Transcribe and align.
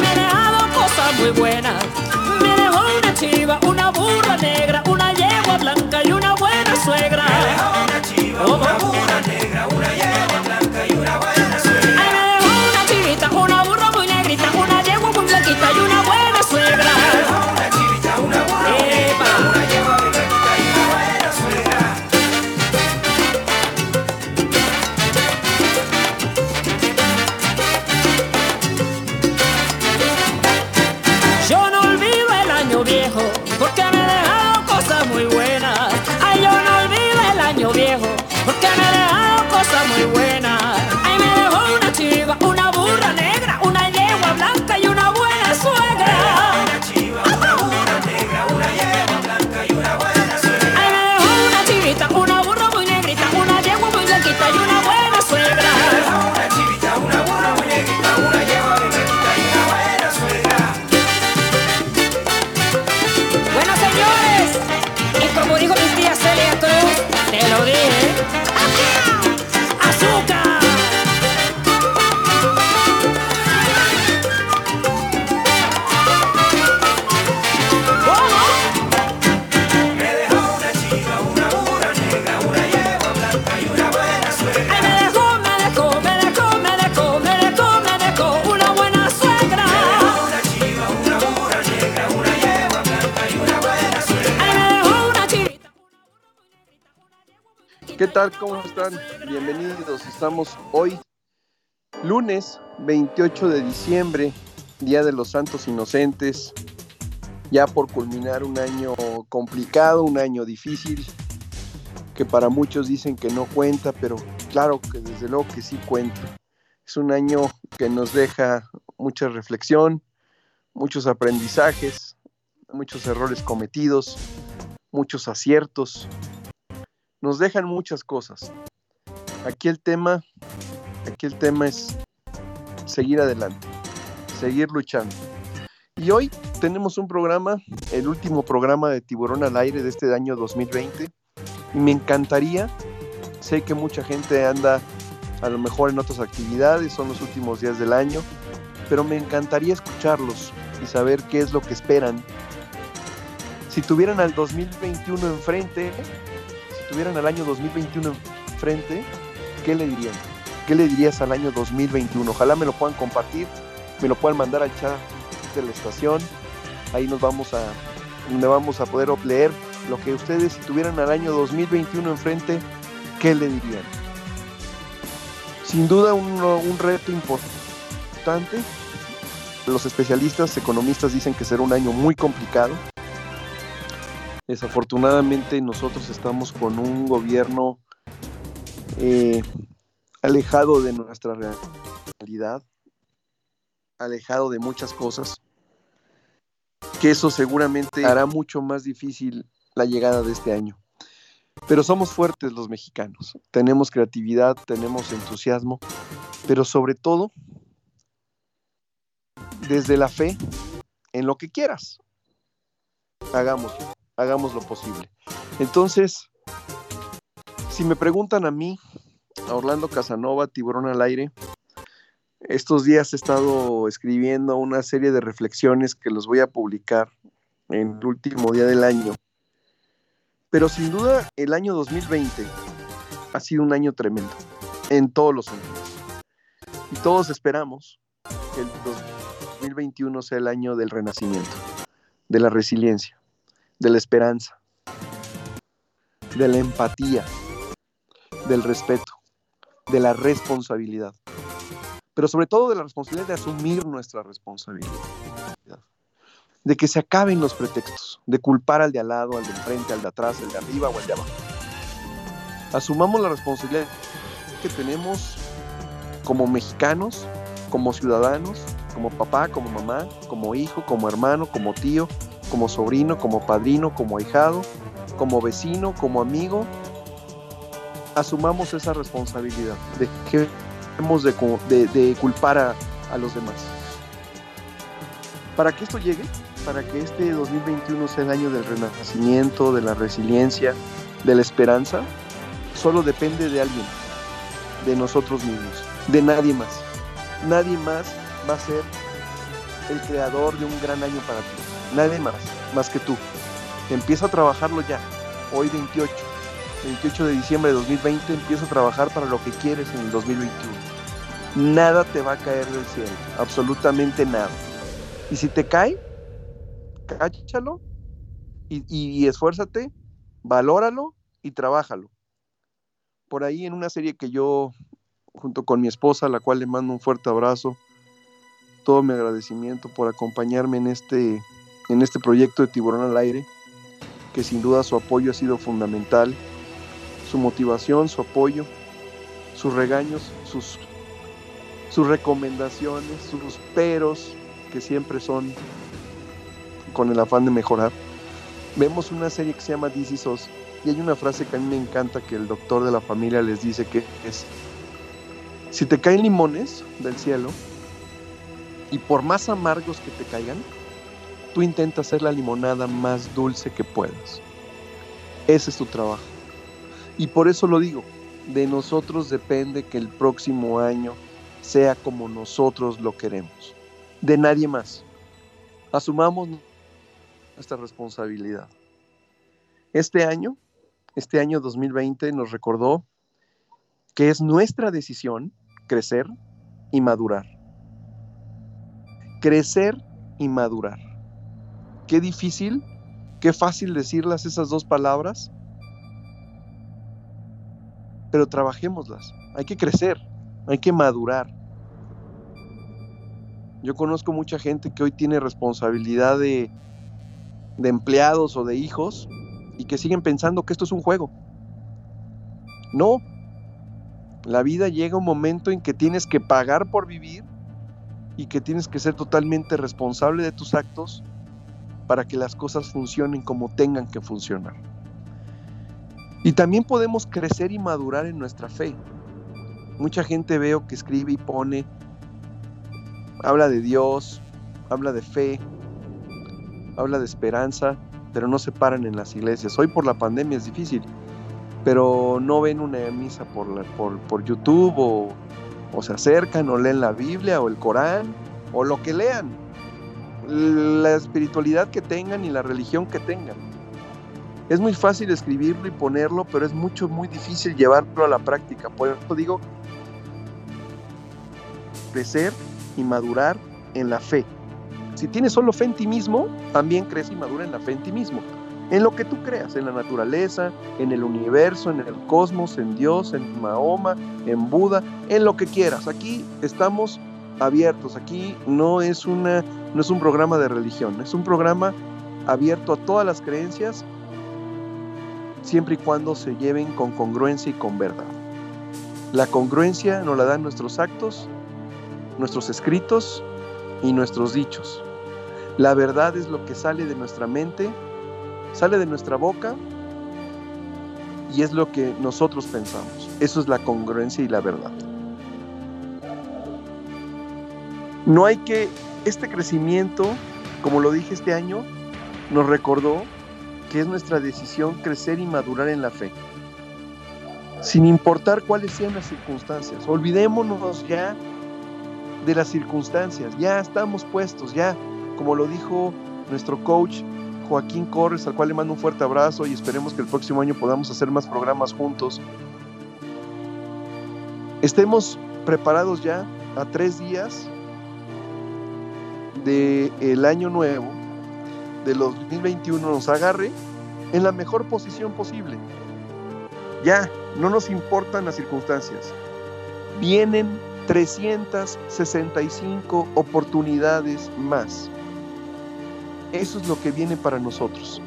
me 0.00 0.06
ha 0.06 0.14
dejado 0.14 0.58
cosas 0.74 1.18
muy 1.18 1.30
buenas. 1.30 1.87
¿Cómo 98.40 98.56
están? 98.56 98.98
Bienvenidos. 99.28 100.04
Estamos 100.04 100.58
hoy, 100.72 100.98
lunes 102.02 102.58
28 102.80 103.48
de 103.48 103.62
diciembre, 103.62 104.32
Día 104.80 105.04
de 105.04 105.12
los 105.12 105.30
Santos 105.30 105.68
Inocentes, 105.68 106.52
ya 107.52 107.68
por 107.68 107.88
culminar 107.92 108.42
un 108.42 108.58
año 108.58 108.96
complicado, 109.28 110.02
un 110.02 110.18
año 110.18 110.44
difícil, 110.44 111.06
que 112.16 112.24
para 112.24 112.48
muchos 112.48 112.88
dicen 112.88 113.14
que 113.14 113.30
no 113.30 113.44
cuenta, 113.44 113.92
pero 113.92 114.16
claro 114.50 114.80
que 114.80 114.98
desde 114.98 115.28
luego 115.28 115.46
que 115.54 115.62
sí 115.62 115.78
cuenta. 115.86 116.20
Es 116.84 116.96
un 116.96 117.12
año 117.12 117.42
que 117.78 117.88
nos 117.88 118.12
deja 118.12 118.68
mucha 118.96 119.28
reflexión, 119.28 120.02
muchos 120.74 121.06
aprendizajes, 121.06 122.16
muchos 122.72 123.06
errores 123.06 123.44
cometidos, 123.44 124.16
muchos 124.90 125.28
aciertos, 125.28 126.08
nos 127.20 127.38
dejan 127.38 127.64
muchas 127.64 128.04
cosas. 128.04 128.52
Aquí 129.46 129.68
el 129.68 129.80
tema, 129.80 130.22
aquí 131.06 131.26
el 131.26 131.36
tema 131.36 131.66
es 131.66 131.96
seguir 132.84 133.20
adelante, 133.20 133.66
seguir 134.38 134.68
luchando. 134.70 135.14
Y 135.96 136.10
hoy 136.10 136.30
tenemos 136.60 136.98
un 136.98 137.08
programa, 137.08 137.56
el 137.92 138.08
último 138.08 138.42
programa 138.42 138.90
de 138.90 139.00
Tiburón 139.00 139.42
al 139.42 139.56
aire 139.56 139.82
de 139.82 139.88
este 139.88 140.14
año 140.14 140.36
2020. 140.36 141.08
Y 141.74 141.78
me 141.78 141.90
encantaría, 141.90 142.68
sé 143.40 143.62
que 143.62 143.74
mucha 143.74 144.04
gente 144.04 144.44
anda 144.46 144.80
a 145.42 145.48
lo 145.48 145.58
mejor 145.58 145.90
en 145.90 145.98
otras 145.98 146.20
actividades, 146.20 146.92
son 146.92 147.08
los 147.08 147.20
últimos 147.20 147.60
días 147.60 147.78
del 147.78 147.92
año, 147.92 148.20
pero 148.88 149.04
me 149.04 149.16
encantaría 149.16 149.74
escucharlos 149.74 150.52
y 150.82 150.86
saber 150.86 151.22
qué 151.24 151.40
es 151.40 151.52
lo 151.52 151.60
que 151.60 151.74
esperan. 151.74 152.22
Si 153.68 153.82
tuvieran 153.82 154.18
al 154.18 154.34
2021 154.34 155.26
enfrente, 155.26 155.92
tuvieran 156.88 157.16
al 157.16 157.26
año 157.26 157.44
2021 157.44 158.14
enfrente, 158.52 159.04
¿qué 159.64 159.74
le 159.74 159.86
dirían? 159.86 160.14
¿Qué 160.66 160.74
le 160.74 160.88
dirías 160.88 161.20
al 161.20 161.32
año 161.32 161.50
2021? 161.52 162.30
Ojalá 162.30 162.56
me 162.56 162.66
lo 162.66 162.72
puedan 162.72 162.96
compartir, 162.96 163.46
me 164.00 164.08
lo 164.08 164.14
puedan 164.14 164.36
mandar 164.36 164.62
al 164.62 164.74
chat 164.80 164.96
de 165.54 165.62
la 165.62 165.70
estación. 165.70 166.20
Ahí 166.92 167.06
nos 167.06 167.20
vamos 167.20 167.54
a, 167.54 167.62
vamos 168.40 168.80
a 168.80 168.86
poder 168.86 169.08
leer 169.24 169.50
lo 169.88 170.00
que 170.00 170.12
ustedes, 170.14 170.54
si 170.54 170.60
tuvieran 170.60 170.98
al 170.98 171.10
año 171.10 171.32
2021 171.32 172.10
enfrente, 172.10 172.58
¿qué 173.20 173.34
le 173.34 173.48
dirían? 173.48 173.82
Sin 175.64 175.88
duda 175.88 176.14
un, 176.14 176.42
un 176.42 176.78
reto 176.78 177.12
importante. 177.12 178.58
Los 179.66 179.84
especialistas, 179.86 180.56
economistas 180.56 181.12
dicen 181.12 181.34
que 181.34 181.44
será 181.44 181.62
un 181.62 181.72
año 181.72 181.92
muy 181.92 182.14
complicado. 182.14 182.74
Desafortunadamente 184.48 185.60
nosotros 185.60 186.08
estamos 186.08 186.52
con 186.52 186.78
un 186.78 187.06
gobierno 187.06 187.78
eh, 188.96 189.42
alejado 190.22 190.80
de 190.80 190.94
nuestra 190.94 191.34
realidad, 192.18 192.62
alejado 193.98 194.48
de 194.48 194.58
muchas 194.58 194.94
cosas, 194.94 195.42
que 196.98 197.10
eso 197.10 197.30
seguramente 197.30 198.06
hará 198.06 198.24
mucho 198.24 198.62
más 198.62 198.84
difícil 198.84 199.46
la 199.74 199.84
llegada 199.84 200.22
de 200.22 200.32
este 200.32 200.54
año. 200.54 200.78
Pero 201.68 201.82
somos 201.82 202.10
fuertes 202.10 202.50
los 202.52 202.70
mexicanos, 202.70 203.36
tenemos 203.50 203.90
creatividad, 203.90 204.56
tenemos 204.66 205.12
entusiasmo, 205.12 205.78
pero 206.46 206.64
sobre 206.64 206.94
todo 206.94 207.32
desde 209.68 209.98
la 209.98 210.08
fe 210.08 210.38
en 211.12 211.26
lo 211.26 211.36
que 211.36 211.50
quieras. 211.50 211.98
Hagámoslo, 213.34 213.92
hagamos 214.18 214.52
lo 214.52 214.60
posible. 214.60 215.08
Entonces, 215.60 216.28
si 217.70 217.84
me 217.84 217.96
preguntan 217.96 218.44
a 218.44 218.50
mí, 218.50 218.78
a 219.48 219.54
Orlando 219.54 219.88
Casanova, 219.88 220.48
Tiburón 220.48 220.86
al 220.86 221.00
aire, 221.00 221.30
estos 222.40 222.84
días 222.84 223.12
he 223.12 223.16
estado 223.16 223.88
escribiendo 223.88 224.56
una 224.56 224.82
serie 224.82 225.12
de 225.12 225.20
reflexiones 225.20 225.94
que 225.94 226.10
los 226.10 226.26
voy 226.26 226.40
a 226.40 226.48
publicar 226.48 227.08
en 227.68 227.98
el 227.98 228.04
último 228.04 228.52
día 228.52 228.64
del 228.64 228.84
año. 228.84 229.14
Pero 230.50 230.68
sin 230.68 230.90
duda 230.90 231.28
el 231.36 231.52
año 231.52 231.74
2020 231.74 232.44
ha 233.32 233.40
sido 233.40 233.62
un 233.62 233.72
año 233.72 233.92
tremendo 233.92 234.32
en 234.90 235.12
todos 235.12 235.34
los 235.34 235.46
sentidos. 235.46 235.96
Y 236.90 236.96
todos 236.96 237.30
esperamos 237.30 238.00
que 238.54 238.62
el 238.62 238.68
2021 239.60 240.22
sea 240.22 240.38
el 240.38 240.48
año 240.48 240.74
del 240.74 240.90
renacimiento, 240.90 241.50
de 242.28 242.40
la 242.40 242.48
resiliencia, 242.48 243.17
de 243.78 243.90
la 243.90 243.98
esperanza, 243.98 244.58
de 246.36 246.48
la 246.48 246.58
empatía, 246.58 247.24
del 248.48 248.62
respeto, 248.62 249.12
de 249.92 250.00
la 250.00 250.12
responsabilidad, 250.12 251.14
pero 252.14 252.26
sobre 252.26 252.46
todo 252.46 252.68
de 252.70 252.74
la 252.74 252.82
responsabilidad 252.82 253.28
de 253.28 253.34
asumir 253.34 253.86
nuestra 253.86 254.22
responsabilidad, 254.24 254.90
de 256.64 256.76
que 256.76 256.88
se 256.88 256.98
acaben 256.98 257.40
los 257.40 257.54
pretextos, 257.54 258.20
de 258.26 258.38
culpar 258.40 258.82
al 258.82 258.90
de 258.90 258.98
al 258.98 259.08
lado, 259.08 259.38
al 259.38 259.44
de 259.44 259.50
enfrente, 259.50 259.92
al 259.92 260.02
de 260.02 260.08
atrás, 260.08 260.40
al 260.42 260.50
de 260.50 260.58
arriba 260.58 260.88
o 260.88 260.98
al 260.98 261.06
de 261.06 261.12
abajo. 261.12 261.30
Asumamos 262.72 263.20
la 263.20 263.28
responsabilidad 263.28 263.86
que 264.60 264.68
tenemos 264.68 265.36
como 266.24 266.46
mexicanos, 266.46 267.26
como 267.70 267.92
ciudadanos, 267.92 268.60
como 268.92 269.10
papá, 269.10 269.48
como 269.48 269.70
mamá, 269.70 270.06
como 270.28 270.54
hijo, 270.54 270.84
como 270.84 271.08
hermano, 271.08 271.46
como 271.46 271.72
tío, 271.72 272.08
como 272.50 272.68
sobrino, 272.68 273.18
como 273.18 273.44
padrino, 273.46 273.94
como 273.94 274.18
ahijado, 274.18 274.62
como 275.16 275.40
vecino, 275.40 275.94
como 275.94 276.20
amigo, 276.20 276.64
asumamos 278.14 278.74
esa 278.74 278.92
responsabilidad, 278.92 279.74
dejemos 279.98 281.22
de, 281.22 281.32
de, 281.68 281.86
de 281.86 282.14
culpar 282.16 282.58
a, 282.58 282.74
a, 283.12 283.18
los 283.18 283.34
demás. 283.34 283.54
Para 285.56 285.72
que 285.72 285.84
esto 285.84 285.98
llegue, 285.98 286.24
para 286.64 286.82
que 286.82 287.00
este 287.00 287.32
2021 287.32 288.08
sea 288.08 288.24
el 288.24 288.30
año 288.30 288.50
del 288.50 288.64
renacimiento, 288.64 289.72
de 289.72 289.82
la 289.82 289.94
resiliencia, 289.94 290.74
de 291.24 291.34
la 291.34 291.42
esperanza, 291.42 292.02
solo 292.74 293.02
depende 293.02 293.48
de 293.48 293.60
alguien, 293.60 293.86
de 294.86 294.96
nosotros 294.96 295.42
mismos, 295.44 295.82
de 296.08 296.22
nadie 296.22 296.54
más. 296.54 296.80
Nadie 297.46 297.76
más 297.78 298.06
va 298.48 298.54
a 298.54 298.58
ser 298.58 298.82
el 299.90 300.00
creador 300.02 300.56
de 300.58 300.64
un 300.64 300.80
gran 300.80 301.02
año 301.02 301.20
para 301.26 301.40
ti. 301.40 301.77
Nadie 301.94 302.18
más, 302.18 302.34
más 302.74 302.90
que 302.90 302.98
tú. 303.00 303.16
Empieza 303.90 304.26
a 304.26 304.30
trabajarlo 304.30 304.82
ya. 304.82 305.00
Hoy 305.52 305.68
28, 305.68 306.12
28 306.84 307.26
de 307.26 307.32
diciembre 307.32 307.70
de 307.70 307.78
2020, 307.78 308.34
empieza 308.34 308.66
a 308.66 308.68
trabajar 308.68 309.12
para 309.12 309.26
lo 309.26 309.42
que 309.42 309.50
quieres 309.50 309.88
en 309.94 310.00
el 310.00 310.10
2021. 310.10 310.54
Nada 311.56 312.04
te 312.04 312.20
va 312.20 312.32
a 312.32 312.36
caer 312.36 312.66
del 312.66 312.84
cielo, 312.86 313.08
absolutamente 313.38 314.26
nada. 314.26 314.50
Y 315.30 315.36
si 315.36 315.48
te 315.48 315.66
cae, 315.66 315.98
cáchalo 317.06 317.80
y, 318.68 318.84
y, 318.88 319.24
y 319.24 319.26
esfuérzate, 319.26 319.90
valóralo 320.42 321.14
y 321.42 321.52
trabájalo. 321.52 322.10
Por 323.28 323.44
ahí 323.44 323.66
en 323.66 323.72
una 323.72 323.90
serie 323.90 324.14
que 324.14 324.30
yo, 324.30 324.72
junto 325.34 325.64
con 325.64 325.80
mi 325.80 325.88
esposa, 325.88 326.26
a 326.26 326.30
la 326.30 326.40
cual 326.40 326.58
le 326.58 326.66
mando 326.66 326.92
un 326.92 327.00
fuerte 327.00 327.30
abrazo, 327.30 327.76
todo 328.84 329.02
mi 329.02 329.12
agradecimiento 329.12 329.88
por 329.90 330.08
acompañarme 330.08 330.78
en 330.78 330.86
este, 330.86 331.42
en 331.88 332.02
este 332.02 332.18
proyecto 332.18 332.62
de 332.62 332.72
Tiburón 332.72 333.02
al 333.02 333.16
Aire, 333.16 333.46
que 334.32 334.44
sin 334.44 334.62
duda 334.62 334.82
su 334.82 334.96
apoyo 334.96 335.30
ha 335.30 335.34
sido 335.34 335.58
fundamental, 335.58 336.34
su 337.30 337.38
motivación, 337.38 338.08
su 338.08 338.20
apoyo, 338.20 338.64
sus 339.54 339.74
regaños, 339.74 340.32
sus, 340.44 340.78
sus 341.90 342.06
recomendaciones, 342.06 343.22
sus 343.22 343.58
peros, 343.74 344.36
que 344.70 344.80
siempre 344.80 345.18
son 345.20 345.54
con 346.92 347.10
el 347.10 347.18
afán 347.18 347.44
de 347.44 347.50
mejorar. 347.50 347.92
Vemos 348.76 349.10
una 349.10 349.30
serie 349.30 349.54
que 349.54 349.60
se 349.60 349.72
llama 349.72 349.90
This 349.90 350.12
Is 350.12 350.26
Us, 350.26 350.48
y 350.84 350.90
hay 350.90 351.00
una 351.00 351.16
frase 351.16 351.44
que 351.46 351.56
a 351.56 351.58
mí 351.58 351.66
me 351.66 351.76
encanta 351.76 352.20
que 352.20 352.36
el 352.36 352.46
doctor 352.46 352.84
de 352.84 352.92
la 352.92 353.00
familia 353.00 353.42
les 353.42 353.62
dice 353.62 353.84
que 353.84 354.04
es, 354.24 354.46
si 355.70 355.86
te 355.86 356.00
caen 356.00 356.22
limones 356.22 356.84
del 357.00 357.16
cielo, 357.16 357.50
y 358.90 358.98
por 358.98 359.22
más 359.22 359.48
amargos 359.48 360.00
que 360.00 360.10
te 360.10 360.24
caigan, 360.24 360.62
tú 361.58 361.62
intentas 361.62 362.06
hacer 362.06 362.22
la 362.22 362.30
limonada 362.30 362.86
más 362.86 363.34
dulce 363.34 363.68
que 363.68 363.82
puedas. 363.82 364.40
Ese 365.48 365.70
es 365.70 365.76
tu 365.76 365.86
trabajo. 365.86 366.22
Y 367.16 367.26
por 367.26 367.48
eso 367.48 367.66
lo 367.66 367.80
digo, 367.80 368.04
de 368.54 368.68
nosotros 368.68 369.28
depende 369.28 369.82
que 369.82 369.98
el 369.98 370.06
próximo 370.06 370.78
año 370.78 371.14
sea 371.60 371.96
como 371.96 372.28
nosotros 372.28 373.00
lo 373.00 373.16
queremos. 373.16 373.74
De 374.20 374.38
nadie 374.38 374.68
más. 374.68 375.04
Asumamos 375.90 376.48
esta 377.58 377.74
responsabilidad. 377.74 378.68
Este 379.92 380.22
año, 380.22 380.56
este 381.16 381.40
año 381.40 381.58
2020 381.58 382.30
nos 382.30 382.52
recordó 382.52 383.04
que 384.14 384.28
es 384.28 384.40
nuestra 384.40 384.92
decisión 384.92 385.52
crecer 385.88 386.24
y 386.92 387.00
madurar. 387.00 387.46
Crecer 389.40 389.96
y 390.38 390.48
madurar. 390.48 391.07
Qué 392.08 392.20
difícil, 392.20 392.84
qué 393.40 393.52
fácil 393.52 393.94
decirlas 393.94 394.46
esas 394.46 394.68
dos 394.70 394.84
palabras, 394.84 395.52
pero 398.30 398.46
trabajémoslas. 398.46 399.36
Hay 399.54 399.64
que 399.64 399.76
crecer, 399.76 400.18
hay 400.66 400.78
que 400.78 400.92
madurar. 400.92 401.48
Yo 403.82 403.94
conozco 403.94 404.32
mucha 404.32 404.58
gente 404.58 404.92
que 404.92 405.02
hoy 405.04 405.12
tiene 405.12 405.40
responsabilidad 405.40 406.38
de, 406.38 406.72
de 407.76 407.88
empleados 407.88 408.56
o 408.56 408.64
de 408.64 408.76
hijos 408.76 409.30
y 409.76 409.86
que 409.86 409.98
siguen 409.98 410.22
pensando 410.22 410.64
que 410.64 410.72
esto 410.72 410.84
es 410.84 410.92
un 410.92 411.02
juego. 411.02 411.32
No, 412.92 413.18
la 414.44 414.62
vida 414.64 414.88
llega 414.88 415.16
un 415.16 415.24
momento 415.24 415.70
en 415.70 415.80
que 415.80 415.94
tienes 415.94 416.26
que 416.26 416.40
pagar 416.40 416.88
por 416.88 417.06
vivir 417.06 417.44
y 418.36 418.48
que 418.48 418.60
tienes 418.60 418.88
que 418.88 419.00
ser 419.00 419.14
totalmente 419.14 419.76
responsable 419.76 420.42
de 420.44 420.52
tus 420.52 420.74
actos 420.74 421.24
para 422.08 422.26
que 422.26 422.36
las 422.36 422.56
cosas 422.56 422.90
funcionen 422.90 423.42
como 423.42 423.68
tengan 423.68 424.08
que 424.08 424.20
funcionar. 424.20 424.74
Y 426.42 426.52
también 426.52 426.82
podemos 426.82 427.26
crecer 427.26 427.70
y 427.70 427.78
madurar 427.78 428.26
en 428.26 428.38
nuestra 428.38 428.68
fe. 428.68 428.96
Mucha 429.98 430.24
gente 430.24 430.58
veo 430.58 430.86
que 430.86 430.94
escribe 430.94 431.32
y 431.32 431.36
pone, 431.36 431.84
habla 433.44 433.68
de 433.68 433.80
Dios, 433.80 434.40
habla 434.88 435.12
de 435.12 435.22
fe, 435.22 435.60
habla 436.96 437.18
de 437.18 437.26
esperanza, 437.26 437.96
pero 438.32 438.48
no 438.48 438.58
se 438.58 438.72
paran 438.72 439.04
en 439.04 439.14
las 439.14 439.36
iglesias. 439.36 439.78
Hoy 439.78 439.88
por 439.88 440.06
la 440.06 440.14
pandemia 440.14 440.56
es 440.56 440.64
difícil, 440.64 441.02
pero 441.84 442.38
no 442.40 442.62
ven 442.62 442.80
una 442.80 442.98
misa 443.10 443.44
por, 443.44 443.84
por, 444.28 444.44
YouTube 444.44 444.94
o 444.96 446.02
se 446.02 446.12
acercan 446.12 446.68
o 446.70 446.78
leen 446.78 447.00
la 447.00 447.12
Biblia 447.12 447.60
o 447.60 447.68
el 447.68 447.76
Corán 447.76 448.34
o 448.72 448.84
lo 448.84 449.02
que 449.02 449.12
lean, 449.12 449.50
la 450.48 451.14
espiritualidad 451.14 451.88
que 451.90 452.00
tengan 452.00 452.44
y 452.44 452.50
la 452.50 452.62
religión 452.62 453.06
que 453.06 453.18
tengan. 453.20 453.56
Es 454.68 454.80
muy 454.80 454.94
fácil 454.94 455.30
escribirlo 455.30 455.86
y 455.86 455.90
ponerlo, 455.90 456.44
pero 456.44 456.66
es 456.66 456.72
mucho, 456.72 457.08
muy 457.08 457.28
difícil 457.28 457.76
llevarlo 457.76 458.24
a 458.24 458.28
la 458.28 458.38
práctica. 458.38 458.90
Por 458.90 459.08
eso 459.08 459.34
digo, 459.34 459.60
crecer 462.12 462.52
y 462.96 463.02
madurar 463.02 463.56
en 463.94 464.10
la 464.10 464.20
fe. 464.20 464.44
Si 465.14 465.26
tienes 465.26 465.52
solo 465.52 465.72
fe 465.72 465.84
en 465.84 465.94
ti 465.94 466.06
mismo, 466.06 466.48
también 466.72 467.04
crece 467.06 467.32
y 467.32 467.36
madura 467.36 467.64
en 467.64 467.72
la 467.72 467.80
fe 467.80 467.92
en 467.92 468.02
ti 468.02 468.12
mismo. 468.12 468.40
En 468.90 469.02
lo 469.02 469.14
que 469.14 469.24
tú 469.24 469.36
creas, 469.42 469.76
en 469.76 469.84
la 469.84 469.92
naturaleza, 469.92 470.70
en 470.98 471.12
el 471.12 471.22
universo, 471.22 471.90
en 471.90 472.00
el 472.00 472.14
cosmos, 472.26 472.78
en 472.78 472.96
Dios, 472.96 473.34
en 473.34 473.60
Mahoma, 473.60 474.16
en 474.46 474.70
Buda, 474.70 475.02
en 475.28 475.44
lo 475.44 475.56
que 475.56 475.66
quieras. 475.66 476.08
Aquí 476.08 476.44
estamos 476.62 477.20
abiertos. 477.60 478.16
Aquí 478.16 478.56
no 478.66 479.00
es 479.02 479.26
una 479.26 479.64
no 479.94 480.00
es 480.00 480.10
un 480.10 480.20
programa 480.20 480.58
de 480.58 480.68
religión, 480.68 481.20
es 481.20 481.34
un 481.34 481.44
programa 481.44 481.94
abierto 482.46 482.92
a 482.92 482.96
todas 482.96 483.26
las 483.26 483.40
creencias 483.40 484.04
siempre 485.62 485.94
y 485.94 485.98
cuando 485.98 486.34
se 486.34 486.56
lleven 486.56 486.86
con 486.94 487.12
congruencia 487.12 487.70
y 487.70 487.74
con 487.74 487.98
verdad. 487.98 488.24
La 489.32 489.46
congruencia 489.46 490.22
nos 490.22 490.36
la 490.36 490.44
dan 490.44 490.62
nuestros 490.62 490.98
actos, 490.98 491.48
nuestros 492.38 492.70
escritos 492.70 493.42
y 494.02 494.12
nuestros 494.12 494.54
dichos. 494.54 495.02
La 495.76 495.94
verdad 495.94 496.36
es 496.36 496.48
lo 496.48 496.64
que 496.64 496.74
sale 496.74 497.04
de 497.04 497.14
nuestra 497.14 497.46
mente, 497.46 497.90
sale 498.72 498.98
de 498.98 499.06
nuestra 499.06 499.36
boca 499.36 499.74
y 501.54 501.62
es 501.62 501.72
lo 501.72 501.92
que 501.92 502.14
nosotros 502.20 502.66
pensamos. 502.66 503.28
Eso 503.40 503.60
es 503.60 503.68
la 503.68 503.78
congruencia 503.78 504.42
y 504.42 504.48
la 504.48 504.60
verdad. 504.60 504.92
No 508.28 508.44
hay 508.44 508.58
que, 508.58 508.90
este 509.24 509.48
crecimiento, 509.48 510.26
como 510.82 511.00
lo 511.00 511.12
dije 511.12 511.32
este 511.32 511.54
año, 511.54 511.82
nos 512.50 512.66
recordó 512.66 513.22
que 513.90 514.00
es 514.00 514.06
nuestra 514.06 514.38
decisión 514.38 514.96
crecer 515.02 515.38
y 515.38 515.46
madurar 515.46 515.88
en 515.88 516.02
la 516.02 516.10
fe, 516.10 516.30
sin 517.80 518.04
importar 518.04 518.62
cuáles 518.64 518.92
sean 518.92 519.14
las 519.14 519.24
circunstancias. 519.24 520.06
Olvidémonos 520.06 521.08
ya 521.08 521.34
de 522.44 522.54
las 522.54 522.68
circunstancias, 522.68 523.56
ya 523.58 523.80
estamos 523.80 524.26
puestos, 524.26 524.74
ya, 524.74 524.94
como 525.38 525.54
lo 525.54 525.66
dijo 525.66 526.12
nuestro 526.50 526.84
coach 526.84 527.22
Joaquín 527.66 528.04
Corres, 528.04 528.46
al 528.46 528.52
cual 528.52 528.68
le 528.68 528.74
mando 528.74 528.92
un 528.92 528.98
fuerte 528.98 529.24
abrazo 529.24 529.66
y 529.66 529.72
esperemos 529.72 530.12
que 530.12 530.20
el 530.20 530.28
próximo 530.28 530.60
año 530.60 530.74
podamos 530.74 531.10
hacer 531.10 531.30
más 531.30 531.46
programas 531.46 531.94
juntos. 531.94 532.42
Estemos 534.82 535.38
preparados 535.64 536.22
ya 536.22 536.44
a 536.76 536.84
tres 536.84 537.18
días 537.18 537.66
del 539.64 540.12
el 540.20 540.44
año 540.44 540.70
nuevo, 540.70 541.06
de 542.04 542.14
los 542.14 542.34
2021, 542.34 543.08
nos 543.08 543.28
agarre 543.28 543.70
en 544.32 544.42
la 544.42 544.52
mejor 544.52 544.84
posición 544.86 545.32
posible. 545.32 545.76
Ya, 547.04 547.30
no 547.58 547.68
nos 547.70 547.88
importan 547.90 548.44
las 548.44 548.56
circunstancias. 548.56 549.32
Vienen 550.20 550.68
365 551.06 553.28
oportunidades 553.34 554.50
más. 554.58 555.08
Eso 556.52 556.78
es 556.78 556.86
lo 556.88 557.00
que 557.00 557.10
viene 557.10 557.36
para 557.36 557.58
nosotros. 557.58 558.22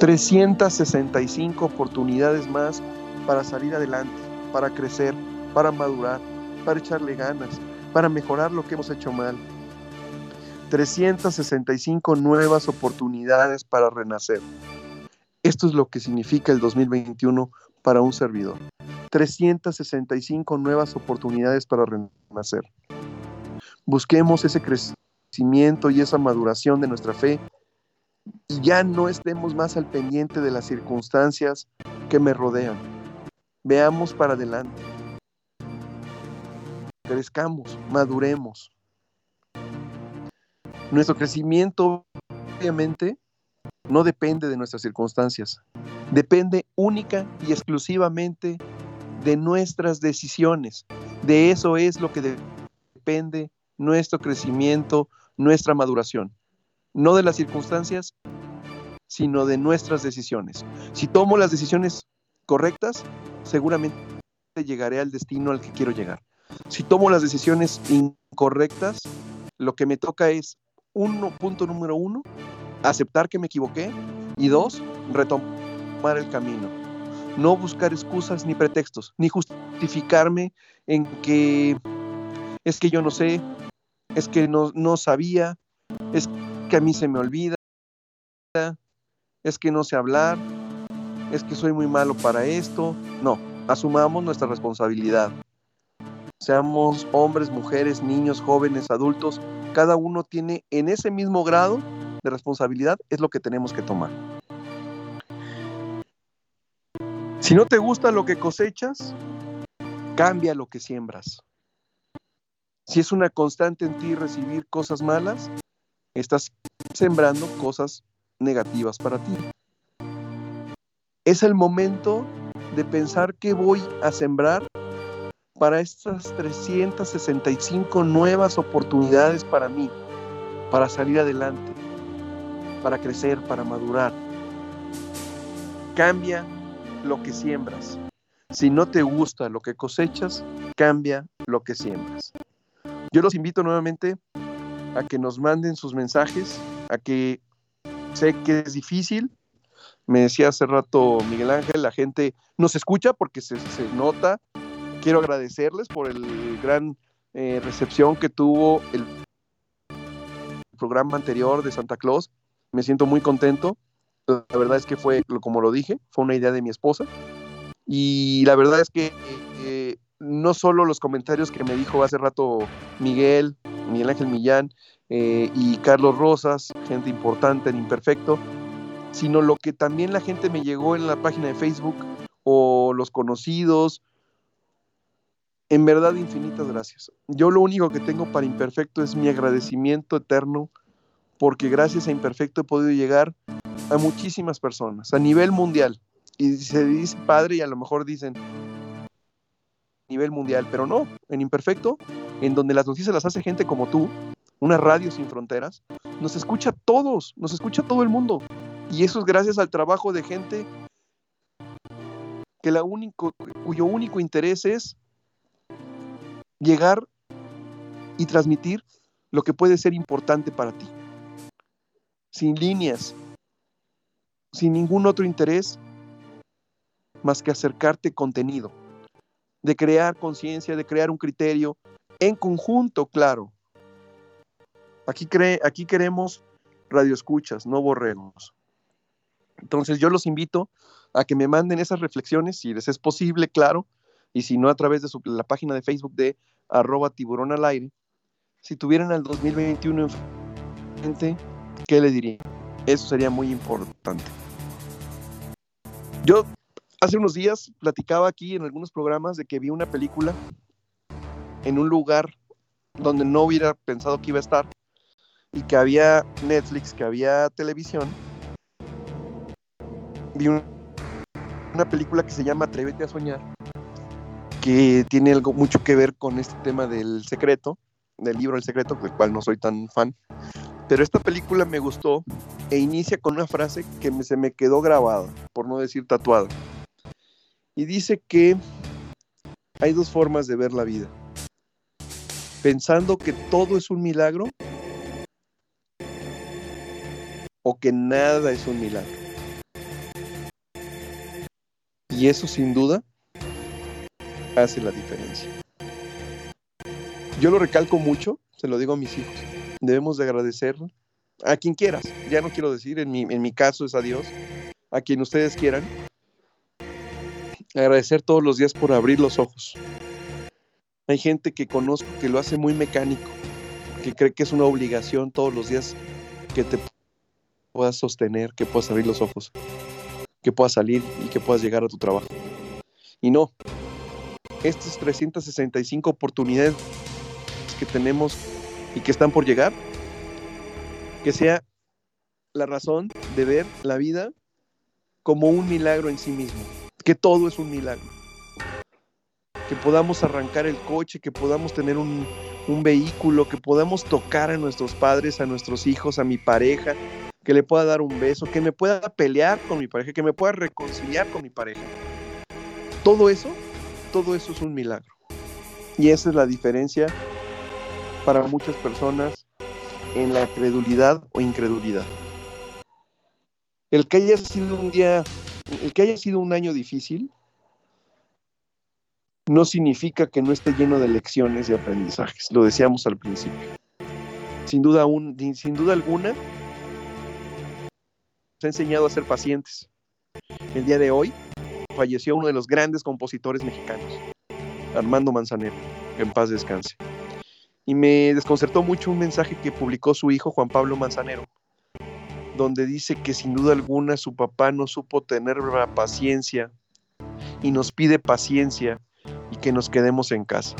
365 0.00 1.64
oportunidades 1.64 2.48
más 2.48 2.82
para 3.26 3.44
salir 3.44 3.74
adelante, 3.74 4.12
para 4.52 4.70
crecer, 4.70 5.14
para 5.54 5.72
madurar, 5.72 6.20
para 6.64 6.78
echarle 6.78 7.14
ganas, 7.14 7.60
para 7.92 8.08
mejorar 8.08 8.52
lo 8.52 8.66
que 8.66 8.74
hemos 8.74 8.90
hecho 8.90 9.12
mal. 9.12 9.36
365 10.70 12.16
nuevas 12.16 12.68
oportunidades 12.68 13.64
para 13.64 13.88
renacer. 13.88 14.40
Esto 15.42 15.68
es 15.68 15.74
lo 15.74 15.86
que 15.86 16.00
significa 16.00 16.50
el 16.50 16.58
2021 16.58 17.50
para 17.82 18.00
un 18.00 18.12
servidor. 18.12 18.58
365 19.10 20.58
nuevas 20.58 20.96
oportunidades 20.96 21.66
para 21.66 21.84
renacer. 21.84 22.62
Busquemos 23.84 24.44
ese 24.44 24.60
crecimiento 24.60 25.90
y 25.90 26.00
esa 26.00 26.18
maduración 26.18 26.80
de 26.80 26.88
nuestra 26.88 27.14
fe 27.14 27.38
y 28.48 28.60
ya 28.60 28.82
no 28.82 29.08
estemos 29.08 29.54
más 29.54 29.76
al 29.76 29.88
pendiente 29.88 30.40
de 30.40 30.50
las 30.50 30.64
circunstancias 30.66 31.68
que 32.10 32.18
me 32.18 32.34
rodean. 32.34 32.76
Veamos 33.62 34.14
para 34.14 34.32
adelante. 34.32 34.82
Crezcamos, 37.04 37.78
maduremos. 37.90 38.72
Nuestro 40.92 41.16
crecimiento, 41.16 42.06
obviamente, 42.58 43.18
no 43.88 44.04
depende 44.04 44.48
de 44.48 44.56
nuestras 44.56 44.82
circunstancias, 44.82 45.60
depende 46.12 46.64
única 46.76 47.26
y 47.46 47.52
exclusivamente 47.52 48.56
de 49.24 49.36
nuestras 49.36 50.00
decisiones. 50.00 50.86
De 51.22 51.50
eso 51.50 51.76
es 51.76 52.00
lo 52.00 52.12
que 52.12 52.20
de- 52.20 52.36
depende 52.94 53.50
nuestro 53.78 54.18
crecimiento, 54.18 55.08
nuestra 55.36 55.74
maduración. 55.74 56.32
No 56.94 57.14
de 57.14 57.24
las 57.24 57.36
circunstancias, 57.36 58.14
sino 59.08 59.44
de 59.44 59.58
nuestras 59.58 60.02
decisiones. 60.02 60.64
Si 60.92 61.06
tomo 61.06 61.36
las 61.36 61.50
decisiones 61.50 62.06
correctas, 62.46 63.02
seguramente 63.42 63.96
llegaré 64.64 65.00
al 65.00 65.10
destino 65.10 65.50
al 65.50 65.60
que 65.60 65.72
quiero 65.72 65.92
llegar. 65.92 66.22
Si 66.68 66.82
tomo 66.82 67.10
las 67.10 67.22
decisiones 67.22 67.80
incorrectas, 67.90 69.00
lo 69.58 69.74
que 69.74 69.86
me 69.86 69.96
toca 69.96 70.30
es, 70.30 70.56
uno, 70.96 71.30
punto 71.30 71.66
número 71.66 71.94
uno, 71.94 72.22
aceptar 72.82 73.28
que 73.28 73.38
me 73.38 73.46
equivoqué 73.46 73.92
y 74.38 74.48
dos, 74.48 74.82
retomar 75.12 76.16
el 76.16 76.28
camino. 76.30 76.68
No 77.36 77.54
buscar 77.54 77.92
excusas 77.92 78.46
ni 78.46 78.54
pretextos, 78.54 79.12
ni 79.18 79.28
justificarme 79.28 80.54
en 80.86 81.04
que 81.20 81.76
es 82.64 82.80
que 82.80 82.88
yo 82.88 83.02
no 83.02 83.10
sé, 83.10 83.42
es 84.14 84.26
que 84.26 84.48
no, 84.48 84.72
no 84.74 84.96
sabía, 84.96 85.56
es 86.14 86.30
que 86.70 86.76
a 86.76 86.80
mí 86.80 86.94
se 86.94 87.08
me 87.08 87.18
olvida, 87.18 87.56
es 89.44 89.58
que 89.58 89.70
no 89.70 89.84
sé 89.84 89.96
hablar, 89.96 90.38
es 91.30 91.44
que 91.44 91.54
soy 91.54 91.74
muy 91.74 91.86
malo 91.86 92.14
para 92.14 92.46
esto. 92.46 92.96
No, 93.22 93.38
asumamos 93.68 94.24
nuestra 94.24 94.48
responsabilidad. 94.48 95.30
Seamos 96.38 97.06
hombres, 97.12 97.50
mujeres, 97.50 98.02
niños, 98.02 98.40
jóvenes, 98.40 98.90
adultos, 98.90 99.40
cada 99.72 99.96
uno 99.96 100.22
tiene 100.22 100.64
en 100.70 100.88
ese 100.88 101.10
mismo 101.10 101.44
grado 101.44 101.80
de 102.22 102.30
responsabilidad, 102.30 102.98
es 103.08 103.20
lo 103.20 103.28
que 103.28 103.40
tenemos 103.40 103.72
que 103.72 103.82
tomar. 103.82 104.10
Si 107.40 107.54
no 107.54 107.64
te 107.64 107.78
gusta 107.78 108.10
lo 108.10 108.24
que 108.24 108.36
cosechas, 108.36 109.14
cambia 110.16 110.54
lo 110.54 110.66
que 110.66 110.80
siembras. 110.80 111.40
Si 112.86 113.00
es 113.00 113.12
una 113.12 113.30
constante 113.30 113.84
en 113.84 113.96
ti 113.98 114.14
recibir 114.14 114.66
cosas 114.68 115.02
malas, 115.02 115.50
estás 116.14 116.52
sembrando 116.94 117.46
cosas 117.58 118.04
negativas 118.38 118.98
para 118.98 119.18
ti. 119.18 119.36
Es 121.24 121.42
el 121.42 121.54
momento 121.54 122.24
de 122.74 122.84
pensar 122.84 123.34
qué 123.34 123.52
voy 123.54 123.82
a 124.02 124.12
sembrar 124.12 124.66
para 125.58 125.80
estas 125.80 126.34
365 126.36 128.04
nuevas 128.04 128.58
oportunidades 128.58 129.44
para 129.44 129.68
mí, 129.68 129.90
para 130.70 130.88
salir 130.88 131.18
adelante, 131.18 131.72
para 132.82 132.98
crecer, 132.98 133.40
para 133.42 133.64
madurar. 133.64 134.12
Cambia 135.94 136.44
lo 137.04 137.22
que 137.22 137.32
siembras. 137.32 137.98
Si 138.50 138.70
no 138.70 138.86
te 138.86 139.02
gusta 139.02 139.48
lo 139.48 139.60
que 139.60 139.74
cosechas, 139.74 140.44
cambia 140.76 141.24
lo 141.46 141.62
que 141.62 141.74
siembras. 141.74 142.32
Yo 143.12 143.22
los 143.22 143.34
invito 143.34 143.62
nuevamente 143.62 144.16
a 144.94 145.04
que 145.08 145.18
nos 145.18 145.38
manden 145.38 145.74
sus 145.74 145.94
mensajes, 145.94 146.60
a 146.90 146.98
que 146.98 147.40
sé 148.12 148.34
que 148.44 148.60
es 148.60 148.74
difícil. 148.74 149.30
Me 150.06 150.20
decía 150.20 150.48
hace 150.48 150.66
rato 150.66 151.18
Miguel 151.30 151.50
Ángel, 151.50 151.82
la 151.82 151.90
gente 151.90 152.34
nos 152.58 152.76
escucha 152.76 153.12
porque 153.14 153.40
se, 153.40 153.58
se 153.58 153.88
nota. 153.94 154.38
Quiero 155.06 155.20
agradecerles 155.20 155.86
por 155.86 156.10
el 156.10 156.58
gran 156.60 156.96
eh, 157.32 157.60
recepción 157.62 158.16
que 158.16 158.28
tuvo 158.28 158.82
el 158.92 159.04
programa 160.76 161.16
anterior 161.16 161.62
de 161.62 161.70
Santa 161.70 161.96
Claus. 161.96 162.28
Me 162.72 162.82
siento 162.82 163.06
muy 163.06 163.20
contento. 163.20 163.76
La 164.26 164.44
verdad 164.58 164.76
es 164.76 164.84
que 164.84 164.96
fue, 164.96 165.22
como 165.40 165.60
lo 165.60 165.70
dije, 165.70 166.00
fue 166.10 166.24
una 166.24 166.34
idea 166.34 166.50
de 166.50 166.60
mi 166.60 166.70
esposa. 166.70 167.04
Y 167.86 168.42
la 168.46 168.56
verdad 168.56 168.80
es 168.80 168.90
que 168.90 169.12
eh, 169.60 169.94
no 170.18 170.54
solo 170.54 170.84
los 170.84 170.98
comentarios 170.98 171.52
que 171.52 171.62
me 171.62 171.76
dijo 171.76 172.02
hace 172.02 172.18
rato 172.18 172.58
Miguel, 172.98 173.56
Miguel 173.92 174.10
Ángel 174.10 174.26
Millán 174.26 174.74
eh, 175.08 175.52
y 175.54 175.76
Carlos 175.76 176.18
Rosas, 176.18 176.72
gente 176.88 177.10
importante 177.10 177.70
en 177.70 177.76
Imperfecto, 177.76 178.40
sino 179.12 179.40
lo 179.40 179.54
que 179.54 179.72
también 179.72 180.12
la 180.12 180.20
gente 180.20 180.50
me 180.50 180.62
llegó 180.62 180.96
en 180.96 181.06
la 181.06 181.14
página 181.14 181.46
de 181.46 181.54
Facebook 181.54 181.94
o 182.42 182.92
los 182.92 183.12
conocidos. 183.12 184.02
En 185.68 185.84
verdad, 185.84 186.14
infinitas 186.14 186.68
gracias. 186.68 187.10
Yo 187.26 187.50
lo 187.50 187.60
único 187.60 187.90
que 187.90 187.98
tengo 187.98 188.26
para 188.26 188.46
Imperfecto 188.46 189.02
es 189.02 189.16
mi 189.16 189.28
agradecimiento 189.28 190.16
eterno, 190.16 190.70
porque 191.38 191.68
gracias 191.68 192.06
a 192.06 192.12
Imperfecto 192.12 192.60
he 192.60 192.64
podido 192.64 192.92
llegar 192.92 193.34
a 193.90 193.98
muchísimas 193.98 194.60
personas 194.60 195.12
a 195.12 195.18
nivel 195.18 195.50
mundial. 195.50 196.00
Y 196.38 196.56
se 196.58 196.84
dice 196.84 197.16
padre 197.26 197.56
y 197.56 197.60
a 197.62 197.66
lo 197.66 197.76
mejor 197.76 198.04
dicen 198.04 198.34
nivel 200.08 200.30
mundial, 200.30 200.68
pero 200.70 200.86
no, 200.86 201.08
en 201.28 201.40
Imperfecto, 201.40 201.98
en 202.40 202.54
donde 202.54 202.72
las 202.72 202.86
noticias 202.86 203.12
las 203.12 203.24
hace 203.24 203.42
gente 203.42 203.64
como 203.64 203.88
tú, 203.88 204.08
una 204.60 204.76
radio 204.76 205.10
sin 205.10 205.26
fronteras, 205.26 205.82
nos 206.20 206.36
escucha 206.36 206.70
todos, 206.84 207.34
nos 207.36 207.52
escucha 207.52 207.82
todo 207.82 208.04
el 208.04 208.08
mundo. 208.08 208.40
Y 208.92 209.02
eso 209.02 209.18
es 209.18 209.24
gracias 209.24 209.58
al 209.58 209.68
trabajo 209.68 210.12
de 210.12 210.22
gente 210.22 210.64
que 212.62 212.70
la 212.70 212.84
único, 212.84 213.32
cuyo 213.64 213.84
único 213.84 214.20
interés 214.20 214.64
es 214.64 214.96
llegar 216.60 217.06
y 218.18 218.26
transmitir 218.26 218.82
lo 219.30 219.42
que 219.42 219.54
puede 219.54 219.76
ser 219.78 219.94
importante 219.94 220.50
para 220.50 220.72
ti. 220.72 220.88
Sin 222.32 222.54
líneas, 222.54 223.14
sin 224.52 224.72
ningún 224.72 225.06
otro 225.06 225.24
interés 225.24 225.78
más 227.22 227.42
que 227.42 227.50
acercarte 227.50 228.12
contenido, 228.12 228.70
de 229.62 229.74
crear 229.74 230.16
conciencia, 230.16 230.76
de 230.76 230.86
crear 230.86 231.10
un 231.10 231.18
criterio 231.18 231.76
en 232.18 232.36
conjunto, 232.36 233.06
claro. 233.06 233.52
Aquí, 235.06 235.26
cree, 235.26 235.60
aquí 235.64 235.84
queremos 235.84 236.42
radioescuchas, 236.88 237.66
no 237.66 237.82
borregos. 237.82 238.54
Entonces 239.58 239.98
yo 239.98 240.10
los 240.10 240.26
invito 240.26 240.70
a 241.12 241.24
que 241.24 241.34
me 241.34 241.48
manden 241.48 241.78
esas 241.78 242.00
reflexiones, 242.00 242.58
si 242.58 242.74
les 242.74 242.88
es 242.88 242.98
posible, 242.98 243.48
claro, 243.48 243.86
y 244.36 244.42
si 244.42 244.58
no 244.58 244.68
a 244.68 244.74
través 244.74 245.00
de 245.00 245.08
la 245.24 245.44
página 245.44 245.74
de 245.74 245.80
Facebook 245.80 246.14
de 246.14 246.36
arroba 246.68 247.08
tiburón 247.08 247.52
al 247.52 247.64
aire. 247.64 247.90
Si 248.60 248.76
tuvieran 248.76 249.10
al 249.10 249.22
2021 249.22 250.08
enfrente, 250.96 251.38
¿qué 251.88 252.02
les 252.02 252.12
diría? 252.12 252.36
Eso 252.84 253.06
sería 253.08 253.30
muy 253.30 253.50
importante. 253.50 254.24
Yo 256.26 256.44
hace 257.00 257.16
unos 257.16 257.32
días 257.32 257.72
platicaba 257.78 258.28
aquí 258.28 258.56
en 258.56 258.64
algunos 258.64 258.90
programas 258.90 259.38
de 259.38 259.46
que 259.46 259.58
vi 259.58 259.70
una 259.70 259.90
película 259.90 260.34
en 261.64 261.78
un 261.78 261.88
lugar 261.88 262.28
donde 262.92 263.24
no 263.24 263.40
hubiera 263.40 263.72
pensado 263.72 264.20
que 264.20 264.32
iba 264.32 264.38
a 264.38 264.40
estar 264.40 264.68
y 265.54 265.62
que 265.62 265.76
había 265.76 266.26
Netflix, 266.46 266.92
que 266.92 267.04
había 267.04 267.48
televisión. 267.48 268.06
Vi 270.34 270.48
un, 270.48 270.62
una 271.72 271.88
película 271.88 272.22
que 272.22 272.32
se 272.32 272.44
llama 272.44 272.66
Atrévete 272.66 273.04
a 273.04 273.08
soñar, 273.08 273.55
que 274.66 275.06
tiene 275.08 275.30
algo 275.30 275.52
mucho 275.52 275.84
que 275.84 275.94
ver 275.94 276.16
con 276.16 276.40
este 276.40 276.56
tema 276.64 276.88
del 276.88 277.24
secreto, 277.24 277.78
del 278.18 278.36
libro 278.36 278.56
El 278.56 278.64
secreto, 278.64 278.96
del 278.96 279.12
cual 279.12 279.32
no 279.32 279.40
soy 279.40 279.58
tan 279.58 279.86
fan. 279.86 280.16
Pero 280.88 281.04
esta 281.04 281.20
película 281.20 281.64
me 281.64 281.78
gustó 281.78 282.24
e 282.72 282.78
inicia 282.78 283.16
con 283.16 283.34
una 283.34 283.46
frase 283.46 283.84
que 284.00 284.10
se 284.24 284.36
me 284.36 284.50
quedó 284.50 284.80
grabada, 284.80 285.32
por 285.52 285.68
no 285.68 285.78
decir 285.78 286.08
tatuada. 286.08 286.48
Y 287.76 287.84
dice 287.84 288.20
que 288.26 288.56
hay 289.78 289.92
dos 289.92 290.10
formas 290.10 290.48
de 290.48 290.56
ver 290.56 290.72
la 290.72 290.82
vida. 290.82 291.08
Pensando 292.60 293.18
que 293.18 293.32
todo 293.32 293.76
es 293.76 293.88
un 293.88 294.02
milagro 294.02 294.48
o 297.62 297.78
que 297.78 297.92
nada 297.92 298.50
es 298.50 298.66
un 298.66 298.80
milagro. 298.80 299.12
Y 302.08 302.26
eso 302.26 302.48
sin 302.48 302.74
duda 302.74 303.04
hace 304.56 304.80
la 304.80 304.90
diferencia. 304.90 305.48
Yo 307.40 307.50
lo 307.50 307.58
recalco 307.58 307.98
mucho, 307.98 308.40
se 308.56 308.66
lo 308.66 308.78
digo 308.78 308.94
a 308.94 308.96
mis 308.96 309.16
hijos. 309.18 309.34
Debemos 309.80 310.16
de 310.16 310.24
agradecer 310.24 310.76
a 311.44 311.56
quien 311.56 311.74
quieras. 311.74 312.04
Ya 312.30 312.40
no 312.40 312.50
quiero 312.50 312.72
decir, 312.72 312.98
en 312.98 313.10
mi, 313.10 313.22
en 313.22 313.42
mi 313.42 313.52
caso 313.52 313.84
es 313.84 313.94
a 313.94 314.00
Dios, 314.00 314.26
a 314.90 315.00
quien 315.00 315.20
ustedes 315.20 315.54
quieran. 315.54 315.84
Agradecer 317.74 318.22
todos 318.22 318.42
los 318.42 318.56
días 318.56 318.72
por 318.72 318.92
abrir 318.92 319.20
los 319.20 319.38
ojos. 319.38 319.74
Hay 321.08 321.18
gente 321.18 321.52
que 321.52 321.66
conozco 321.66 322.08
que 322.20 322.28
lo 322.28 322.38
hace 322.38 322.56
muy 322.56 322.72
mecánico, 322.72 323.30
que 324.02 324.14
cree 324.14 324.32
que 324.32 324.42
es 324.42 324.52
una 324.52 324.64
obligación 324.64 325.30
todos 325.30 325.54
los 325.54 325.68
días 325.68 325.94
que 326.54 326.64
te 326.64 326.78
puedas 327.72 327.96
sostener, 327.96 328.54
que 328.54 328.64
puedas 328.64 328.90
abrir 328.90 329.06
los 329.06 329.20
ojos, 329.20 329.52
que 330.42 330.52
puedas 330.52 330.72
salir 330.72 331.02
y 331.22 331.28
que 331.28 331.38
puedas 331.38 331.62
llegar 331.62 331.84
a 331.84 331.88
tu 331.88 331.98
trabajo. 331.98 332.26
Y 333.20 333.30
no, 333.30 333.52
estas 334.62 334.98
365 334.98 336.10
oportunidades 336.10 336.74
que 337.78 337.86
tenemos 337.86 338.36
y 338.94 339.00
que 339.00 339.10
están 339.10 339.30
por 339.30 339.44
llegar, 339.44 339.72
que 341.22 341.32
sea 341.32 341.62
la 342.52 342.66
razón 342.66 343.08
de 343.36 343.44
ver 343.44 343.66
la 343.82 343.96
vida 343.96 344.30
como 345.22 345.48
un 345.48 345.68
milagro 345.68 346.08
en 346.08 346.18
sí 346.18 346.30
mismo, 346.30 346.60
que 347.04 347.14
todo 347.14 347.48
es 347.48 347.58
un 347.58 347.70
milagro. 347.70 348.04
Que 349.68 349.74
podamos 349.74 350.22
arrancar 350.22 350.66
el 350.66 350.76
coche, 350.76 351.18
que 351.18 351.32
podamos 351.32 351.74
tener 351.74 351.98
un, 351.98 352.26
un 352.68 352.82
vehículo, 352.82 353.48
que 353.48 353.56
podamos 353.56 354.04
tocar 354.04 354.50
a 354.50 354.56
nuestros 354.56 354.94
padres, 354.94 355.40
a 355.40 355.46
nuestros 355.46 355.86
hijos, 355.86 356.18
a 356.18 356.24
mi 356.24 356.38
pareja, 356.38 356.94
que 357.44 357.54
le 357.54 357.62
pueda 357.62 357.84
dar 357.84 358.00
un 358.00 358.20
beso, 358.20 358.46
que 358.46 358.60
me 358.60 358.72
pueda 358.72 359.00
pelear 359.00 359.58
con 359.68 359.78
mi 359.78 359.88
pareja, 359.88 360.12
que 360.12 360.22
me 360.22 360.32
pueda 360.32 360.52
reconciliar 360.52 361.28
con 361.28 361.42
mi 361.42 361.50
pareja. 361.50 361.80
Todo 363.04 363.30
eso, 363.30 363.48
todo 364.22 364.34
eso 364.34 364.52
es 364.52 364.62
un 364.62 364.72
milagro. 364.72 365.12
Y 365.98 366.08
esa 366.08 366.30
es 366.30 366.34
la 366.34 366.46
diferencia 366.46 367.06
para 368.24 368.44
muchas 368.44 368.74
personas 368.76 369.46
en 370.14 370.32
la 370.32 370.46
credulidad 370.46 371.22
o 371.34 371.42
incredulidad. 371.42 372.06
El 373.90 374.08
que 374.08 374.16
haya 374.16 374.38
sido 374.38 374.80
un 374.80 374.90
día, 374.90 375.22
el 375.82 375.92
que 375.92 376.00
haya 376.00 376.16
sido 376.16 376.38
un 376.38 376.54
año 376.54 376.72
difícil, 376.72 377.30
no 379.50 379.66
significa 379.66 380.26
que 380.26 380.40
no 380.40 380.50
esté 380.50 380.72
lleno 380.72 380.98
de 380.98 381.08
lecciones 381.08 381.68
y 381.68 381.74
aprendizajes. 381.74 382.50
Lo 382.50 382.64
decíamos 382.64 383.06
al 383.06 383.18
principio. 383.18 383.68
Sin 384.64 384.80
duda, 384.80 385.02
alguna, 385.02 386.32
nos 386.32 388.64
ha 388.64 388.66
enseñado 388.66 389.04
a 389.04 389.10
ser 389.10 389.24
pacientes. 389.24 389.90
El 390.74 390.86
día 390.86 390.98
de 390.98 391.10
hoy 391.10 391.34
falleció 391.96 392.36
uno 392.36 392.46
de 392.46 392.52
los 392.52 392.66
grandes 392.66 393.02
compositores 393.02 393.64
mexicanos, 393.64 394.06
Armando 394.94 395.32
Manzanero, 395.32 395.74
en 396.18 396.30
paz 396.30 396.50
descanse. 396.50 396.94
Y 397.84 397.94
me 397.94 398.34
desconcertó 398.34 398.82
mucho 398.82 399.10
un 399.10 399.18
mensaje 399.18 399.56
que 399.62 399.72
publicó 399.72 400.14
su 400.14 400.30
hijo 400.30 400.50
Juan 400.50 400.68
Pablo 400.68 400.96
Manzanero, 400.96 401.46
donde 402.56 402.86
dice 402.86 403.16
que 403.16 403.34
sin 403.34 403.54
duda 403.54 403.72
alguna 403.72 404.16
su 404.16 404.34
papá 404.34 404.70
no 404.72 404.86
supo 404.86 405.22
tener 405.22 405.56
la 405.58 405.92
paciencia 405.94 406.70
y 407.62 407.70
nos 407.70 407.92
pide 407.92 408.18
paciencia 408.18 409.00
y 409.50 409.56
que 409.56 409.72
nos 409.72 409.88
quedemos 409.88 410.32
en 410.32 410.44
casa. 410.44 410.76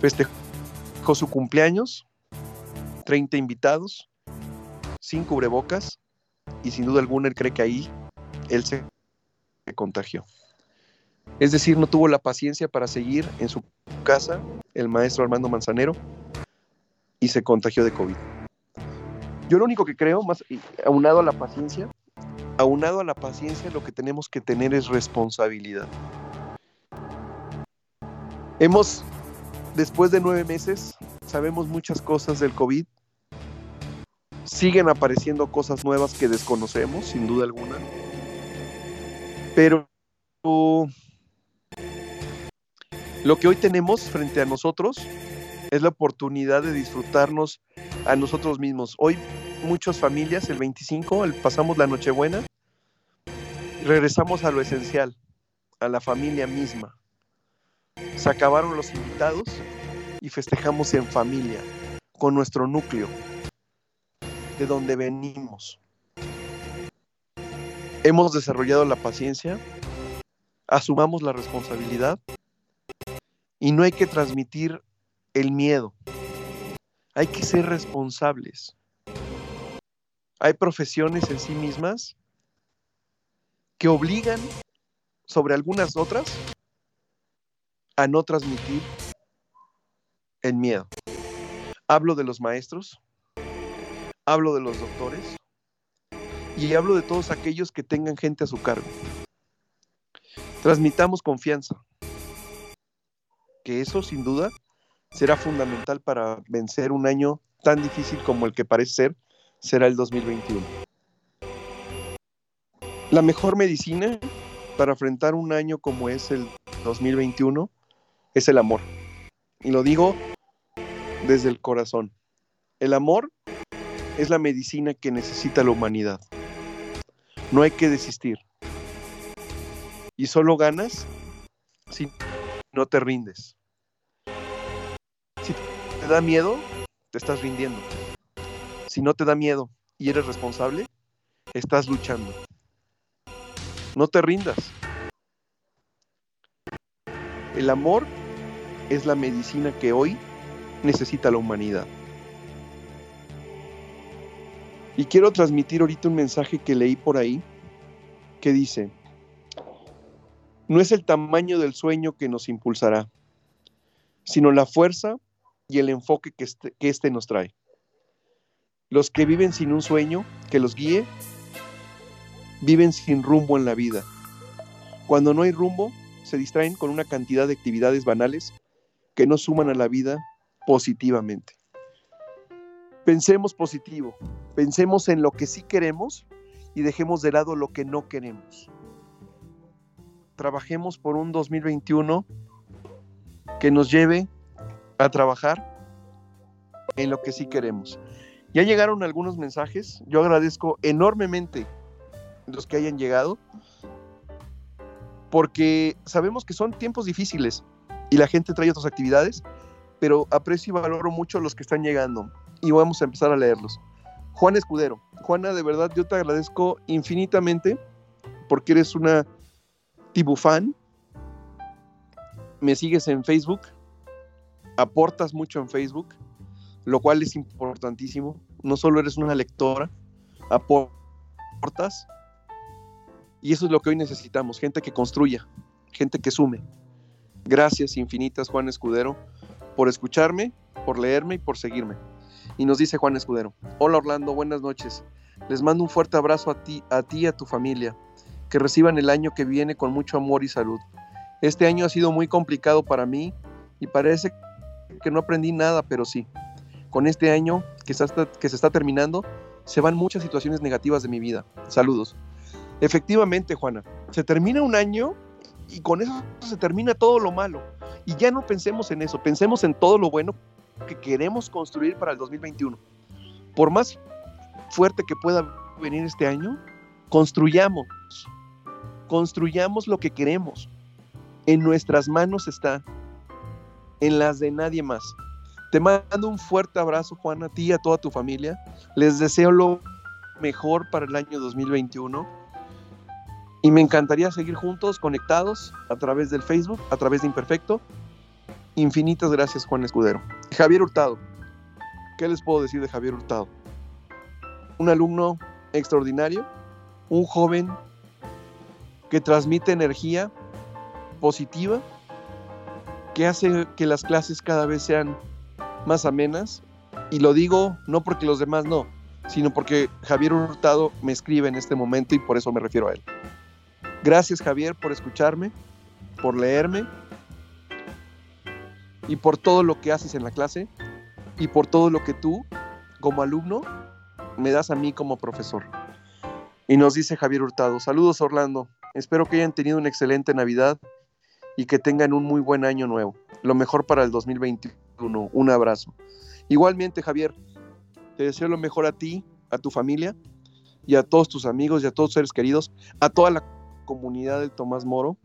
Festejó 0.00 1.14
su 1.14 1.28
cumpleaños, 1.28 2.06
30 3.04 3.36
invitados, 3.36 4.08
sin 5.00 5.24
cubrebocas 5.24 5.98
y 6.62 6.70
sin 6.70 6.84
duda 6.84 7.00
alguna 7.00 7.28
él 7.28 7.34
cree 7.34 7.52
que 7.52 7.62
ahí 7.62 7.90
él 8.48 8.64
se 8.64 8.84
contagió. 9.74 10.24
Es 11.40 11.52
decir, 11.52 11.76
no 11.78 11.86
tuvo 11.86 12.08
la 12.08 12.18
paciencia 12.18 12.68
para 12.68 12.86
seguir 12.86 13.28
en 13.38 13.48
su 13.48 13.62
casa 14.02 14.40
el 14.74 14.88
maestro 14.88 15.24
Armando 15.24 15.48
Manzanero 15.48 15.92
y 17.20 17.28
se 17.28 17.42
contagió 17.42 17.84
de 17.84 17.92
COVID. 17.92 18.16
Yo 19.48 19.58
lo 19.58 19.64
único 19.64 19.84
que 19.84 19.96
creo, 19.96 20.22
más 20.22 20.44
aunado 20.84 21.20
a 21.20 21.22
la 21.22 21.32
paciencia, 21.32 21.88
aunado 22.58 23.00
a 23.00 23.04
la 23.04 23.14
paciencia, 23.14 23.70
lo 23.70 23.82
que 23.82 23.92
tenemos 23.92 24.28
que 24.28 24.40
tener 24.40 24.74
es 24.74 24.88
responsabilidad. 24.88 25.86
Hemos, 28.58 29.04
después 29.76 30.10
de 30.10 30.20
nueve 30.20 30.44
meses, 30.44 30.96
sabemos 31.24 31.68
muchas 31.68 32.02
cosas 32.02 32.40
del 32.40 32.52
COVID. 32.52 32.84
Siguen 34.44 34.88
apareciendo 34.88 35.46
cosas 35.46 35.84
nuevas 35.84 36.14
que 36.14 36.26
desconocemos, 36.26 37.06
sin 37.06 37.28
duda 37.28 37.44
alguna. 37.44 37.76
Pero 39.58 39.90
lo 43.24 43.36
que 43.40 43.48
hoy 43.48 43.56
tenemos 43.56 44.02
frente 44.02 44.40
a 44.40 44.44
nosotros 44.44 44.98
es 45.72 45.82
la 45.82 45.88
oportunidad 45.88 46.62
de 46.62 46.72
disfrutarnos 46.72 47.60
a 48.06 48.14
nosotros 48.14 48.60
mismos. 48.60 48.94
Hoy 48.98 49.18
muchas 49.64 49.98
familias, 49.98 50.48
el 50.48 50.58
25, 50.58 51.24
el, 51.24 51.34
pasamos 51.34 51.76
la 51.76 51.88
Nochebuena, 51.88 52.46
regresamos 53.84 54.44
a 54.44 54.52
lo 54.52 54.60
esencial, 54.60 55.16
a 55.80 55.88
la 55.88 56.00
familia 56.00 56.46
misma. 56.46 56.96
Se 58.14 58.30
acabaron 58.30 58.76
los 58.76 58.94
invitados 58.94 59.48
y 60.20 60.28
festejamos 60.28 60.94
en 60.94 61.04
familia, 61.04 61.58
con 62.12 62.32
nuestro 62.32 62.68
núcleo, 62.68 63.08
de 64.56 64.66
donde 64.66 64.94
venimos. 64.94 65.80
Hemos 68.04 68.32
desarrollado 68.32 68.84
la 68.84 68.94
paciencia, 68.94 69.58
asumamos 70.68 71.20
la 71.20 71.32
responsabilidad 71.32 72.20
y 73.58 73.72
no 73.72 73.82
hay 73.82 73.90
que 73.90 74.06
transmitir 74.06 74.80
el 75.34 75.50
miedo. 75.50 75.92
Hay 77.14 77.26
que 77.26 77.42
ser 77.42 77.66
responsables. 77.66 78.76
Hay 80.38 80.52
profesiones 80.52 81.28
en 81.28 81.40
sí 81.40 81.52
mismas 81.52 82.16
que 83.78 83.88
obligan 83.88 84.40
sobre 85.26 85.54
algunas 85.54 85.96
otras 85.96 86.32
a 87.96 88.06
no 88.06 88.22
transmitir 88.22 88.80
el 90.42 90.54
miedo. 90.54 90.86
Hablo 91.88 92.14
de 92.14 92.22
los 92.22 92.40
maestros, 92.40 93.00
hablo 94.24 94.54
de 94.54 94.60
los 94.60 94.78
doctores 94.78 95.38
y 96.66 96.74
hablo 96.74 96.96
de 96.96 97.02
todos 97.02 97.30
aquellos 97.30 97.70
que 97.70 97.82
tengan 97.82 98.16
gente 98.16 98.44
a 98.44 98.46
su 98.46 98.60
cargo. 98.60 98.86
Transmitamos 100.62 101.22
confianza, 101.22 101.76
que 103.64 103.80
eso 103.80 104.02
sin 104.02 104.24
duda 104.24 104.50
será 105.12 105.36
fundamental 105.36 106.00
para 106.00 106.42
vencer 106.48 106.90
un 106.90 107.06
año 107.06 107.40
tan 107.62 107.82
difícil 107.82 108.18
como 108.24 108.46
el 108.46 108.52
que 108.52 108.64
parece 108.64 108.92
ser 108.92 109.16
será 109.60 109.86
el 109.86 109.96
2021. 109.96 110.60
La 113.10 113.22
mejor 113.22 113.56
medicina 113.56 114.18
para 114.76 114.92
enfrentar 114.92 115.34
un 115.34 115.52
año 115.52 115.78
como 115.78 116.08
es 116.08 116.30
el 116.30 116.48
2021 116.84 117.70
es 118.34 118.48
el 118.48 118.58
amor. 118.58 118.80
Y 119.60 119.70
lo 119.70 119.82
digo 119.82 120.14
desde 121.26 121.48
el 121.48 121.60
corazón. 121.60 122.12
El 122.80 122.94
amor 122.94 123.30
es 124.18 124.28
la 124.30 124.38
medicina 124.38 124.94
que 124.94 125.10
necesita 125.10 125.64
la 125.64 125.70
humanidad. 125.70 126.20
No 127.50 127.62
hay 127.62 127.70
que 127.70 127.88
desistir. 127.88 128.38
Y 130.16 130.26
solo 130.26 130.58
ganas 130.58 131.06
si 131.90 132.12
no 132.72 132.84
te 132.84 133.00
rindes. 133.00 133.56
Si 135.42 135.54
te 136.00 136.06
da 136.06 136.20
miedo, 136.20 136.58
te 137.10 137.16
estás 137.16 137.40
rindiendo. 137.40 137.80
Si 138.86 139.00
no 139.00 139.14
te 139.14 139.24
da 139.24 139.34
miedo 139.34 139.70
y 139.96 140.10
eres 140.10 140.26
responsable, 140.26 140.86
estás 141.54 141.88
luchando. 141.88 142.34
No 143.94 144.08
te 144.08 144.20
rindas. 144.20 144.58
El 147.56 147.70
amor 147.70 148.06
es 148.90 149.06
la 149.06 149.14
medicina 149.14 149.72
que 149.78 149.92
hoy 149.92 150.18
necesita 150.82 151.30
la 151.30 151.38
humanidad. 151.38 151.86
Y 154.98 155.04
quiero 155.04 155.30
transmitir 155.32 155.80
ahorita 155.80 156.08
un 156.08 156.16
mensaje 156.16 156.58
que 156.58 156.74
leí 156.74 156.96
por 156.96 157.18
ahí 157.18 157.40
que 158.40 158.52
dice, 158.52 158.90
no 160.66 160.80
es 160.80 160.90
el 160.90 161.04
tamaño 161.04 161.60
del 161.60 161.72
sueño 161.72 162.16
que 162.16 162.28
nos 162.28 162.48
impulsará, 162.48 163.08
sino 164.24 164.50
la 164.50 164.66
fuerza 164.66 165.14
y 165.68 165.78
el 165.78 165.88
enfoque 165.88 166.32
que 166.32 166.42
este, 166.42 166.74
que 166.80 166.88
este 166.88 167.12
nos 167.12 167.28
trae. 167.28 167.54
Los 168.90 169.12
que 169.12 169.24
viven 169.24 169.52
sin 169.52 169.72
un 169.72 169.82
sueño 169.82 170.24
que 170.50 170.58
los 170.58 170.74
guíe, 170.74 171.04
viven 172.62 172.92
sin 172.92 173.22
rumbo 173.22 173.56
en 173.56 173.66
la 173.66 173.76
vida. 173.76 174.02
Cuando 175.06 175.32
no 175.32 175.42
hay 175.42 175.52
rumbo, 175.52 175.92
se 176.24 176.38
distraen 176.38 176.74
con 176.74 176.90
una 176.90 177.04
cantidad 177.04 177.46
de 177.46 177.52
actividades 177.52 178.04
banales 178.04 178.52
que 179.14 179.28
no 179.28 179.38
suman 179.38 179.68
a 179.68 179.74
la 179.74 179.86
vida 179.86 180.18
positivamente. 180.66 181.57
Pensemos 183.08 183.54
positivo, 183.54 184.14
pensemos 184.54 185.08
en 185.08 185.22
lo 185.22 185.30
que 185.30 185.46
sí 185.46 185.62
queremos 185.62 186.26
y 186.74 186.82
dejemos 186.82 187.22
de 187.22 187.32
lado 187.32 187.56
lo 187.56 187.68
que 187.72 187.86
no 187.86 188.06
queremos. 188.06 188.68
Trabajemos 190.36 190.98
por 190.98 191.16
un 191.16 191.32
2021 191.32 192.26
que 193.60 193.70
nos 193.70 193.90
lleve 193.90 194.28
a 194.98 195.08
trabajar 195.08 195.74
en 196.96 197.08
lo 197.08 197.22
que 197.22 197.32
sí 197.32 197.46
queremos. 197.46 197.98
Ya 198.52 198.62
llegaron 198.62 199.02
algunos 199.02 199.38
mensajes, 199.38 200.02
yo 200.06 200.20
agradezco 200.20 200.78
enormemente 200.82 201.66
los 202.46 202.66
que 202.66 202.76
hayan 202.76 202.98
llegado, 202.98 203.38
porque 205.30 205.96
sabemos 206.04 206.44
que 206.44 206.52
son 206.52 206.72
tiempos 206.72 207.06
difíciles 207.06 207.64
y 208.10 208.18
la 208.18 208.26
gente 208.26 208.52
trae 208.52 208.70
otras 208.70 208.84
actividades, 208.84 209.42
pero 209.98 210.28
aprecio 210.30 210.76
y 210.76 210.78
valoro 210.78 211.10
mucho 211.10 211.40
los 211.40 211.54
que 211.54 211.62
están 211.62 211.82
llegando 211.82 212.30
y 212.60 212.70
vamos 212.70 213.00
a 213.00 213.04
empezar 213.04 213.32
a 213.32 213.36
leerlos. 213.36 213.80
Juan 214.32 214.56
Escudero, 214.56 215.00
Juana, 215.22 215.52
de 215.52 215.62
verdad 215.62 215.90
yo 215.94 216.04
te 216.04 216.14
agradezco 216.14 216.78
infinitamente 216.86 217.78
porque 218.48 218.72
eres 218.72 218.94
una 218.94 219.26
tibufan, 220.12 220.74
me 222.60 222.74
sigues 222.74 223.08
en 223.08 223.24
Facebook, 223.24 223.60
aportas 224.76 225.34
mucho 225.34 225.60
en 225.60 225.68
Facebook, 225.68 226.08
lo 226.84 227.00
cual 227.00 227.22
es 227.22 227.36
importantísimo. 227.36 228.40
No 228.62 228.76
solo 228.76 229.00
eres 229.00 229.16
una 229.16 229.34
lectora, 229.34 229.90
aportas, 230.50 232.06
y 233.40 233.52
eso 233.52 233.66
es 233.66 233.72
lo 233.72 233.80
que 233.80 233.90
hoy 233.90 233.96
necesitamos, 233.96 234.58
gente 234.58 234.80
que 234.82 234.92
construya, 234.92 235.46
gente 235.92 236.18
que 236.18 236.30
sume. 236.30 236.62
Gracias 237.44 237.96
infinitas, 237.96 238.48
Juan 238.48 238.68
Escudero, 238.68 239.16
por 239.76 239.88
escucharme, 239.88 240.52
por 240.84 240.98
leerme 240.98 241.36
y 241.36 241.38
por 241.38 241.56
seguirme. 241.56 241.96
Y 242.58 242.66
nos 242.66 242.78
dice 242.78 242.96
Juan 242.96 243.16
Escudero, 243.16 243.54
hola 243.78 243.98
Orlando, 243.98 244.34
buenas 244.34 244.60
noches. 244.60 245.04
Les 245.48 245.62
mando 245.62 245.84
un 245.84 245.88
fuerte 245.88 246.16
abrazo 246.16 246.50
a 246.50 246.64
ti, 246.64 246.82
a 246.90 247.04
ti 247.04 247.20
y 247.20 247.26
a 247.26 247.36
tu 247.36 247.46
familia. 247.46 247.96
Que 248.50 248.58
reciban 248.58 248.98
el 248.98 249.10
año 249.10 249.30
que 249.32 249.44
viene 249.44 249.76
con 249.76 249.92
mucho 249.92 250.16
amor 250.16 250.42
y 250.42 250.48
salud. 250.48 250.80
Este 251.40 251.68
año 251.68 251.86
ha 251.86 251.88
sido 251.88 252.10
muy 252.10 252.26
complicado 252.26 252.82
para 252.82 253.06
mí 253.06 253.32
y 253.78 253.86
parece 253.86 254.32
que 255.04 255.10
no 255.12 255.20
aprendí 255.20 255.52
nada, 255.52 255.84
pero 255.84 256.04
sí. 256.04 256.26
Con 256.90 257.06
este 257.06 257.30
año 257.30 257.62
que, 257.86 257.94
que 258.40 258.48
se 258.48 258.56
está 258.56 258.70
terminando, 258.70 259.24
se 259.64 259.80
van 259.80 259.94
muchas 259.94 260.24
situaciones 260.24 260.60
negativas 260.60 261.04
de 261.04 261.08
mi 261.08 261.20
vida. 261.20 261.46
Saludos. 261.68 262.16
Efectivamente, 262.80 263.54
Juana, 263.54 263.84
se 264.10 264.24
termina 264.24 264.62
un 264.62 264.74
año 264.74 265.14
y 265.68 265.80
con 265.80 266.02
eso 266.02 266.24
se 266.40 266.56
termina 266.56 266.94
todo 266.94 267.20
lo 267.20 267.30
malo. 267.30 267.62
Y 268.04 268.16
ya 268.16 268.32
no 268.32 268.44
pensemos 268.44 268.90
en 268.90 269.02
eso, 269.02 269.22
pensemos 269.22 269.62
en 269.62 269.74
todo 269.74 269.96
lo 269.96 270.10
bueno 270.10 270.34
que 270.86 270.98
queremos 270.98 271.50
construir 271.50 271.96
para 271.96 272.12
el 272.12 272.18
2021. 272.18 272.78
Por 273.54 273.70
más 273.70 273.98
fuerte 274.70 275.02
que 275.06 275.14
pueda 275.22 275.46
venir 275.80 276.04
este 276.04 276.26
año, 276.26 276.58
construyamos, 277.08 277.86
construyamos 279.08 279.88
lo 279.88 279.98
que 279.98 280.10
queremos. 280.10 280.68
En 281.46 281.60
nuestras 281.60 282.08
manos 282.08 282.46
está, 282.46 282.82
en 284.00 284.18
las 284.18 284.38
de 284.38 284.50
nadie 284.50 284.82
más. 284.82 285.02
Te 285.70 285.80
mando 285.80 286.28
un 286.28 286.38
fuerte 286.38 286.78
abrazo, 286.78 287.14
Juan, 287.16 287.42
a 287.42 287.48
ti 287.48 287.66
y 287.66 287.72
a 287.72 287.78
toda 287.78 287.98
tu 287.98 288.10
familia. 288.10 288.58
Les 288.96 289.18
deseo 289.18 289.50
lo 289.50 289.80
mejor 290.40 290.88
para 290.90 291.06
el 291.06 291.14
año 291.14 291.40
2021. 291.40 292.26
Y 293.62 293.70
me 293.70 293.80
encantaría 293.80 294.30
seguir 294.30 294.54
juntos, 294.54 294.98
conectados 294.98 295.74
a 295.88 295.96
través 295.96 296.30
del 296.30 296.42
Facebook, 296.42 296.80
a 296.90 296.96
través 296.96 297.22
de 297.22 297.26
Imperfecto. 297.26 297.80
Infinitas 298.78 299.32
gracias, 299.32 299.66
Juan 299.66 299.82
Escudero. 299.82 300.22
Javier 300.56 300.82
Hurtado. 300.82 301.18
¿Qué 302.16 302.28
les 302.28 302.40
puedo 302.40 302.62
decir 302.62 302.80
de 302.80 302.88
Javier 302.88 303.12
Hurtado? 303.12 303.48
Un 304.78 304.88
alumno 304.88 305.36
extraordinario, 305.72 306.46
un 307.08 307.24
joven 307.24 307.68
que 309.10 309.20
transmite 309.20 309.72
energía 309.72 310.30
positiva, 311.20 311.80
que 313.16 313.26
hace 313.26 313.66
que 313.74 313.84
las 313.84 314.04
clases 314.04 314.40
cada 314.40 314.64
vez 314.64 314.82
sean 314.82 315.16
más 315.84 316.04
amenas. 316.04 316.62
Y 317.10 317.18
lo 317.18 317.34
digo 317.34 317.76
no 317.88 318.04
porque 318.04 318.26
los 318.26 318.38
demás 318.38 318.64
no, 318.64 318.86
sino 319.26 319.52
porque 319.52 319.90
Javier 320.02 320.32
Hurtado 320.32 320.92
me 321.02 321.10
escribe 321.10 321.48
en 321.48 321.56
este 321.56 321.74
momento 321.74 322.14
y 322.14 322.20
por 322.20 322.36
eso 322.36 322.52
me 322.52 322.60
refiero 322.60 322.86
a 322.86 322.92
él. 322.92 323.02
Gracias 324.04 324.40
Javier 324.40 324.76
por 324.76 324.92
escucharme, 324.92 325.50
por 326.22 326.36
leerme 326.36 326.86
y 329.08 329.16
por 329.16 329.38
todo 329.38 329.62
lo 329.62 329.80
que 329.80 329.90
haces 329.90 330.14
en 330.14 330.22
la 330.22 330.30
clase 330.30 330.68
y 331.38 331.48
por 331.48 331.66
todo 331.66 331.90
lo 331.90 332.04
que 332.04 332.14
tú, 332.14 332.44
como 333.00 333.22
alumno, 333.22 333.62
me 334.36 334.52
das 334.52 334.70
a 334.70 334.76
mí 334.76 334.92
como 334.92 335.16
profesor. 335.16 335.64
Y 336.68 336.76
nos 336.76 336.94
dice 336.94 337.16
Javier 337.16 337.42
Hurtado, 337.42 337.80
saludos 337.80 338.20
Orlando, 338.20 338.68
espero 338.94 339.24
que 339.24 339.36
hayan 339.36 339.52
tenido 339.52 339.78
una 339.78 339.88
excelente 339.88 340.34
Navidad 340.34 340.78
y 341.56 341.64
que 341.64 341.78
tengan 341.78 342.12
un 342.12 342.24
muy 342.24 342.40
buen 342.40 342.64
año 342.64 342.86
nuevo. 342.86 343.16
Lo 343.42 343.54
mejor 343.54 343.86
para 343.86 344.04
el 344.04 344.10
2021. 344.10 345.30
Un 345.32 345.50
abrazo. 345.50 345.94
Igualmente, 346.48 347.02
Javier, 347.02 347.34
te 348.16 348.24
deseo 348.24 348.48
lo 348.48 348.58
mejor 348.58 348.86
a 348.86 348.92
ti, 348.92 349.24
a 349.50 349.58
tu 349.58 349.70
familia 349.70 350.14
y 350.86 350.96
a 350.96 351.02
todos 351.02 351.28
tus 351.28 351.46
amigos 351.46 351.82
y 351.82 351.86
a 351.86 351.90
todos 351.90 352.10
tus 352.10 352.14
seres 352.14 352.32
queridos, 352.32 352.72
a 353.00 353.08
toda 353.08 353.30
la 353.30 353.44
comunidad 353.86 354.40
del 354.40 354.50
Tomás 354.50 354.84
Moro, 354.84 355.16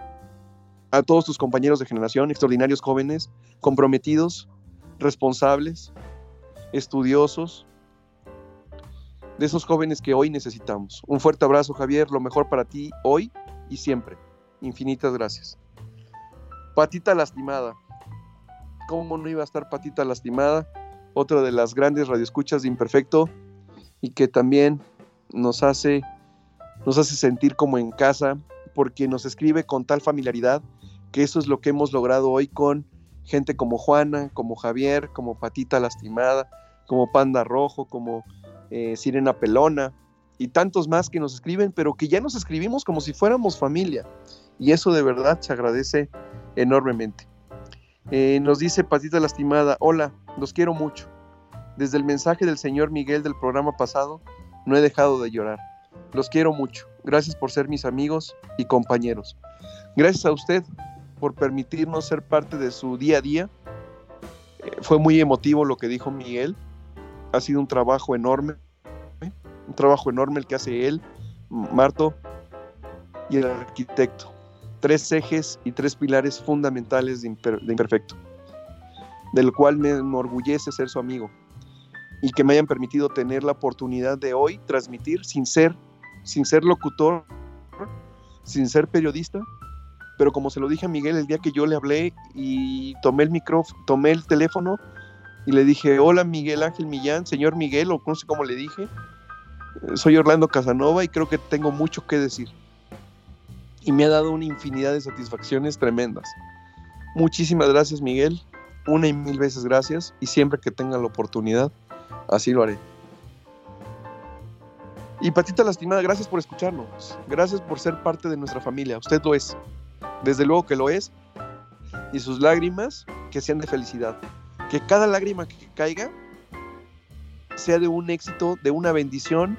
a 0.93 1.01
todos 1.01 1.25
tus 1.25 1.39
compañeros 1.39 1.79
de 1.79 1.87
generación, 1.87 2.29
extraordinarios 2.29 2.79
jóvenes, 2.79 3.31
comprometidos, 3.61 4.47
responsables, 4.99 5.91
estudiosos, 6.71 7.65
de 9.39 9.47
esos 9.47 9.65
jóvenes 9.65 10.03
que 10.03 10.13
hoy 10.13 10.29
necesitamos. 10.29 11.01
Un 11.07 11.19
fuerte 11.19 11.45
abrazo, 11.45 11.73
Javier, 11.73 12.11
lo 12.11 12.19
mejor 12.19 12.47
para 12.47 12.63
ti 12.63 12.91
hoy 13.03 13.31
y 13.71 13.77
siempre. 13.77 14.17
Infinitas 14.61 15.13
gracias. 15.13 15.57
Patita 16.75 17.15
lastimada. 17.15 17.73
¿Cómo 18.87 19.17
no 19.17 19.27
iba 19.27 19.41
a 19.41 19.45
estar 19.45 19.69
Patita 19.69 20.05
lastimada? 20.05 20.69
Otra 21.15 21.41
de 21.41 21.51
las 21.51 21.73
grandes 21.73 22.07
radioescuchas 22.07 22.61
de 22.61 22.67
Imperfecto 22.67 23.27
y 23.99 24.11
que 24.11 24.27
también 24.27 24.79
nos 25.33 25.63
hace, 25.63 26.03
nos 26.85 26.99
hace 26.99 27.15
sentir 27.15 27.55
como 27.55 27.79
en 27.79 27.89
casa 27.89 28.37
porque 28.75 29.07
nos 29.07 29.25
escribe 29.25 29.63
con 29.63 29.85
tal 29.85 29.99
familiaridad 29.99 30.61
que 31.13 31.21
eso 31.23 31.39
es 31.39 31.47
lo 31.47 31.61
que 31.61 31.69
hemos 31.69 31.93
logrado 31.93 32.31
hoy 32.31 32.47
con 32.47 32.85
gente 33.23 33.55
como 33.55 33.77
Juana, 33.77 34.29
como 34.33 34.55
Javier, 34.55 35.09
como 35.13 35.39
Patita 35.39 35.79
Lastimada, 35.79 36.49
como 36.87 37.09
Panda 37.11 37.43
Rojo, 37.43 37.85
como 37.85 38.25
eh, 38.71 38.97
Sirena 38.97 39.31
Pelona 39.39 39.93
y 40.39 40.47
tantos 40.47 40.87
más 40.87 41.11
que 41.11 41.19
nos 41.19 41.35
escriben, 41.35 41.71
pero 41.71 41.93
que 41.93 42.07
ya 42.07 42.19
nos 42.19 42.35
escribimos 42.35 42.83
como 42.83 42.99
si 42.99 43.13
fuéramos 43.13 43.57
familia. 43.57 44.05
Y 44.57 44.71
eso 44.71 44.91
de 44.91 45.03
verdad 45.03 45.39
se 45.39 45.53
agradece 45.53 46.09
enormemente. 46.55 47.27
Eh, 48.09 48.39
nos 48.41 48.57
dice 48.57 48.83
Patita 48.83 49.19
Lastimada, 49.19 49.77
hola, 49.79 50.11
los 50.39 50.51
quiero 50.51 50.73
mucho. 50.73 51.07
Desde 51.77 51.97
el 51.97 52.03
mensaje 52.03 52.45
del 52.45 52.57
señor 52.57 52.89
Miguel 52.89 53.21
del 53.21 53.35
programa 53.39 53.77
pasado, 53.77 54.19
no 54.65 54.75
he 54.75 54.81
dejado 54.81 55.21
de 55.21 55.29
llorar. 55.29 55.59
Los 56.11 56.27
quiero 56.27 56.53
mucho. 56.53 56.87
Gracias 57.03 57.35
por 57.35 57.51
ser 57.51 57.69
mis 57.69 57.85
amigos 57.85 58.35
y 58.57 58.65
compañeros. 58.65 59.37
Gracias 59.95 60.25
a 60.25 60.31
usted 60.31 60.63
por 61.23 61.35
permitirnos 61.35 62.05
ser 62.05 62.21
parte 62.21 62.57
de 62.57 62.69
su 62.69 62.97
día 62.97 63.19
a 63.19 63.21
día. 63.21 63.49
Eh, 64.59 64.71
fue 64.81 64.99
muy 64.99 65.21
emotivo 65.21 65.63
lo 65.63 65.77
que 65.77 65.87
dijo 65.87 66.11
Miguel. 66.11 66.53
Ha 67.31 67.39
sido 67.39 67.61
un 67.61 67.67
trabajo 67.67 68.13
enorme. 68.13 68.55
Un 69.69 69.73
trabajo 69.73 70.09
enorme 70.09 70.41
el 70.41 70.45
que 70.45 70.55
hace 70.55 70.85
él, 70.85 71.01
Marto 71.49 72.13
y 73.29 73.37
el 73.37 73.45
arquitecto 73.45 74.33
tres 74.81 75.09
ejes 75.13 75.61
y 75.63 75.71
tres 75.71 75.95
pilares 75.95 76.41
fundamentales 76.41 77.21
de, 77.21 77.29
Imperfecto, 77.29 78.17
del 79.31 79.53
cual 79.53 79.77
me 79.77 79.91
enorgullece 79.91 80.73
ser 80.73 80.89
su 80.89 80.99
amigo 80.99 81.31
y 82.21 82.31
que 82.31 82.43
me 82.43 82.51
hayan 82.51 82.67
permitido 82.67 83.07
tener 83.07 83.45
la 83.45 83.53
oportunidad 83.53 84.17
de 84.17 84.33
hoy 84.33 84.59
transmitir 84.65 85.23
sin 85.23 85.45
ser, 85.45 85.73
sin 86.23 86.43
ser 86.43 86.65
locutor, 86.65 87.23
sin 88.43 88.67
ser 88.67 88.89
periodista, 88.89 89.39
pero 90.23 90.31
como 90.31 90.49
se 90.49 90.61
lo 90.61 90.69
dije 90.69 90.85
a 90.85 90.87
Miguel 90.87 91.17
el 91.17 91.27
día 91.27 91.37
que 91.37 91.51
yo 91.51 91.65
le 91.65 91.75
hablé 91.75 92.13
y 92.33 92.93
tomé 93.01 93.23
el 93.23 93.29
micrófono, 93.29 93.77
tomé 93.85 94.11
el 94.11 94.25
teléfono 94.25 94.79
y 95.45 95.51
le 95.51 95.65
dije, 95.65 95.99
hola 95.99 96.23
Miguel 96.23 96.63
Ángel 96.63 96.87
Millán, 96.87 97.27
señor 97.27 97.57
Miguel, 97.57 97.91
o 97.91 98.01
no 98.07 98.15
sé 98.15 98.25
cómo 98.25 98.45
le 98.45 98.55
dije, 98.55 98.87
soy 99.95 100.15
Orlando 100.15 100.47
Casanova 100.47 101.03
y 101.03 101.09
creo 101.09 101.27
que 101.27 101.37
tengo 101.37 101.71
mucho 101.71 102.07
que 102.07 102.19
decir 102.19 102.47
y 103.81 103.91
me 103.91 104.05
ha 104.05 104.07
dado 104.07 104.31
una 104.31 104.45
infinidad 104.45 104.93
de 104.93 105.01
satisfacciones 105.01 105.77
tremendas. 105.77 106.23
Muchísimas 107.15 107.67
gracias 107.67 107.99
Miguel, 107.99 108.41
una 108.87 109.09
y 109.09 109.11
mil 109.11 109.37
veces 109.37 109.65
gracias 109.65 110.13
y 110.21 110.27
siempre 110.27 110.57
que 110.57 110.71
tenga 110.71 110.97
la 110.97 111.05
oportunidad, 111.05 111.69
así 112.29 112.53
lo 112.53 112.63
haré. 112.63 112.77
Y 115.19 115.31
Patita 115.31 115.65
Lastimada, 115.65 116.01
gracias 116.01 116.29
por 116.29 116.39
escucharnos, 116.39 117.19
gracias 117.27 117.59
por 117.59 117.77
ser 117.77 118.01
parte 118.03 118.29
de 118.29 118.37
nuestra 118.37 118.61
familia, 118.61 118.99
usted 118.99 119.21
lo 119.21 119.35
es, 119.35 119.57
desde 120.23 120.45
luego 120.45 120.65
que 120.65 120.75
lo 120.75 120.89
es, 120.89 121.11
y 122.11 122.19
sus 122.19 122.39
lágrimas 122.39 123.05
que 123.31 123.41
sean 123.41 123.59
de 123.59 123.67
felicidad, 123.67 124.17
que 124.69 124.79
cada 124.79 125.07
lágrima 125.07 125.47
que 125.47 125.69
caiga 125.75 126.11
sea 127.55 127.79
de 127.79 127.87
un 127.87 128.09
éxito, 128.09 128.57
de 128.63 128.71
una 128.71 128.91
bendición 128.91 129.57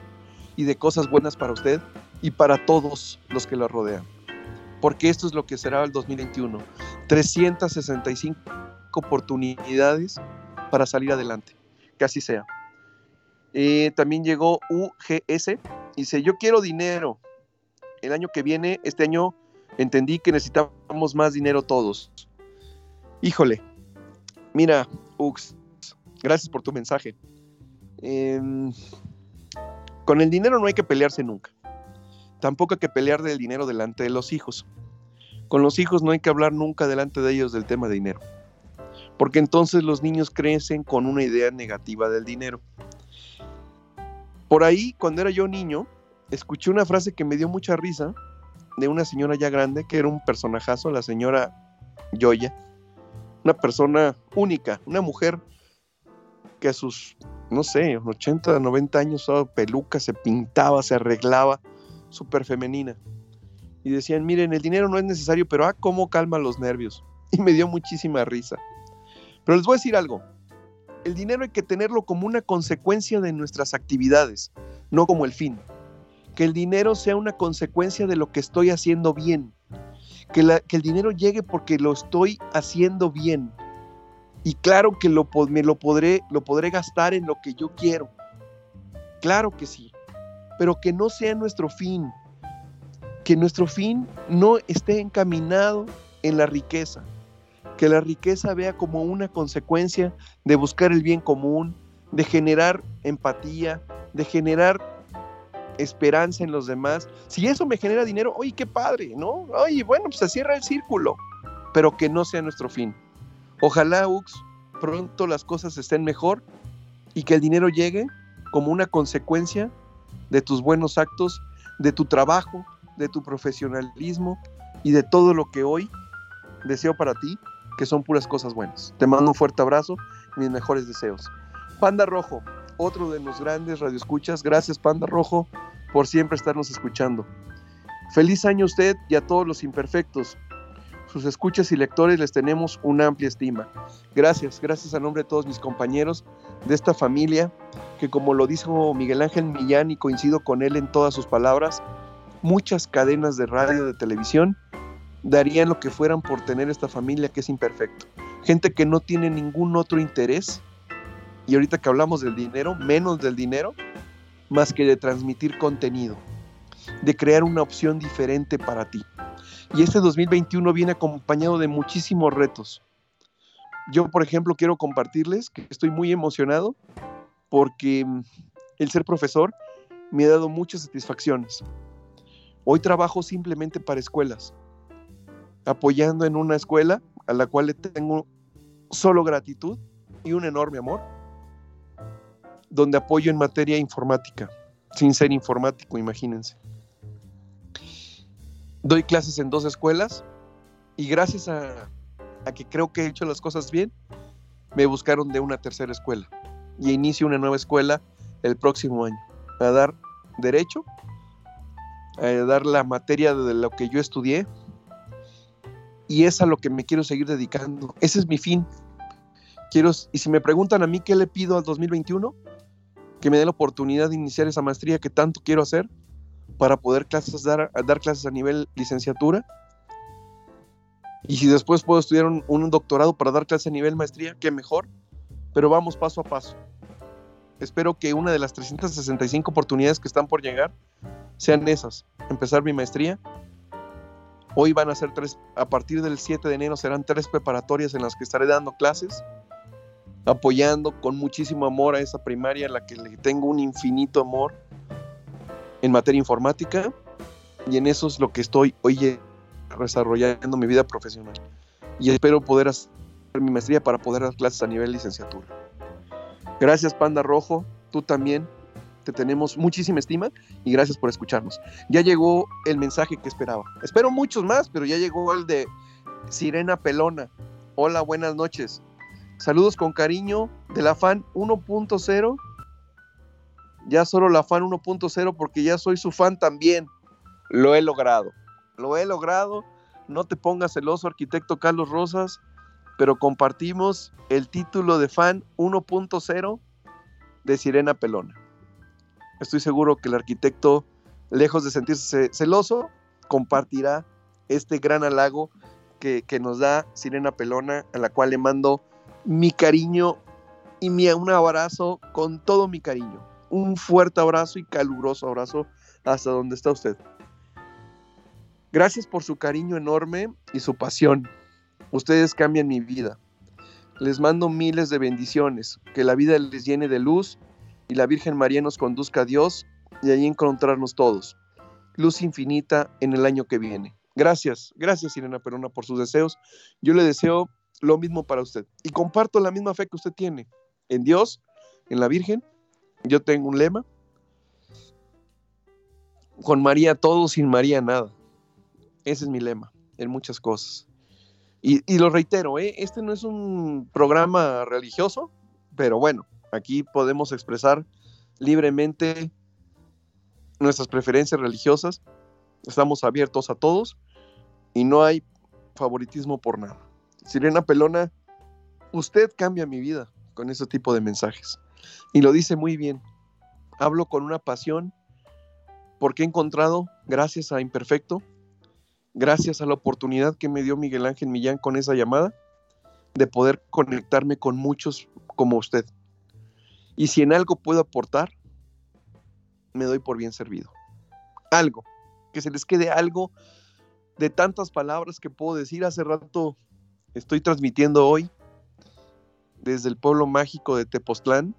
y 0.56 0.64
de 0.64 0.76
cosas 0.76 1.08
buenas 1.08 1.36
para 1.36 1.52
usted 1.52 1.80
y 2.22 2.30
para 2.30 2.64
todos 2.66 3.20
los 3.28 3.46
que 3.46 3.56
la 3.56 3.68
rodean 3.68 4.04
porque 4.84 5.08
esto 5.08 5.26
es 5.26 5.32
lo 5.32 5.46
que 5.46 5.56
será 5.56 5.82
el 5.82 5.92
2021. 5.92 6.58
365 7.08 8.38
oportunidades 8.92 10.20
para 10.70 10.84
salir 10.84 11.10
adelante, 11.10 11.56
que 11.96 12.04
así 12.04 12.20
sea. 12.20 12.44
Eh, 13.54 13.92
también 13.96 14.24
llegó 14.24 14.60
UGS, 14.68 15.56
dice, 15.96 16.22
yo 16.22 16.36
quiero 16.36 16.60
dinero. 16.60 17.18
El 18.02 18.12
año 18.12 18.28
que 18.28 18.42
viene, 18.42 18.78
este 18.84 19.04
año, 19.04 19.34
entendí 19.78 20.18
que 20.18 20.32
necesitamos 20.32 21.14
más 21.14 21.32
dinero 21.32 21.62
todos. 21.62 22.12
Híjole, 23.20 23.62
mira, 24.52 24.88
Ux, 25.16 25.54
gracias 26.22 26.48
por 26.48 26.62
tu 26.62 26.72
mensaje. 26.72 27.16
Em, 28.02 28.72
con 30.04 30.20
el 30.20 30.30
dinero 30.30 30.58
no 30.58 30.66
hay 30.66 30.74
que 30.74 30.84
pelearse 30.84 31.22
nunca. 31.24 31.50
Tampoco 32.40 32.74
hay 32.74 32.78
que 32.78 32.88
pelear 32.88 33.22
del 33.22 33.38
dinero 33.38 33.66
delante 33.66 34.02
de 34.02 34.10
los 34.10 34.32
hijos. 34.32 34.66
Con 35.48 35.62
los 35.62 35.78
hijos 35.78 36.02
no 36.02 36.10
hay 36.10 36.18
que 36.18 36.30
hablar 36.30 36.52
nunca 36.52 36.86
delante 36.86 37.20
de 37.20 37.32
ellos 37.32 37.52
del 37.52 37.64
tema 37.64 37.88
de 37.88 37.94
dinero. 37.94 38.20
porque 39.16 39.38
entonces 39.38 39.84
los 39.84 40.02
niños 40.02 40.28
crecen 40.28 40.82
con 40.82 41.06
una 41.06 41.22
idea 41.22 41.50
negativa 41.52 42.08
del 42.08 42.24
dinero. 42.24 42.60
Por 44.48 44.64
ahí, 44.64 44.92
cuando 44.98 45.22
era 45.22 45.30
yo 45.30 45.46
niño, 45.46 45.86
escuché 46.30 46.70
una 46.70 46.84
frase 46.84 47.12
que 47.12 47.24
me 47.24 47.36
dio 47.36 47.48
mucha 47.48 47.76
risa 47.76 48.12
de 48.76 48.88
una 48.88 49.04
señora 49.04 49.34
ya 49.36 49.50
grande, 49.50 49.86
que 49.86 49.98
era 49.98 50.08
un 50.08 50.20
personajazo, 50.24 50.90
la 50.90 51.02
señora 51.02 51.54
Yoya, 52.12 52.54
una 53.44 53.54
persona 53.54 54.16
única, 54.34 54.80
una 54.86 55.00
mujer 55.00 55.38
que 56.60 56.68
a 56.68 56.72
sus, 56.72 57.16
no 57.50 57.62
sé, 57.62 57.98
80, 57.98 58.58
90 58.58 58.98
años 58.98 59.22
usaba 59.22 59.44
peluca, 59.44 60.00
se 60.00 60.14
pintaba, 60.14 60.82
se 60.82 60.94
arreglaba, 60.94 61.60
súper 62.08 62.44
femenina. 62.44 62.96
Y 63.82 63.90
decían, 63.90 64.24
miren, 64.24 64.54
el 64.54 64.62
dinero 64.62 64.88
no 64.88 64.96
es 64.96 65.04
necesario, 65.04 65.46
pero 65.46 65.66
ah, 65.66 65.74
cómo 65.74 66.08
calma 66.08 66.38
los 66.38 66.58
nervios. 66.58 67.04
Y 67.32 67.40
me 67.40 67.52
dio 67.52 67.66
muchísima 67.66 68.24
risa. 68.24 68.56
Pero 69.44 69.56
les 69.56 69.66
voy 69.66 69.74
a 69.74 69.78
decir 69.78 69.96
algo. 69.96 70.22
El 71.04 71.14
dinero 71.14 71.42
hay 71.42 71.50
que 71.50 71.62
tenerlo 71.62 72.02
como 72.02 72.26
una 72.26 72.40
consecuencia 72.40 73.20
de 73.20 73.32
nuestras 73.32 73.74
actividades, 73.74 74.52
no 74.90 75.06
como 75.06 75.24
el 75.24 75.32
fin. 75.32 75.58
Que 76.34 76.44
el 76.44 76.52
dinero 76.52 76.94
sea 76.94 77.16
una 77.16 77.32
consecuencia 77.32 78.06
de 78.06 78.16
lo 78.16 78.32
que 78.32 78.40
estoy 78.40 78.70
haciendo 78.70 79.14
bien. 79.14 79.52
Que, 80.32 80.40
el 80.40 80.82
dinero 80.82 81.10
llegue 81.10 81.42
porque 81.42 81.78
lo 81.78 81.92
estoy 81.92 82.38
haciendo 82.52 83.10
bien. 83.10 83.52
Y 84.42 84.54
claro 84.54 84.98
que 84.98 85.08
lo, 85.08 85.28
me 85.48 85.62
lo 85.62 85.78
podré, 85.78 86.22
lo 86.30 86.42
podré 86.42 86.70
gastar 86.70 87.14
en 87.14 87.26
lo 87.26 87.36
que 87.42 87.54
yo 87.54 87.74
quiero. 87.76 88.08
Claro 89.20 89.50
que 89.50 89.66
sí. 89.66 89.92
Pero 90.58 90.80
que 90.80 90.92
no 90.92 91.08
sea 91.08 91.34
nuestro 91.34 91.68
fin. 91.68 92.10
Que 93.24 93.36
nuestro 93.36 93.66
fin 93.66 94.06
no 94.28 94.58
esté 94.66 95.00
encaminado 95.00 95.86
en 96.22 96.36
la 96.36 96.46
riqueza 96.46 97.02
que 97.76 97.88
la 97.88 98.00
riqueza 98.00 98.54
vea 98.54 98.76
como 98.76 99.02
una 99.02 99.28
consecuencia 99.28 100.14
de 100.44 100.56
buscar 100.56 100.92
el 100.92 101.02
bien 101.02 101.20
común, 101.20 101.74
de 102.12 102.24
generar 102.24 102.82
empatía, 103.02 103.82
de 104.12 104.24
generar 104.24 104.80
esperanza 105.78 106.44
en 106.44 106.52
los 106.52 106.66
demás. 106.66 107.08
Si 107.28 107.46
eso 107.46 107.66
me 107.66 107.76
genera 107.76 108.04
dinero, 108.04 108.32
oye, 108.36 108.52
qué 108.52 108.66
padre, 108.66 109.12
¿no? 109.16 109.46
Oye, 109.64 109.82
bueno, 109.82 110.04
pues 110.04 110.18
se 110.18 110.28
cierra 110.28 110.56
el 110.56 110.62
círculo, 110.62 111.16
pero 111.72 111.96
que 111.96 112.08
no 112.08 112.24
sea 112.24 112.42
nuestro 112.42 112.68
fin. 112.68 112.94
Ojalá, 113.60 114.08
Ux, 114.08 114.32
pronto 114.80 115.26
las 115.26 115.44
cosas 115.44 115.76
estén 115.78 116.04
mejor 116.04 116.42
y 117.14 117.22
que 117.22 117.34
el 117.34 117.40
dinero 117.40 117.68
llegue 117.68 118.06
como 118.52 118.70
una 118.70 118.86
consecuencia 118.86 119.70
de 120.30 120.42
tus 120.42 120.62
buenos 120.62 120.98
actos, 120.98 121.40
de 121.78 121.92
tu 121.92 122.04
trabajo, 122.04 122.64
de 122.96 123.08
tu 123.08 123.22
profesionalismo 123.22 124.38
y 124.82 124.92
de 124.92 125.02
todo 125.02 125.34
lo 125.34 125.50
que 125.50 125.64
hoy 125.64 125.90
deseo 126.64 126.96
para 126.96 127.14
ti 127.14 127.38
que 127.78 127.86
son 127.86 128.02
puras 128.02 128.26
cosas 128.26 128.54
buenas. 128.54 128.94
Te 128.98 129.06
mando 129.06 129.30
un 129.30 129.34
fuerte 129.34 129.62
abrazo 129.62 129.96
mis 130.36 130.50
mejores 130.50 130.86
deseos. 130.86 131.30
Panda 131.80 132.06
Rojo, 132.06 132.42
otro 132.76 133.10
de 133.10 133.20
los 133.20 133.40
grandes 133.40 133.80
radioescuchas. 133.80 134.42
Gracias, 134.42 134.78
Panda 134.78 135.06
Rojo, 135.06 135.48
por 135.92 136.06
siempre 136.06 136.36
estarnos 136.36 136.70
escuchando. 136.70 137.26
Feliz 138.14 138.44
año 138.44 138.64
a 138.64 138.66
usted 138.66 138.96
y 139.08 139.14
a 139.14 139.26
todos 139.26 139.46
los 139.46 139.62
imperfectos. 139.64 140.36
Sus 141.06 141.24
escuchas 141.24 141.70
y 141.70 141.76
lectores 141.76 142.18
les 142.18 142.32
tenemos 142.32 142.80
una 142.82 143.06
amplia 143.06 143.28
estima. 143.28 143.68
Gracias, 144.14 144.60
gracias 144.60 144.94
a 144.94 145.00
nombre 145.00 145.22
de 145.22 145.28
todos 145.28 145.46
mis 145.46 145.58
compañeros 145.58 146.24
de 146.66 146.74
esta 146.74 146.92
familia, 146.92 147.52
que 148.00 148.10
como 148.10 148.34
lo 148.34 148.46
dijo 148.46 148.94
Miguel 148.94 149.22
Ángel 149.22 149.44
Millán 149.44 149.90
y 149.90 149.96
coincido 149.96 150.40
con 150.40 150.62
él 150.62 150.76
en 150.76 150.90
todas 150.90 151.14
sus 151.14 151.26
palabras, 151.26 151.82
muchas 152.42 152.86
cadenas 152.88 153.36
de 153.36 153.46
radio, 153.46 153.86
de 153.86 153.94
televisión, 153.94 154.56
darían 155.22 155.68
lo 155.68 155.80
que 155.80 155.90
fueran 155.90 156.20
por 156.20 156.44
tener 156.44 156.68
esta 156.68 156.88
familia 156.88 157.28
que 157.28 157.40
es 157.40 157.48
imperfecto. 157.48 158.06
Gente 158.44 158.72
que 158.72 158.84
no 158.84 159.00
tiene 159.00 159.30
ningún 159.30 159.76
otro 159.76 159.98
interés, 159.98 160.60
y 161.46 161.54
ahorita 161.54 161.78
que 161.78 161.88
hablamos 161.88 162.20
del 162.20 162.34
dinero, 162.34 162.74
menos 162.74 163.18
del 163.18 163.36
dinero, 163.36 163.74
más 164.48 164.72
que 164.72 164.84
de 164.84 164.96
transmitir 164.96 165.58
contenido, 165.58 166.16
de 167.02 167.16
crear 167.16 167.44
una 167.44 167.62
opción 167.62 167.98
diferente 167.98 168.58
para 168.58 168.90
ti. 168.90 169.02
Y 169.74 169.82
este 169.82 170.00
2021 170.00 170.72
viene 170.72 170.92
acompañado 170.92 171.58
de 171.58 171.68
muchísimos 171.68 172.32
retos. 172.32 172.82
Yo, 173.92 174.10
por 174.10 174.22
ejemplo, 174.22 174.54
quiero 174.54 174.76
compartirles 174.76 175.50
que 175.50 175.66
estoy 175.68 175.90
muy 175.90 176.12
emocionado 176.12 176.74
porque 177.50 178.04
mm, 178.04 178.22
el 178.78 178.90
ser 178.90 179.04
profesor 179.04 179.52
me 180.10 180.24
ha 180.24 180.30
dado 180.30 180.48
muchas 180.48 180.82
satisfacciones. 180.82 181.62
Hoy 182.64 182.80
trabajo 182.80 183.22
simplemente 183.22 183.80
para 183.80 184.00
escuelas, 184.00 184.54
apoyando 185.66 186.24
en 186.24 186.36
una 186.36 186.56
escuela 186.56 187.02
a 187.26 187.34
la 187.34 187.46
cual 187.46 187.66
le 187.66 187.74
tengo 187.74 188.26
solo 188.90 189.22
gratitud 189.24 189.78
y 190.22 190.32
un 190.32 190.44
enorme 190.44 190.78
amor, 190.78 191.02
donde 192.70 192.98
apoyo 192.98 193.30
en 193.30 193.36
materia 193.36 193.78
informática, 193.78 194.48
sin 194.94 195.14
ser 195.14 195.32
informático, 195.32 195.98
imagínense. 195.98 196.56
Doy 198.82 199.02
clases 199.02 199.38
en 199.38 199.50
dos 199.50 199.64
escuelas 199.64 200.24
y 200.96 201.08
gracias 201.08 201.48
a, 201.48 201.90
que 202.54 202.64
creo 202.66 202.92
que 202.92 203.02
he 203.02 203.06
hecho 203.06 203.24
las 203.24 203.40
cosas 203.40 203.70
bien, 203.70 203.92
me 204.76 204.86
buscaron 204.86 205.28
de 205.28 205.40
una 205.40 205.56
tercera 205.56 205.92
escuela 205.92 206.28
y 206.78 206.92
inicio 206.92 207.26
una 207.26 207.38
nueva 207.38 207.56
escuela 207.56 208.02
el 208.42 208.56
próximo 208.56 209.04
año, 209.04 209.18
a 209.60 209.70
dar 209.70 209.94
derecho, 210.38 210.84
a 212.18 212.26
dar 212.26 212.66
la 212.66 212.84
materia 212.84 213.34
de 213.34 213.54
lo 213.54 213.70
que 213.70 213.88
yo 213.88 214.00
estudié, 214.00 214.46
y 216.08 216.24
es 216.24 216.40
a 216.40 216.46
lo 216.46 216.56
que 216.56 216.70
me 216.70 216.84
quiero 216.84 217.02
seguir 217.04 217.26
dedicando. 217.26 217.94
Ese 218.00 218.18
es 218.18 218.28
mi 218.28 218.38
fin. 218.38 218.66
Quiero, 219.70 219.90
y 220.12 220.18
si 220.18 220.28
me 220.28 220.40
preguntan 220.40 220.82
a 220.82 220.86
mí 220.86 221.00
qué 221.00 221.16
le 221.16 221.26
pido 221.26 221.56
al 221.56 221.64
2021, 221.64 222.34
que 223.24 223.30
me 223.30 223.38
dé 223.38 223.46
la 223.46 223.52
oportunidad 223.52 224.10
de 224.10 224.16
iniciar 224.16 224.48
esa 224.48 224.60
maestría 224.60 224.98
que 224.98 225.08
tanto 225.08 225.40
quiero 225.42 225.62
hacer 225.62 225.88
para 226.58 226.76
poder 226.76 227.06
clases, 227.06 227.42
dar, 227.42 227.70
dar 227.86 227.98
clases 227.98 228.26
a 228.26 228.30
nivel 228.30 228.68
licenciatura. 228.74 229.46
Y 231.26 231.38
si 231.38 231.46
después 231.46 231.84
puedo 231.84 231.98
estudiar 231.98 232.26
un, 232.26 232.44
un 232.48 232.68
doctorado 232.68 233.16
para 233.16 233.30
dar 233.30 233.46
clases 233.46 233.68
a 233.68 233.70
nivel 233.70 233.96
maestría, 233.96 234.36
qué 234.38 234.50
mejor. 234.50 234.88
Pero 235.54 235.70
vamos 235.70 235.96
paso 235.96 236.20
a 236.20 236.24
paso. 236.24 236.54
Espero 237.60 237.98
que 237.98 238.12
una 238.12 238.30
de 238.30 238.38
las 238.38 238.52
365 238.52 239.50
oportunidades 239.50 240.00
que 240.00 240.08
están 240.08 240.26
por 240.26 240.42
llegar 240.42 240.74
sean 241.38 241.66
esas. 241.66 242.04
Empezar 242.28 242.62
mi 242.62 242.74
maestría 242.74 243.18
Hoy 244.56 244.72
van 244.72 244.88
a 244.88 244.94
ser 244.94 245.12
tres, 245.12 245.38
a 245.56 245.68
partir 245.68 246.00
del 246.00 246.18
7 246.18 246.46
de 246.48 246.54
enero 246.54 246.76
serán 246.76 247.04
tres 247.04 247.26
preparatorias 247.26 247.94
en 247.94 248.02
las 248.02 248.14
que 248.14 248.22
estaré 248.22 248.46
dando 248.46 248.72
clases, 248.72 249.24
apoyando 250.26 250.98
con 251.00 251.16
muchísimo 251.16 251.66
amor 251.66 251.94
a 251.94 252.00
esa 252.00 252.22
primaria 252.22 252.66
a 252.66 252.70
la 252.70 252.86
que 252.86 252.96
le 252.96 253.16
tengo 253.16 253.46
un 253.46 253.58
infinito 253.58 254.20
amor 254.20 254.54
en 255.82 255.92
materia 255.92 256.18
informática 256.18 256.92
y 257.70 257.76
en 257.76 257.86
eso 257.86 258.06
es 258.06 258.18
lo 258.18 258.32
que 258.32 258.40
estoy 258.40 258.74
hoy 258.82 259.18
desarrollando 259.78 260.56
mi 260.56 260.66
vida 260.66 260.86
profesional. 260.86 261.34
Y 261.98 262.10
espero 262.10 262.40
poder 262.40 262.68
hacer 262.68 262.90
mi 263.34 263.50
maestría 263.50 263.82
para 263.82 263.98
poder 263.98 264.22
dar 264.22 264.34
clases 264.34 264.62
a 264.62 264.66
nivel 264.66 264.92
licenciatura. 264.92 265.46
Gracias 266.60 266.94
Panda 266.94 267.22
Rojo, 267.22 267.64
tú 267.90 268.02
también 268.02 268.48
te 269.04 269.12
tenemos 269.12 269.58
muchísima 269.58 269.98
estima 269.98 270.30
y 270.64 270.72
gracias 270.72 270.96
por 270.96 271.10
escucharnos. 271.10 271.60
Ya 271.90 272.00
llegó 272.00 272.46
el 272.64 272.78
mensaje 272.78 273.16
que 273.16 273.28
esperaba. 273.28 273.64
Espero 273.82 274.10
muchos 274.10 274.42
más, 274.44 274.68
pero 274.70 274.86
ya 274.86 274.96
llegó 274.96 275.34
el 275.34 275.46
de 275.46 275.66
Sirena 276.30 276.76
Pelona. 276.76 277.28
Hola, 277.76 278.00
buenas 278.00 278.34
noches. 278.34 278.82
Saludos 279.38 279.76
con 279.76 279.92
cariño 279.92 280.48
de 280.74 280.82
la 280.82 280.94
fan 280.94 281.24
1.0. 281.34 282.36
Ya 283.88 284.04
solo 284.04 284.28
la 284.28 284.42
fan 284.42 284.62
1.0 284.62 285.36
porque 285.36 285.62
ya 285.62 285.78
soy 285.78 285.96
su 285.96 286.10
fan 286.10 286.38
también. 286.38 286.86
Lo 287.50 287.74
he 287.74 287.82
logrado. 287.82 288.30
Lo 288.76 288.96
he 288.96 289.04
logrado. 289.04 289.64
No 290.08 290.24
te 290.24 290.36
pongas 290.36 290.72
celoso, 290.72 291.06
arquitecto 291.06 291.58
Carlos 291.58 291.88
Rosas, 291.88 292.40
pero 292.98 293.16
compartimos 293.16 294.12
el 294.28 294.48
título 294.48 294.98
de 294.98 295.08
fan 295.08 295.44
1.0 295.56 296.60
de 297.44 297.56
Sirena 297.56 297.94
Pelona 297.94 298.34
estoy 299.40 299.60
seguro 299.60 299.96
que 299.96 300.08
el 300.08 300.14
arquitecto, 300.14 300.84
lejos 301.30 301.64
de 301.64 301.70
sentirse 301.70 302.30
celoso, 302.32 302.90
compartirá 303.28 304.04
este 304.48 304.78
gran 304.78 305.04
halago 305.04 305.50
que, 306.00 306.22
que, 306.22 306.40
nos 306.40 306.58
da 306.58 306.86
Sirena 306.94 307.32
Pelona, 307.32 307.84
a 307.94 307.98
la 307.98 308.10
cual 308.10 308.30
le 308.30 308.38
mando 308.38 308.82
mi 309.24 309.50
cariño 309.50 310.18
y 310.80 310.90
mi, 310.90 311.08
un 311.08 311.30
abrazo 311.30 312.00
con 312.12 312.44
todo 312.44 312.68
mi 312.68 312.80
cariño. 312.80 313.26
Un 313.50 313.76
fuerte 313.76 314.20
abrazo 314.20 314.58
y 314.58 314.64
caluroso 314.64 315.28
abrazo 315.28 315.66
hasta 316.04 316.30
donde 316.30 316.54
está 316.54 316.72
usted. 316.72 316.96
Gracias 318.72 319.06
por 319.06 319.22
su 319.22 319.36
cariño 319.36 319.76
enorme 319.76 320.28
y 320.52 320.60
su 320.60 320.74
pasión. 320.74 321.28
Ustedes 321.90 322.34
cambian 322.34 322.66
mi 322.66 322.80
vida. 322.80 323.18
Les 324.00 324.18
mando 324.18 324.48
miles 324.48 324.90
de 324.90 324.98
bendiciones. 324.98 325.78
Que 325.94 326.02
la 326.02 326.16
vida 326.16 326.38
les 326.38 326.64
llene 326.64 326.88
de 326.88 326.98
luz 326.98 327.38
y 327.88 327.94
la 327.94 328.06
Virgen 328.06 328.36
María 328.36 328.62
nos 328.62 328.76
conduzca 328.76 329.20
a 329.20 329.24
Dios 329.24 329.66
y 330.02 330.10
allí 330.10 330.26
encontrarnos 330.26 330.94
todos. 330.94 331.36
Luz 331.96 332.20
infinita 332.22 332.90
en 333.00 333.12
el 333.12 333.24
año 333.24 333.44
que 333.44 333.58
viene. 333.58 333.94
Gracias, 334.16 334.72
gracias 334.76 335.16
Irena 335.16 335.38
Perona 335.38 335.68
por 335.68 335.84
sus 335.84 335.98
deseos. 335.98 336.38
Yo 336.82 336.94
le 336.94 337.04
deseo 337.04 337.48
lo 337.80 337.98
mismo 337.98 338.24
para 338.24 338.42
usted. 338.42 338.66
Y 338.82 338.90
comparto 338.90 339.40
la 339.40 339.50
misma 339.50 339.74
fe 339.74 339.86
que 339.86 339.96
usted 339.96 340.12
tiene 340.12 340.48
en 340.88 341.04
Dios, 341.04 341.40
en 341.88 342.00
la 342.00 342.08
Virgen. 342.08 342.42
Yo 343.04 343.22
tengo 343.22 343.48
un 343.48 343.58
lema. 343.58 343.84
Con 346.42 346.62
María 346.62 346.94
todo, 346.94 347.28
sin 347.28 347.48
María 347.48 347.80
nada. 347.80 348.10
Ese 349.04 349.24
es 349.24 349.30
mi 349.30 349.40
lema 349.40 349.72
en 349.98 350.10
muchas 350.10 350.40
cosas. 350.40 350.86
Y, 351.62 351.80
y 351.86 351.98
lo 351.98 352.10
reitero, 352.10 352.58
¿eh? 352.58 352.74
este 352.78 353.00
no 353.00 353.12
es 353.12 353.24
un 353.24 353.88
programa 353.92 354.64
religioso, 354.66 355.30
pero 355.76 355.98
bueno, 355.98 356.26
aquí 356.52 356.82
podemos 356.82 357.32
expresar 357.32 357.86
libremente 358.38 359.30
nuestras 360.60 360.88
preferencias 360.88 361.40
religiosas. 361.40 362.02
Estamos 362.66 363.04
abiertos 363.04 363.50
a 363.50 363.54
todos 363.54 363.96
y 364.74 364.84
no 364.84 365.04
hay 365.04 365.22
favoritismo 365.74 366.38
por 366.38 366.58
nada. 366.58 366.78
Sirena 367.24 367.62
Pelona, 367.62 368.12
usted 368.92 369.30
cambia 369.36 369.66
mi 369.66 369.80
vida 369.80 370.10
con 370.34 370.50
ese 370.50 370.66
tipo 370.66 370.92
de 370.94 371.00
mensajes. 371.00 371.58
Y 372.12 372.20
lo 372.20 372.32
dice 372.32 372.56
muy 372.56 372.76
bien. 372.76 373.02
Hablo 373.78 374.06
con 374.06 374.22
una 374.22 374.38
pasión 374.38 374.92
porque 375.98 376.22
he 376.22 376.26
encontrado, 376.26 376.86
gracias 377.06 377.50
a 377.50 377.60
Imperfecto, 377.60 378.22
gracias 379.14 379.60
a 379.60 379.66
la 379.66 379.74
oportunidad 379.74 380.36
que 380.36 380.48
me 380.48 380.62
dio 380.62 380.76
Miguel 380.76 381.06
Ángel 381.06 381.28
Millán 381.28 381.58
con 381.58 381.76
esa 381.76 381.94
llamada, 381.94 382.34
de 383.14 383.26
poder 383.26 383.62
conectarme 383.70 384.36
con 384.36 384.56
muchos 384.56 385.08
como 385.36 385.56
usted. 385.56 385.86
Y 386.96 387.08
si 387.08 387.22
en 387.22 387.32
algo 387.32 387.56
puedo 387.56 387.80
aportar, 387.80 388.30
me 389.72 389.84
doy 389.84 389.98
por 389.98 390.16
bien 390.16 390.32
servido. 390.32 390.70
Algo, 391.50 391.84
que 392.32 392.40
se 392.40 392.50
les 392.50 392.64
quede 392.64 392.90
algo 392.90 393.30
de 394.18 394.30
tantas 394.30 394.70
palabras 394.70 395.20
que 395.20 395.30
puedo 395.30 395.56
decir. 395.56 395.84
Hace 395.84 396.04
rato 396.04 396.56
estoy 397.14 397.40
transmitiendo 397.40 398.06
hoy 398.06 398.28
desde 399.62 399.88
el 399.88 399.96
pueblo 399.96 400.26
mágico 400.26 400.76
de 400.76 400.84
Tepoztlán, 400.84 401.54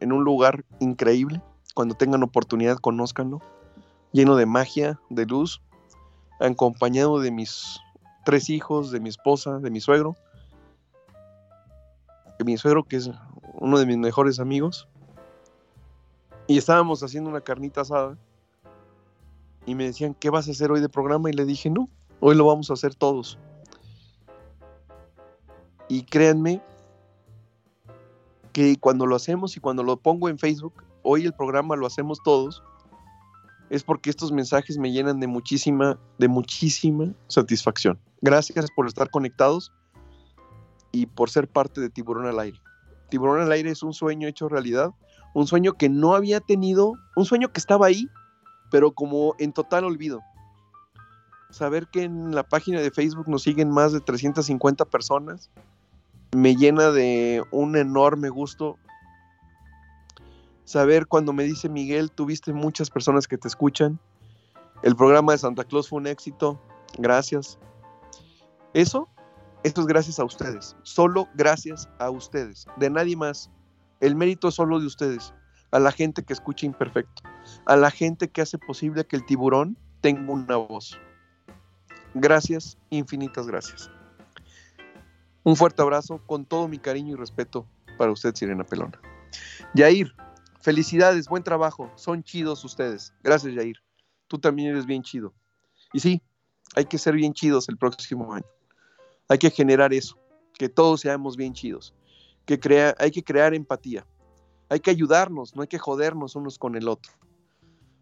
en 0.00 0.12
un 0.12 0.24
lugar 0.24 0.64
increíble. 0.80 1.42
Cuando 1.74 1.94
tengan 1.94 2.22
oportunidad, 2.22 2.78
conózcanlo. 2.78 3.42
Lleno 4.12 4.36
de 4.36 4.46
magia, 4.46 4.98
de 5.10 5.26
luz, 5.26 5.60
acompañado 6.40 7.20
de 7.20 7.30
mis 7.30 7.78
tres 8.24 8.48
hijos, 8.48 8.90
de 8.90 9.00
mi 9.00 9.10
esposa, 9.10 9.58
de 9.58 9.70
mi 9.70 9.80
suegro. 9.80 10.16
De 12.38 12.44
mi 12.44 12.56
suegro, 12.56 12.84
que 12.84 12.96
es 12.96 13.10
uno 13.54 13.78
de 13.78 13.86
mis 13.86 13.98
mejores 13.98 14.40
amigos. 14.40 14.88
Y 16.46 16.56
estábamos 16.56 17.02
haciendo 17.02 17.28
una 17.28 17.42
carnita 17.42 17.82
asada. 17.82 18.16
Y 19.66 19.74
me 19.74 19.84
decían, 19.84 20.14
¿qué 20.14 20.30
vas 20.30 20.48
a 20.48 20.52
hacer 20.52 20.70
hoy 20.70 20.80
de 20.80 20.88
programa? 20.88 21.28
Y 21.28 21.34
le 21.34 21.44
dije, 21.44 21.68
no, 21.68 21.90
hoy 22.20 22.36
lo 22.36 22.46
vamos 22.46 22.70
a 22.70 22.74
hacer 22.74 22.94
todos. 22.94 23.38
Y 25.88 26.02
créanme 26.02 26.60
que 28.52 28.76
cuando 28.78 29.06
lo 29.06 29.16
hacemos 29.16 29.56
y 29.56 29.60
cuando 29.60 29.82
lo 29.82 29.98
pongo 29.98 30.28
en 30.28 30.38
Facebook, 30.38 30.82
hoy 31.02 31.24
el 31.24 31.32
programa 31.32 31.76
lo 31.76 31.86
hacemos 31.86 32.22
todos, 32.24 32.62
es 33.70 33.84
porque 33.84 34.10
estos 34.10 34.32
mensajes 34.32 34.78
me 34.78 34.92
llenan 34.92 35.20
de 35.20 35.26
muchísima, 35.26 35.98
de 36.18 36.28
muchísima 36.28 37.12
satisfacción. 37.28 37.98
Gracias 38.20 38.70
por 38.74 38.86
estar 38.86 39.10
conectados 39.10 39.72
y 40.92 41.06
por 41.06 41.30
ser 41.30 41.48
parte 41.48 41.80
de 41.80 41.90
Tiburón 41.90 42.26
al 42.26 42.40
Aire. 42.40 42.58
Tiburón 43.10 43.42
al 43.42 43.52
Aire 43.52 43.70
es 43.70 43.82
un 43.82 43.92
sueño 43.92 44.26
hecho 44.26 44.48
realidad, 44.48 44.92
un 45.34 45.46
sueño 45.46 45.74
que 45.74 45.88
no 45.88 46.14
había 46.14 46.40
tenido, 46.40 46.94
un 47.14 47.24
sueño 47.24 47.52
que 47.52 47.60
estaba 47.60 47.86
ahí, 47.86 48.08
pero 48.70 48.92
como 48.92 49.34
en 49.38 49.52
total 49.52 49.84
olvido. 49.84 50.22
Saber 51.50 51.86
que 51.88 52.04
en 52.04 52.34
la 52.34 52.42
página 52.42 52.80
de 52.80 52.90
Facebook 52.90 53.28
nos 53.28 53.42
siguen 53.42 53.70
más 53.70 53.92
de 53.92 54.00
350 54.00 54.84
personas 54.86 55.50
me 56.34 56.56
llena 56.56 56.90
de 56.90 57.42
un 57.50 57.76
enorme 57.76 58.28
gusto. 58.28 58.78
Saber 60.64 61.06
cuando 61.06 61.32
me 61.32 61.44
dice 61.44 61.68
Miguel, 61.68 62.10
tuviste 62.10 62.52
muchas 62.52 62.90
personas 62.90 63.28
que 63.28 63.38
te 63.38 63.48
escuchan. 63.48 63.98
El 64.82 64.96
programa 64.96 65.32
de 65.32 65.38
Santa 65.38 65.64
Claus 65.64 65.88
fue 65.88 65.98
un 65.98 66.06
éxito. 66.06 66.60
Gracias. 66.98 67.58
Eso, 68.74 69.08
esto 69.62 69.80
es 69.80 69.86
gracias 69.86 70.18
a 70.18 70.24
ustedes. 70.24 70.76
Solo 70.82 71.28
gracias 71.34 71.88
a 71.98 72.10
ustedes. 72.10 72.66
De 72.76 72.90
nadie 72.90 73.16
más. 73.16 73.50
El 74.00 74.16
mérito 74.16 74.48
es 74.48 74.54
solo 74.54 74.80
de 74.80 74.86
ustedes. 74.86 75.32
A 75.70 75.78
la 75.78 75.92
gente 75.92 76.22
que 76.22 76.32
escucha 76.32 76.66
imperfecto. 76.66 77.22
A 77.64 77.76
la 77.76 77.90
gente 77.90 78.28
que 78.28 78.42
hace 78.42 78.58
posible 78.58 79.06
que 79.06 79.16
el 79.16 79.24
tiburón 79.24 79.78
tenga 80.00 80.32
una 80.32 80.56
voz. 80.56 80.98
Gracias, 82.14 82.78
infinitas 82.90 83.46
gracias. 83.46 83.90
Un 85.46 85.54
fuerte 85.54 85.80
abrazo 85.80 86.20
con 86.26 86.44
todo 86.44 86.66
mi 86.66 86.76
cariño 86.76 87.14
y 87.14 87.16
respeto 87.16 87.68
para 87.96 88.10
usted, 88.10 88.34
Sirena 88.34 88.64
Pelona. 88.64 89.00
Yair, 89.74 90.12
felicidades, 90.60 91.28
buen 91.28 91.44
trabajo. 91.44 91.88
Son 91.94 92.24
chidos 92.24 92.64
ustedes. 92.64 93.14
Gracias, 93.22 93.54
Yair. 93.54 93.76
Tú 94.26 94.40
también 94.40 94.70
eres 94.70 94.86
bien 94.86 95.04
chido. 95.04 95.32
Y 95.92 96.00
sí, 96.00 96.20
hay 96.74 96.86
que 96.86 96.98
ser 96.98 97.14
bien 97.14 97.32
chidos 97.32 97.68
el 97.68 97.76
próximo 97.76 98.34
año. 98.34 98.46
Hay 99.28 99.38
que 99.38 99.48
generar 99.50 99.94
eso, 99.94 100.18
que 100.58 100.68
todos 100.68 101.02
seamos 101.02 101.36
bien 101.36 101.54
chidos. 101.54 101.94
Que 102.44 102.58
crea, 102.58 102.96
hay 102.98 103.12
que 103.12 103.22
crear 103.22 103.54
empatía. 103.54 104.04
Hay 104.68 104.80
que 104.80 104.90
ayudarnos, 104.90 105.54
no 105.54 105.62
hay 105.62 105.68
que 105.68 105.78
jodernos 105.78 106.34
unos 106.34 106.58
con 106.58 106.74
el 106.74 106.88
otro. 106.88 107.12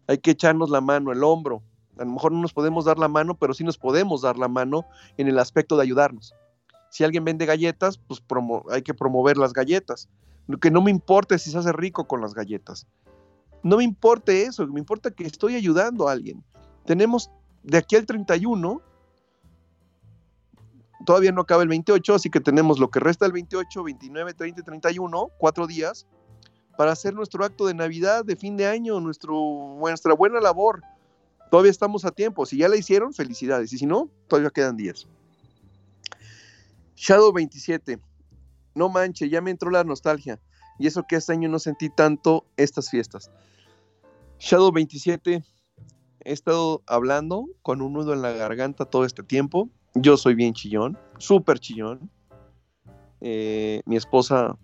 Hay 0.07 0.17
que 0.17 0.31
echarnos 0.31 0.71
la 0.71 0.81
mano, 0.81 1.11
el 1.11 1.23
hombro. 1.23 1.61
A 1.99 2.05
lo 2.05 2.11
mejor 2.11 2.31
no 2.31 2.41
nos 2.41 2.53
podemos 2.53 2.85
dar 2.85 2.97
la 2.97 3.07
mano, 3.07 3.37
pero 3.37 3.53
sí 3.53 3.63
nos 3.63 3.77
podemos 3.77 4.23
dar 4.23 4.35
la 4.35 4.47
mano 4.47 4.83
en 5.17 5.27
el 5.27 5.37
aspecto 5.37 5.77
de 5.77 5.83
ayudarnos. 5.83 6.33
Si 6.95 7.03
alguien 7.03 7.25
vende 7.25 7.45
galletas, 7.45 7.97
pues 7.97 8.25
promo- 8.25 8.63
hay 8.71 8.81
que 8.81 8.93
promover 8.93 9.35
las 9.35 9.51
galletas. 9.51 10.07
Lo 10.47 10.57
Que 10.57 10.71
no 10.71 10.81
me 10.81 10.91
importe 10.91 11.37
si 11.37 11.51
se 11.51 11.57
hace 11.57 11.73
rico 11.73 12.07
con 12.07 12.21
las 12.21 12.33
galletas. 12.33 12.87
No 13.63 13.75
me 13.75 13.83
importe 13.83 14.43
eso, 14.43 14.65
me 14.65 14.79
importa 14.79 15.11
que 15.11 15.25
estoy 15.25 15.55
ayudando 15.55 16.07
a 16.07 16.13
alguien. 16.13 16.41
Tenemos 16.85 17.29
de 17.63 17.79
aquí 17.79 17.97
al 17.97 18.05
31, 18.05 18.81
todavía 21.05 21.33
no 21.33 21.41
acaba 21.41 21.63
el 21.63 21.67
28, 21.67 22.15
así 22.15 22.29
que 22.29 22.39
tenemos 22.39 22.79
lo 22.79 22.89
que 22.89 23.01
resta 23.01 23.25
del 23.25 23.33
28, 23.33 23.83
29, 23.83 24.33
30 24.33 24.61
y 24.61 24.63
31, 24.63 25.31
cuatro 25.37 25.67
días, 25.67 26.07
para 26.77 26.93
hacer 26.93 27.13
nuestro 27.13 27.43
acto 27.43 27.65
de 27.67 27.73
Navidad, 27.73 28.23
de 28.23 28.37
fin 28.37 28.55
de 28.55 28.67
año, 28.67 29.01
nuestra 29.01 30.13
buena 30.13 30.39
labor. 30.39 30.81
Todavía 31.51 31.71
estamos 31.71 32.05
a 32.05 32.11
tiempo. 32.11 32.45
Si 32.45 32.55
ya 32.55 32.69
la 32.69 32.77
hicieron, 32.77 33.13
felicidades. 33.13 33.73
Y 33.73 33.79
si 33.79 33.85
no, 33.85 34.07
todavía 34.29 34.49
quedan 34.49 34.77
días. 34.77 35.05
Shadow 36.95 37.31
27. 37.33 37.99
No 38.73 38.89
manche, 38.89 39.29
ya 39.29 39.41
me 39.41 39.51
entró 39.51 39.69
la 39.69 39.83
nostalgia. 39.83 40.39
Y 40.79 40.87
eso 40.87 41.03
que 41.07 41.15
este 41.15 41.33
año 41.33 41.49
no 41.49 41.59
sentí 41.59 41.89
tanto 41.89 42.45
estas 42.57 42.89
fiestas. 42.89 43.31
Shadow 44.39 44.71
27. 44.71 45.43
He 46.21 46.33
estado 46.33 46.81
hablando 46.87 47.47
con 47.61 47.81
un 47.81 47.93
nudo 47.93 48.13
en 48.13 48.21
la 48.21 48.31
garganta 48.31 48.85
todo 48.85 49.05
este 49.05 49.23
tiempo. 49.23 49.69
Yo 49.93 50.17
soy 50.17 50.35
bien 50.35 50.53
chillón, 50.53 50.97
súper 51.17 51.59
chillón. 51.59 52.09
Eh, 53.21 53.81
mi 53.85 53.95
esposa 53.95 54.57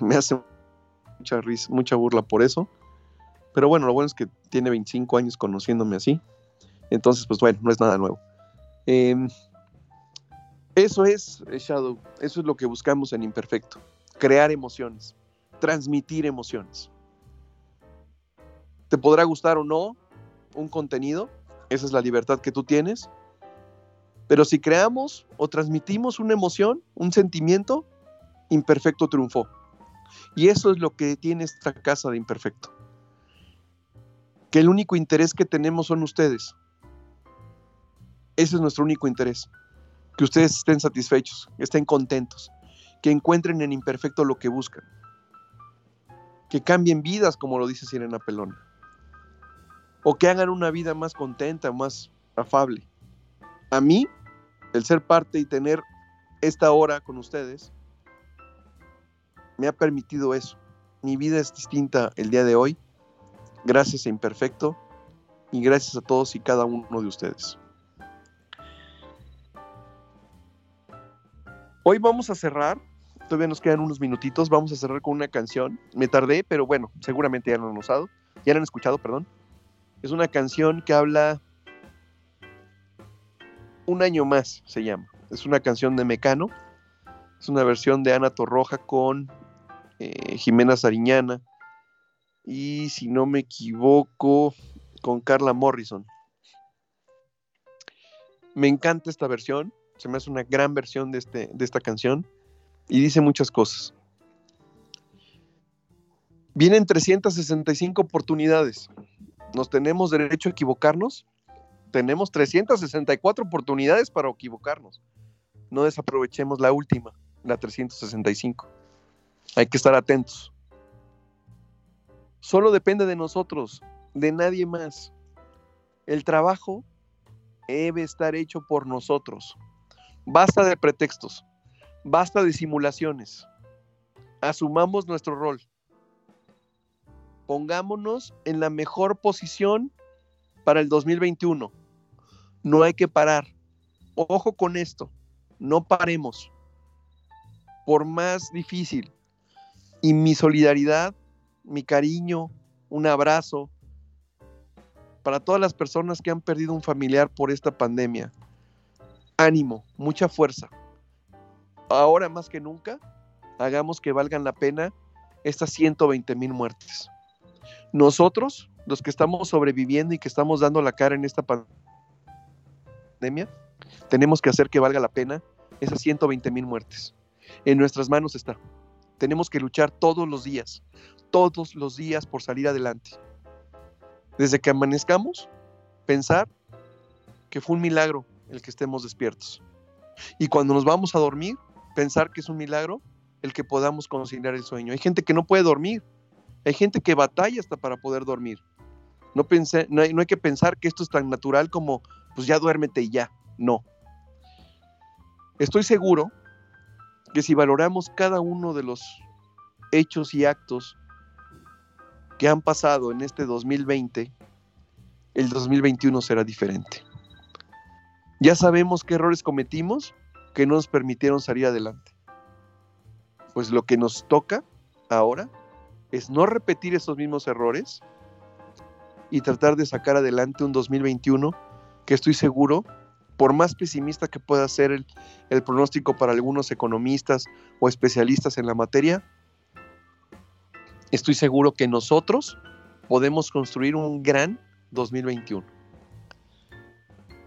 me 0.00 0.16
hace 0.16 0.38
mucha 1.18 1.40
risa, 1.40 1.68
mucha 1.72 1.96
burla 1.96 2.22
por 2.22 2.42
eso. 2.42 2.68
Pero 3.54 3.68
bueno, 3.68 3.86
lo 3.86 3.92
bueno 3.92 4.06
es 4.06 4.14
que 4.14 4.26
tiene 4.50 4.70
25 4.70 5.16
años 5.16 5.36
conociéndome 5.36 5.96
así. 5.96 6.20
Entonces, 6.90 7.26
pues 7.26 7.40
bueno, 7.40 7.58
no 7.62 7.70
es 7.70 7.80
nada 7.80 7.96
nuevo. 7.98 8.18
Em, 8.86 9.28
eso 10.84 11.04
es 11.04 11.42
eh, 11.50 11.58
Shadow, 11.58 11.98
eso 12.20 12.40
es 12.40 12.46
lo 12.46 12.56
que 12.56 12.66
buscamos 12.66 13.12
en 13.12 13.22
Imperfecto. 13.22 13.80
Crear 14.18 14.50
emociones, 14.50 15.14
transmitir 15.60 16.26
emociones. 16.26 16.90
Te 18.88 18.98
podrá 18.98 19.24
gustar 19.24 19.58
o 19.58 19.64
no 19.64 19.96
un 20.54 20.68
contenido, 20.68 21.28
esa 21.68 21.86
es 21.86 21.92
la 21.92 22.00
libertad 22.00 22.40
que 22.40 22.52
tú 22.52 22.64
tienes. 22.64 23.08
Pero 24.26 24.44
si 24.44 24.58
creamos 24.58 25.26
o 25.36 25.48
transmitimos 25.48 26.18
una 26.18 26.34
emoción, 26.34 26.82
un 26.94 27.12
sentimiento, 27.12 27.86
Imperfecto 28.50 29.08
triunfó. 29.08 29.48
Y 30.34 30.48
eso 30.48 30.70
es 30.70 30.78
lo 30.78 30.96
que 30.96 31.16
tiene 31.16 31.44
esta 31.44 31.72
casa 31.72 32.10
de 32.10 32.16
Imperfecto. 32.16 32.72
Que 34.50 34.60
el 34.60 34.68
único 34.68 34.96
interés 34.96 35.34
que 35.34 35.44
tenemos 35.44 35.88
son 35.88 36.02
ustedes. 36.02 36.54
Ese 38.36 38.56
es 38.56 38.62
nuestro 38.62 38.84
único 38.84 39.08
interés. 39.08 39.50
Que 40.18 40.24
ustedes 40.24 40.56
estén 40.56 40.80
satisfechos, 40.80 41.48
estén 41.58 41.84
contentos, 41.84 42.50
que 43.02 43.10
encuentren 43.10 43.62
en 43.62 43.72
Imperfecto 43.72 44.24
lo 44.24 44.38
que 44.38 44.48
buscan. 44.48 44.82
Que 46.50 46.60
cambien 46.60 47.02
vidas, 47.02 47.36
como 47.36 47.58
lo 47.58 47.66
dice 47.66 47.86
Sirena 47.86 48.18
Pelona. 48.18 48.58
O 50.02 50.16
que 50.16 50.28
hagan 50.28 50.50
una 50.50 50.70
vida 50.70 50.92
más 50.92 51.14
contenta, 51.14 51.72
más 51.72 52.10
afable. 52.34 52.86
A 53.70 53.80
mí, 53.80 54.06
el 54.74 54.84
ser 54.84 55.06
parte 55.06 55.38
y 55.38 55.44
tener 55.44 55.82
esta 56.40 56.72
hora 56.72 57.00
con 57.00 57.16
ustedes, 57.16 57.72
me 59.56 59.68
ha 59.68 59.72
permitido 59.72 60.34
eso. 60.34 60.58
Mi 61.02 61.16
vida 61.16 61.38
es 61.38 61.54
distinta 61.54 62.10
el 62.16 62.30
día 62.30 62.42
de 62.42 62.56
hoy, 62.56 62.76
gracias 63.64 64.06
a 64.06 64.08
Imperfecto 64.08 64.76
y 65.52 65.62
gracias 65.62 65.96
a 65.96 66.00
todos 66.00 66.34
y 66.34 66.40
cada 66.40 66.64
uno 66.64 67.00
de 67.00 67.06
ustedes. 67.06 67.56
Hoy 71.90 71.96
vamos 71.96 72.28
a 72.28 72.34
cerrar, 72.34 72.78
todavía 73.30 73.48
nos 73.48 73.62
quedan 73.62 73.80
unos 73.80 73.98
minutitos, 73.98 74.50
vamos 74.50 74.70
a 74.72 74.76
cerrar 74.76 75.00
con 75.00 75.14
una 75.14 75.26
canción. 75.26 75.80
Me 75.94 76.06
tardé, 76.06 76.44
pero 76.44 76.66
bueno, 76.66 76.92
seguramente 77.00 77.50
ya 77.50 77.56
lo 77.56 77.70
han 77.70 77.78
usado, 77.78 78.10
ya 78.44 78.52
la 78.52 78.58
han 78.58 78.64
escuchado, 78.64 78.98
perdón. 78.98 79.26
Es 80.02 80.10
una 80.10 80.28
canción 80.28 80.82
que 80.82 80.92
habla 80.92 81.40
un 83.86 84.02
año 84.02 84.26
más, 84.26 84.62
se 84.66 84.84
llama. 84.84 85.08
Es 85.30 85.46
una 85.46 85.60
canción 85.60 85.96
de 85.96 86.04
Mecano. 86.04 86.48
Es 87.40 87.48
una 87.48 87.64
versión 87.64 88.02
de 88.02 88.12
Ana 88.12 88.28
Torroja 88.28 88.76
con 88.76 89.32
eh, 89.98 90.36
Jimena 90.36 90.76
Sariñana. 90.76 91.40
Y 92.44 92.90
si 92.90 93.08
no 93.08 93.24
me 93.24 93.38
equivoco, 93.38 94.52
con 95.00 95.22
Carla 95.22 95.54
Morrison. 95.54 96.04
Me 98.54 98.68
encanta 98.68 99.08
esta 99.08 99.26
versión. 99.26 99.72
Se 99.98 100.08
me 100.08 100.16
hace 100.16 100.30
una 100.30 100.42
gran 100.42 100.74
versión 100.74 101.12
de, 101.12 101.18
este, 101.18 101.50
de 101.52 101.64
esta 101.64 101.80
canción. 101.80 102.26
Y 102.88 103.00
dice 103.00 103.20
muchas 103.20 103.50
cosas. 103.50 103.94
Vienen 106.54 106.86
365 106.86 108.02
oportunidades. 108.02 108.88
¿Nos 109.54 109.70
tenemos 109.70 110.10
derecho 110.10 110.48
a 110.48 110.52
equivocarnos? 110.52 111.26
Tenemos 111.90 112.32
364 112.32 113.44
oportunidades 113.44 114.10
para 114.10 114.28
equivocarnos. 114.28 115.00
No 115.70 115.84
desaprovechemos 115.84 116.60
la 116.60 116.72
última, 116.72 117.12
la 117.44 117.56
365. 117.56 118.68
Hay 119.56 119.66
que 119.66 119.76
estar 119.76 119.94
atentos. 119.94 120.52
Solo 122.40 122.70
depende 122.70 123.06
de 123.06 123.16
nosotros, 123.16 123.82
de 124.14 124.32
nadie 124.32 124.66
más. 124.66 125.12
El 126.06 126.24
trabajo 126.24 126.84
debe 127.66 128.02
estar 128.02 128.34
hecho 128.34 128.66
por 128.66 128.86
nosotros. 128.86 129.56
Basta 130.30 130.62
de 130.62 130.76
pretextos, 130.76 131.42
basta 132.04 132.42
de 132.42 132.52
simulaciones. 132.52 133.48
Asumamos 134.42 135.08
nuestro 135.08 135.34
rol. 135.34 135.58
Pongámonos 137.46 138.34
en 138.44 138.60
la 138.60 138.68
mejor 138.68 139.22
posición 139.22 139.90
para 140.64 140.80
el 140.80 140.90
2021. 140.90 141.72
No 142.62 142.82
hay 142.82 142.92
que 142.92 143.08
parar. 143.08 143.46
Ojo 144.16 144.52
con 144.52 144.76
esto. 144.76 145.10
No 145.58 145.82
paremos. 145.82 146.52
Por 147.86 148.04
más 148.04 148.52
difícil. 148.52 149.10
Y 150.02 150.12
mi 150.12 150.34
solidaridad, 150.34 151.14
mi 151.64 151.82
cariño, 151.82 152.50
un 152.90 153.06
abrazo 153.06 153.70
para 155.22 155.40
todas 155.40 155.58
las 155.58 155.72
personas 155.72 156.20
que 156.20 156.30
han 156.30 156.42
perdido 156.42 156.74
un 156.74 156.82
familiar 156.82 157.30
por 157.30 157.50
esta 157.50 157.78
pandemia. 157.78 158.30
Ánimo, 159.40 159.84
mucha 159.96 160.28
fuerza. 160.28 160.68
Ahora 161.88 162.28
más 162.28 162.48
que 162.48 162.60
nunca, 162.60 162.98
hagamos 163.60 164.00
que 164.00 164.10
valgan 164.10 164.42
la 164.42 164.52
pena 164.52 164.92
estas 165.44 165.70
120 165.70 166.34
mil 166.34 166.52
muertes. 166.52 167.08
Nosotros, 167.92 168.68
los 168.84 169.00
que 169.00 169.10
estamos 169.10 169.48
sobreviviendo 169.48 170.12
y 170.12 170.18
que 170.18 170.26
estamos 170.26 170.58
dando 170.58 170.82
la 170.82 170.90
cara 170.90 171.14
en 171.14 171.24
esta 171.24 171.44
pandemia, 173.20 173.48
tenemos 174.08 174.42
que 174.42 174.50
hacer 174.50 174.68
que 174.68 174.80
valga 174.80 174.98
la 174.98 175.08
pena 175.08 175.40
esas 175.80 176.00
120 176.00 176.50
mil 176.50 176.66
muertes. 176.66 177.14
En 177.64 177.78
nuestras 177.78 178.10
manos 178.10 178.34
está. 178.34 178.58
Tenemos 179.18 179.48
que 179.50 179.60
luchar 179.60 179.92
todos 179.92 180.26
los 180.26 180.42
días, 180.42 180.82
todos 181.30 181.76
los 181.76 181.96
días 181.96 182.26
por 182.26 182.42
salir 182.42 182.66
adelante. 182.66 183.12
Desde 184.36 184.58
que 184.58 184.70
amanezcamos, 184.70 185.48
pensar 186.06 186.48
que 187.50 187.60
fue 187.60 187.76
un 187.76 187.82
milagro 187.82 188.26
el 188.50 188.62
que 188.62 188.70
estemos 188.70 189.02
despiertos. 189.02 189.62
Y 190.38 190.48
cuando 190.48 190.74
nos 190.74 190.84
vamos 190.84 191.14
a 191.14 191.18
dormir, 191.18 191.56
pensar 191.94 192.30
que 192.30 192.40
es 192.40 192.48
un 192.48 192.56
milagro 192.56 193.00
el 193.42 193.52
que 193.52 193.64
podamos 193.64 194.08
conciliar 194.08 194.54
el 194.54 194.64
sueño. 194.64 194.92
Hay 194.92 194.98
gente 194.98 195.22
que 195.22 195.34
no 195.34 195.46
puede 195.46 195.62
dormir, 195.62 196.02
hay 196.64 196.74
gente 196.74 197.00
que 197.00 197.14
batalla 197.14 197.60
hasta 197.60 197.76
para 197.76 197.96
poder 197.96 198.24
dormir. 198.24 198.58
No, 199.34 199.46
no, 199.88 200.02
hay, 200.02 200.12
no 200.12 200.20
hay 200.20 200.26
que 200.26 200.36
pensar 200.36 200.76
que 200.78 200.88
esto 200.88 201.02
es 201.02 201.08
tan 201.08 201.28
natural 201.28 201.70
como, 201.70 202.02
pues 202.34 202.46
ya 202.46 202.58
duérmete 202.58 203.02
y 203.02 203.10
ya. 203.10 203.30
No. 203.56 203.84
Estoy 205.58 205.82
seguro 205.82 206.30
que 207.34 207.42
si 207.42 207.54
valoramos 207.54 208.10
cada 208.16 208.40
uno 208.40 208.72
de 208.72 208.82
los 208.82 209.02
hechos 209.92 210.34
y 210.34 210.44
actos 210.44 210.96
que 212.38 212.48
han 212.48 212.62
pasado 212.62 213.10
en 213.10 213.20
este 213.20 213.44
2020, 213.44 214.32
el 215.34 215.48
2021 215.48 216.20
será 216.20 216.44
diferente. 216.44 217.02
Ya 218.40 218.54
sabemos 218.54 219.02
qué 219.02 219.14
errores 219.14 219.42
cometimos 219.42 220.14
que 220.54 220.66
no 220.66 220.74
nos 220.74 220.86
permitieron 220.86 221.40
salir 221.40 221.66
adelante. 221.66 222.12
Pues 223.52 223.70
lo 223.70 223.82
que 223.82 223.96
nos 223.96 224.26
toca 224.28 224.62
ahora 225.08 225.48
es 226.12 226.30
no 226.30 226.46
repetir 226.46 226.94
esos 226.94 227.16
mismos 227.16 227.48
errores 227.48 228.00
y 229.30 229.40
tratar 229.40 229.74
de 229.74 229.86
sacar 229.86 230.16
adelante 230.16 230.62
un 230.62 230.72
2021 230.72 231.50
que 232.06 232.14
estoy 232.14 232.32
seguro, 232.32 232.84
por 233.36 233.52
más 233.52 233.74
pesimista 233.74 234.28
que 234.28 234.40
pueda 234.40 234.66
ser 234.68 234.92
el, 234.92 235.06
el 235.50 235.62
pronóstico 235.62 236.16
para 236.16 236.32
algunos 236.32 236.70
economistas 236.70 237.44
o 237.80 237.88
especialistas 237.88 238.56
en 238.56 238.66
la 238.66 238.74
materia, 238.74 239.22
estoy 241.10 241.34
seguro 241.34 241.72
que 241.72 241.88
nosotros 241.88 242.56
podemos 243.08 243.50
construir 243.50 243.96
un 243.96 244.22
gran 244.22 244.60
2021. 244.92 245.66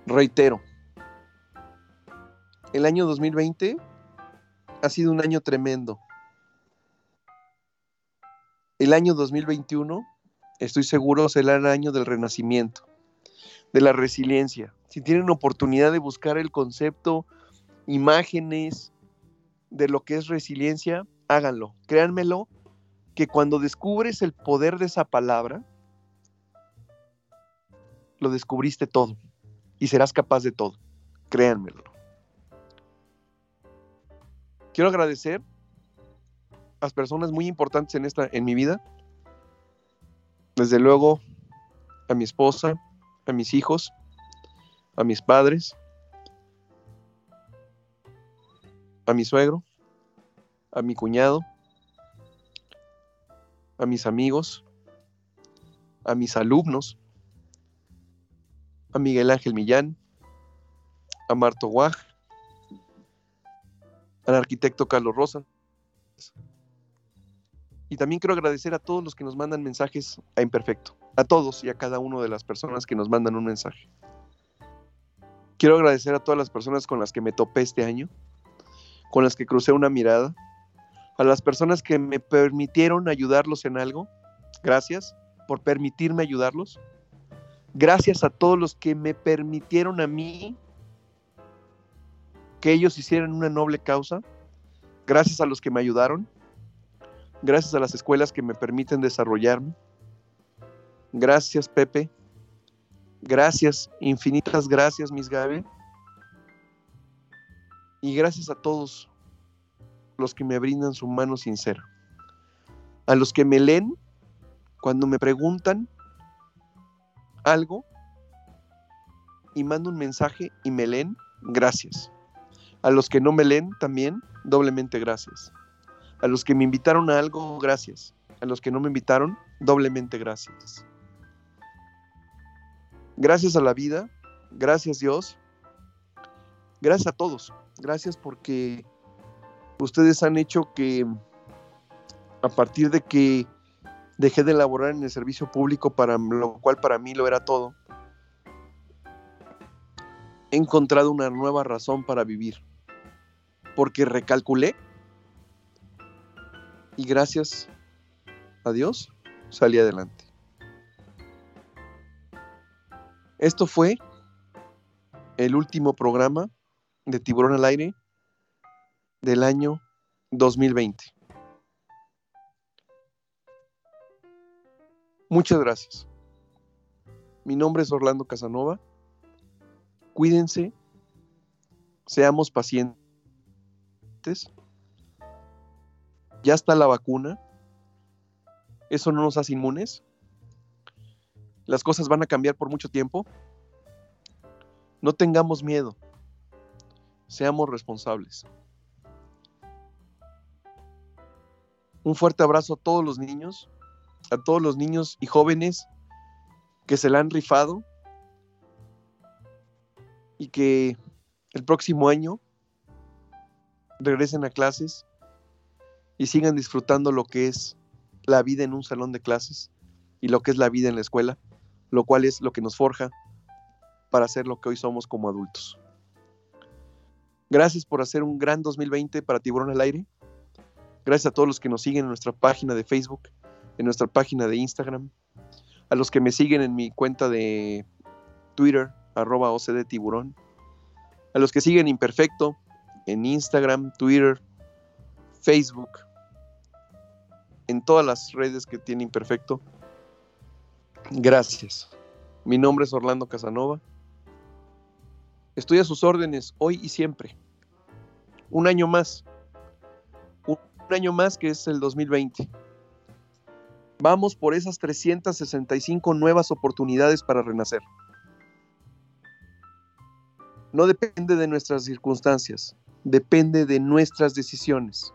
Reitero, 0.05 0.61
el 2.73 2.85
año 2.85 3.05
2020 3.05 3.77
ha 4.81 4.89
sido 4.89 5.11
un 5.11 5.21
año 5.21 5.41
tremendo. 5.41 5.99
El 8.79 8.93
año 8.93 9.13
2021, 9.13 10.05
estoy 10.59 10.83
seguro, 10.83 11.29
será 11.29 11.55
el 11.55 11.65
año 11.65 11.91
del 11.91 12.05
renacimiento, 12.05 12.87
de 13.73 13.81
la 13.81 13.93
resiliencia. 13.93 14.73
Si 14.89 15.01
tienen 15.01 15.29
oportunidad 15.29 15.91
de 15.91 15.99
buscar 15.99 16.37
el 16.37 16.51
concepto, 16.51 17.25
imágenes 17.87 18.91
de 19.69 19.87
lo 19.87 20.01
que 20.01 20.15
es 20.15 20.27
resiliencia, 20.27 21.05
háganlo. 21.27 21.75
Créanmelo, 21.87 22.47
que 23.13 23.27
cuando 23.27 23.59
descubres 23.59 24.21
el 24.21 24.33
poder 24.33 24.79
de 24.79 24.85
esa 24.85 25.05
palabra, 25.05 25.63
lo 28.19 28.29
descubriste 28.29 28.87
todo 28.87 29.17
y 29.77 29.87
serás 29.87 30.13
capaz 30.13 30.43
de 30.43 30.51
todo. 30.51 30.79
Créanmelo. 31.29 31.90
Quiero 34.73 34.89
agradecer 34.89 35.41
a 36.79 36.85
las 36.85 36.93
personas 36.93 37.31
muy 37.31 37.47
importantes 37.47 37.95
en 37.95 38.05
esta 38.05 38.29
en 38.31 38.45
mi 38.45 38.55
vida. 38.55 38.81
Desde 40.55 40.79
luego 40.79 41.19
a 42.07 42.13
mi 42.13 42.23
esposa, 42.23 42.81
a 43.25 43.33
mis 43.33 43.53
hijos, 43.53 43.91
a 44.95 45.03
mis 45.03 45.21
padres, 45.21 45.75
a 49.05 49.13
mi 49.13 49.25
suegro, 49.25 49.63
a 50.71 50.81
mi 50.81 50.95
cuñado, 50.95 51.41
a 53.77 53.85
mis 53.85 54.05
amigos, 54.05 54.63
a 56.05 56.15
mis 56.15 56.37
alumnos, 56.37 56.97
a 58.93 58.99
Miguel 58.99 59.31
Ángel 59.31 59.53
Millán, 59.53 59.97
a 61.29 61.35
Marto 61.35 61.67
Guaj, 61.67 62.10
al 64.31 64.39
arquitecto 64.39 64.87
Carlos 64.87 65.15
Rosa. 65.15 65.43
Y 67.89 67.97
también 67.97 68.19
quiero 68.19 68.33
agradecer 68.33 68.73
a 68.73 68.79
todos 68.79 69.03
los 69.03 69.15
que 69.15 69.23
nos 69.23 69.35
mandan 69.35 69.63
mensajes 69.63 70.21
a 70.35 70.41
Imperfecto, 70.41 70.95
a 71.17 71.23
todos 71.23 71.63
y 71.63 71.69
a 71.69 71.73
cada 71.73 71.99
una 71.99 72.21
de 72.21 72.29
las 72.29 72.43
personas 72.43 72.85
que 72.85 72.95
nos 72.95 73.09
mandan 73.09 73.35
un 73.35 73.43
mensaje. 73.43 73.89
Quiero 75.57 75.75
agradecer 75.75 76.15
a 76.15 76.19
todas 76.19 76.37
las 76.37 76.49
personas 76.49 76.87
con 76.87 76.99
las 76.99 77.11
que 77.11 77.21
me 77.21 77.33
topé 77.33 77.61
este 77.61 77.83
año, 77.83 78.09
con 79.11 79.23
las 79.23 79.35
que 79.35 79.45
crucé 79.45 79.73
una 79.73 79.89
mirada, 79.89 80.33
a 81.17 81.23
las 81.23 81.41
personas 81.41 81.83
que 81.83 81.99
me 81.99 82.19
permitieron 82.19 83.09
ayudarlos 83.09 83.65
en 83.65 83.77
algo. 83.77 84.07
Gracias 84.63 85.15
por 85.47 85.61
permitirme 85.61 86.23
ayudarlos. 86.23 86.79
Gracias 87.73 88.23
a 88.23 88.29
todos 88.29 88.57
los 88.57 88.73
que 88.75 88.95
me 88.95 89.13
permitieron 89.13 90.01
a 90.01 90.07
mí 90.07 90.55
que 92.61 92.71
ellos 92.71 92.97
hicieran 92.97 93.33
una 93.33 93.49
noble 93.49 93.79
causa. 93.79 94.21
Gracias 95.07 95.41
a 95.41 95.45
los 95.45 95.59
que 95.59 95.71
me 95.71 95.81
ayudaron. 95.81 96.27
Gracias 97.41 97.73
a 97.73 97.79
las 97.79 97.95
escuelas 97.95 98.31
que 98.31 98.43
me 98.43 98.53
permiten 98.53 99.01
desarrollarme. 99.01 99.75
Gracias, 101.11 101.67
Pepe. 101.67 102.09
Gracias, 103.21 103.89
infinitas 103.99 104.67
gracias, 104.67 105.11
Miss 105.11 105.27
Gaby. 105.27 105.63
Y 108.01 108.15
gracias 108.15 108.49
a 108.49 108.55
todos 108.55 109.09
los 110.17 110.33
que 110.33 110.43
me 110.43 110.59
brindan 110.59 110.93
su 110.93 111.07
mano 111.07 111.37
sincera. 111.37 111.83
A 113.07 113.15
los 113.15 113.33
que 113.33 113.43
me 113.43 113.59
leen 113.59 113.95
cuando 114.81 115.05
me 115.05 115.19
preguntan 115.19 115.87
algo 117.43 117.85
y 119.55 119.63
mando 119.63 119.89
un 119.89 119.97
mensaje 119.97 120.51
y 120.63 120.71
me 120.71 120.87
leen, 120.87 121.15
gracias. 121.41 122.11
A 122.81 122.91
los 122.91 123.09
que 123.09 123.21
no 123.21 123.31
me 123.31 123.45
leen 123.45 123.71
también, 123.79 124.21
doblemente 124.43 124.99
gracias. 124.99 125.53
A 126.21 126.27
los 126.27 126.43
que 126.43 126.55
me 126.55 126.63
invitaron 126.63 127.09
a 127.09 127.19
algo, 127.19 127.59
gracias. 127.59 128.13
A 128.41 128.45
los 128.45 128.61
que 128.61 128.71
no 128.71 128.79
me 128.79 128.87
invitaron, 128.87 129.37
doblemente 129.59 130.17
gracias. 130.17 130.85
Gracias 133.17 133.55
a 133.55 133.61
la 133.61 133.73
vida, 133.73 134.09
gracias 134.49 134.99
Dios, 134.99 135.37
gracias 136.81 137.07
a 137.07 137.11
todos, 137.15 137.53
gracias 137.77 138.17
porque 138.17 138.83
ustedes 139.79 140.23
han 140.23 140.37
hecho 140.37 140.73
que 140.73 141.05
a 142.41 142.49
partir 142.49 142.89
de 142.89 143.01
que 143.01 143.45
dejé 144.17 144.43
de 144.43 144.53
laborar 144.53 144.91
en 144.91 145.03
el 145.03 145.11
servicio 145.11 145.51
público, 145.51 145.91
para 145.91 146.17
lo 146.17 146.59
cual 146.61 146.77
para 146.77 146.97
mí 146.97 147.13
lo 147.13 147.27
era 147.27 147.45
todo, 147.45 147.75
he 150.49 150.57
encontrado 150.57 151.11
una 151.11 151.29
nueva 151.29 151.63
razón 151.63 152.03
para 152.03 152.23
vivir, 152.23 152.63
porque 153.75 154.05
recalculé 154.05 154.75
y 156.97 157.05
gracias 157.05 157.69
a 158.63 158.71
Dios 158.71 159.11
salí 159.49 159.79
adelante. 159.79 160.25
Esto 163.39 163.65
fue 163.65 163.97
el 165.37 165.55
último 165.55 165.93
programa 165.93 166.49
de 167.05 167.19
Tiburón 167.19 167.53
al 167.53 167.65
Aire 167.65 167.93
del 169.21 169.43
año 169.43 169.81
2020. 170.29 171.03
Muchas 175.29 175.59
gracias. 175.59 176.07
Mi 177.45 177.55
nombre 177.55 177.81
es 177.81 177.91
Orlando 177.91 178.25
Casanova. 178.25 178.79
Cuídense, 180.13 180.73
seamos 182.05 182.51
pacientes. 182.51 183.00
Ya 186.43 186.53
está 186.53 186.75
la 186.75 186.87
vacuna. 186.87 187.39
Eso 188.89 189.11
no 189.11 189.21
nos 189.21 189.37
hace 189.37 189.53
inmunes. 189.53 190.03
Las 191.65 191.83
cosas 191.83 192.07
van 192.07 192.23
a 192.23 192.25
cambiar 192.25 192.55
por 192.55 192.69
mucho 192.69 192.89
tiempo. 192.89 193.25
No 195.01 195.13
tengamos 195.13 195.63
miedo. 195.63 195.95
Seamos 197.27 197.69
responsables. 197.69 198.45
Un 202.03 202.15
fuerte 202.15 202.43
abrazo 202.43 202.73
a 202.73 202.77
todos 202.77 203.05
los 203.05 203.19
niños, 203.19 203.69
a 204.31 204.37
todos 204.37 204.61
los 204.61 204.75
niños 204.75 205.17
y 205.19 205.27
jóvenes 205.27 205.87
que 206.87 206.97
se 206.97 207.09
la 207.09 207.19
han 207.19 207.29
rifado 207.29 207.83
y 210.37 210.47
que 210.47 210.97
el 211.53 211.63
próximo 211.63 212.09
año 212.09 212.39
regresen 214.03 214.43
a 214.45 214.49
clases 214.49 215.05
y 216.17 216.27
sigan 216.27 216.55
disfrutando 216.55 217.11
lo 217.11 217.23
que 217.23 217.47
es 217.47 217.77
la 218.23 218.43
vida 218.43 218.63
en 218.63 218.73
un 218.73 218.83
salón 218.83 219.11
de 219.11 219.19
clases 219.19 219.71
y 220.19 220.27
lo 220.27 220.41
que 220.41 220.51
es 220.51 220.57
la 220.57 220.69
vida 220.69 220.89
en 220.89 220.95
la 220.95 221.01
escuela, 221.01 221.37
lo 221.89 222.03
cual 222.03 222.25
es 222.25 222.41
lo 222.41 222.51
que 222.51 222.61
nos 222.61 222.75
forja 222.75 223.09
para 224.09 224.27
ser 224.27 224.47
lo 224.47 224.59
que 224.59 224.69
hoy 224.69 224.77
somos 224.77 225.07
como 225.07 225.29
adultos. 225.29 225.79
Gracias 227.49 227.85
por 227.85 228.01
hacer 228.01 228.23
un 228.23 228.37
gran 228.37 228.61
2020 228.61 229.21
para 229.23 229.39
Tiburón 229.39 229.71
al 229.71 229.81
Aire. 229.81 230.05
Gracias 231.05 231.27
a 231.27 231.33
todos 231.33 231.47
los 231.47 231.59
que 231.59 231.69
nos 231.69 231.81
siguen 231.81 232.01
en 232.01 232.07
nuestra 232.07 232.31
página 232.31 232.75
de 232.75 232.83
Facebook, 232.83 233.21
en 233.77 233.85
nuestra 233.85 234.07
página 234.07 234.47
de 234.47 234.57
Instagram, 234.57 235.09
a 235.89 235.95
los 235.95 236.11
que 236.11 236.21
me 236.21 236.31
siguen 236.31 236.61
en 236.61 236.75
mi 236.75 236.91
cuenta 236.91 237.27
de 237.27 237.85
Twitter, 238.55 238.91
arroba 239.15 239.51
OCD 239.51 239.85
Tiburón, 239.87 240.35
a 241.33 241.39
los 241.39 241.51
que 241.51 241.61
siguen 241.61 241.87
Imperfecto 241.87 242.57
en 243.05 243.25
Instagram, 243.25 243.91
Twitter, 243.97 244.41
Facebook, 245.41 245.89
en 247.67 247.83
todas 247.83 248.05
las 248.05 248.31
redes 248.33 248.65
que 248.65 248.77
tiene 248.77 249.03
Imperfecto. 249.03 249.61
Gracias. 251.09 251.89
Mi 252.45 252.57
nombre 252.57 252.85
es 252.85 252.93
Orlando 252.93 253.27
Casanova. 253.27 253.79
Estoy 255.55 255.79
a 255.79 255.83
sus 255.83 256.03
órdenes 256.03 256.53
hoy 256.57 256.79
y 256.81 256.89
siempre. 256.89 257.37
Un 258.49 258.67
año 258.67 258.87
más. 258.87 259.23
Un 260.45 260.57
año 260.89 261.13
más 261.13 261.37
que 261.37 261.49
es 261.49 261.67
el 261.67 261.79
2020. 261.79 262.49
Vamos 263.99 264.35
por 264.35 264.55
esas 264.55 264.79
365 264.79 266.13
nuevas 266.13 266.49
oportunidades 266.51 267.21
para 267.21 267.43
renacer. 267.43 267.81
No 270.73 270.87
depende 270.87 271.35
de 271.35 271.47
nuestras 271.47 271.83
circunstancias, 271.83 272.75
depende 273.03 273.65
de 273.65 273.79
nuestras 273.79 274.33
decisiones. 274.33 275.13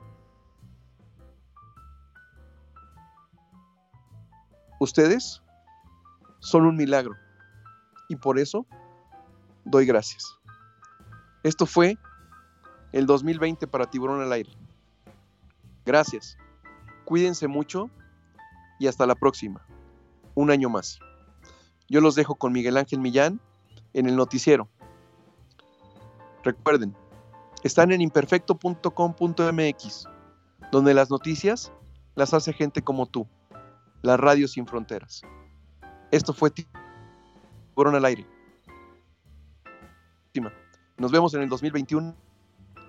Ustedes 4.78 5.42
son 6.40 6.66
un 6.66 6.76
milagro 6.76 7.14
y 8.08 8.16
por 8.16 8.38
eso 8.38 8.66
doy 9.64 9.86
gracias. 9.86 10.36
Esto 11.42 11.66
fue 11.66 11.98
el 12.92 13.06
2020 13.06 13.66
para 13.66 13.86
Tiburón 13.86 14.20
al 14.20 14.32
Aire. 14.32 14.50
Gracias. 15.84 16.36
Cuídense 17.04 17.46
mucho 17.46 17.90
y 18.78 18.86
hasta 18.86 19.06
la 19.06 19.14
próxima. 19.14 19.64
Un 20.34 20.50
año 20.50 20.68
más. 20.68 20.98
Yo 21.88 22.00
los 22.00 22.14
dejo 22.14 22.34
con 22.34 22.52
Miguel 22.52 22.76
Ángel 22.76 23.00
Millán 23.00 23.40
en 23.94 24.06
el 24.06 24.16
noticiero. 24.16 24.68
Recuerden, 26.42 26.94
están 27.66 27.92
en 27.92 28.00
imperfecto.com.mx, 28.00 30.08
donde 30.72 30.94
las 30.94 31.10
noticias 31.10 31.72
las 32.14 32.32
hace 32.32 32.52
gente 32.52 32.82
como 32.82 33.06
tú, 33.06 33.26
la 34.02 34.16
radio 34.16 34.48
sin 34.48 34.66
fronteras. 34.66 35.22
Esto 36.10 36.32
fue 36.32 36.50
Tiburón 36.50 37.96
al 37.96 38.04
Aire. 38.04 38.26
Nos 40.98 41.12
vemos 41.12 41.34
en 41.34 41.42
el 41.42 41.48
2021 41.48 42.14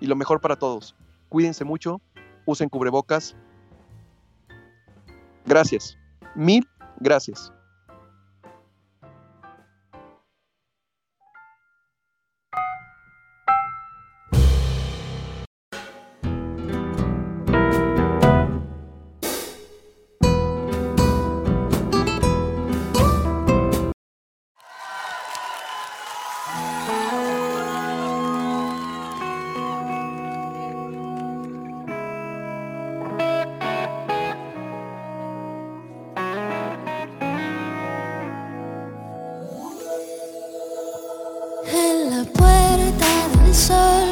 y 0.00 0.06
lo 0.06 0.16
mejor 0.16 0.40
para 0.40 0.56
todos. 0.56 0.94
Cuídense 1.28 1.64
mucho, 1.64 2.00
usen 2.46 2.68
cubrebocas. 2.68 3.36
Gracias. 5.44 5.98
Mil 6.34 6.66
gracias. 7.00 7.52
answer 43.58 44.07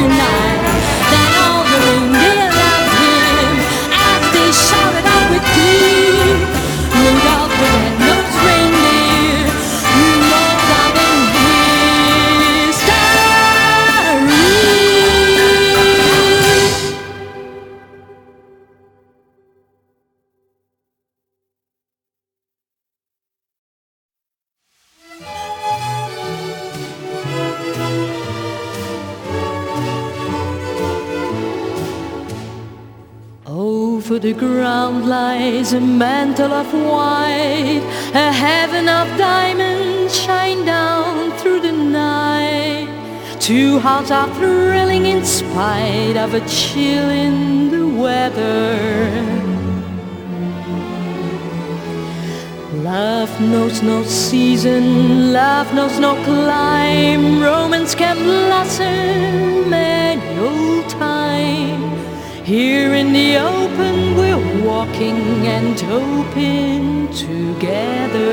tonight? 0.00 0.59
Ground 34.40 35.06
lies 35.06 35.74
a 35.74 35.80
mantle 35.80 36.50
of 36.50 36.72
white, 36.72 37.84
a 38.14 38.32
heaven 38.32 38.88
of 38.88 39.06
diamonds 39.18 40.18
shine 40.18 40.64
down 40.64 41.30
through 41.38 41.60
the 41.60 41.70
night. 41.70 42.88
Two 43.38 43.78
hearts 43.80 44.10
are 44.10 44.32
thrilling 44.36 45.04
in 45.04 45.22
spite 45.26 46.16
of 46.16 46.32
a 46.32 46.40
chill 46.48 47.10
in 47.10 47.70
the 47.70 47.86
weather. 48.02 48.70
Love 52.82 53.32
knows 53.42 53.82
no 53.82 54.02
season, 54.04 55.34
love 55.34 55.68
knows 55.74 55.98
no 55.98 56.14
clime. 56.24 57.42
Romance 57.42 57.94
can 57.94 58.16
blossom 58.16 59.70
any 59.74 60.38
old 60.38 60.88
time. 60.88 61.19
Here 62.44 62.94
in 62.94 63.12
the 63.12 63.36
open, 63.36 64.16
we're 64.16 64.64
walking 64.64 65.46
and 65.46 65.78
hoping 65.80 67.08
together. 67.12 68.30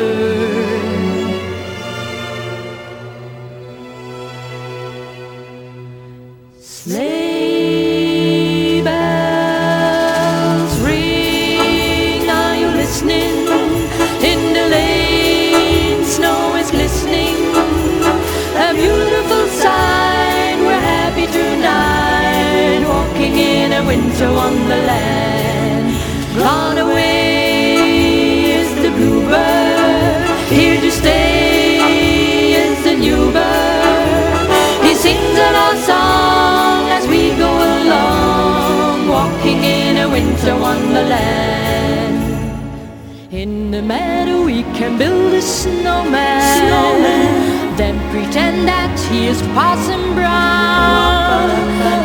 Sleigh 6.59 7.36
winter 23.88 24.31
wonderland. 24.33 25.95
Gone 26.38 26.77
away 26.77 28.51
is 28.59 28.69
the 28.83 28.91
bluebird, 28.91 30.27
here 30.51 30.79
to 30.81 30.91
stay 30.91 32.51
is 32.63 32.83
the 32.83 32.95
new 33.05 33.31
bird. 33.31 34.47
He 34.85 34.93
sings 34.93 35.38
a 35.47 35.49
love 35.59 35.79
song 35.91 36.89
as 36.97 37.07
we 37.07 37.21
go 37.38 37.51
along, 37.77 39.07
walking 39.07 39.63
in 39.63 39.97
a 40.05 40.09
winter 40.09 40.55
wonderland. 40.59 42.17
In 43.31 43.71
the 43.71 43.81
meadow 43.81 44.43
we 44.43 44.63
can 44.77 44.97
build 44.97 45.33
a 45.33 45.41
snowman, 45.41 46.57
then 47.78 47.95
pretend 48.09 48.67
that 48.67 48.97
he 49.11 49.28
is 49.28 49.39
Parson 49.53 50.01
Brown. 50.15 51.49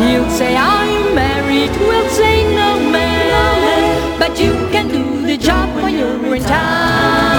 He'll 0.05 0.29
say, 0.31 0.55
Are 0.55 0.85
you 0.85 1.15
married? 1.15 1.71
We'll 1.81 2.11
say, 2.11 2.45
No, 2.55 2.79
man. 2.93 4.19
But 4.19 4.39
you 4.39 4.53
can 4.71 4.89
do 4.89 5.27
the 5.27 5.39
job 5.39 5.75
when 5.75 5.95
you're 5.99 6.37
in 6.37 6.43
town. 6.43 7.32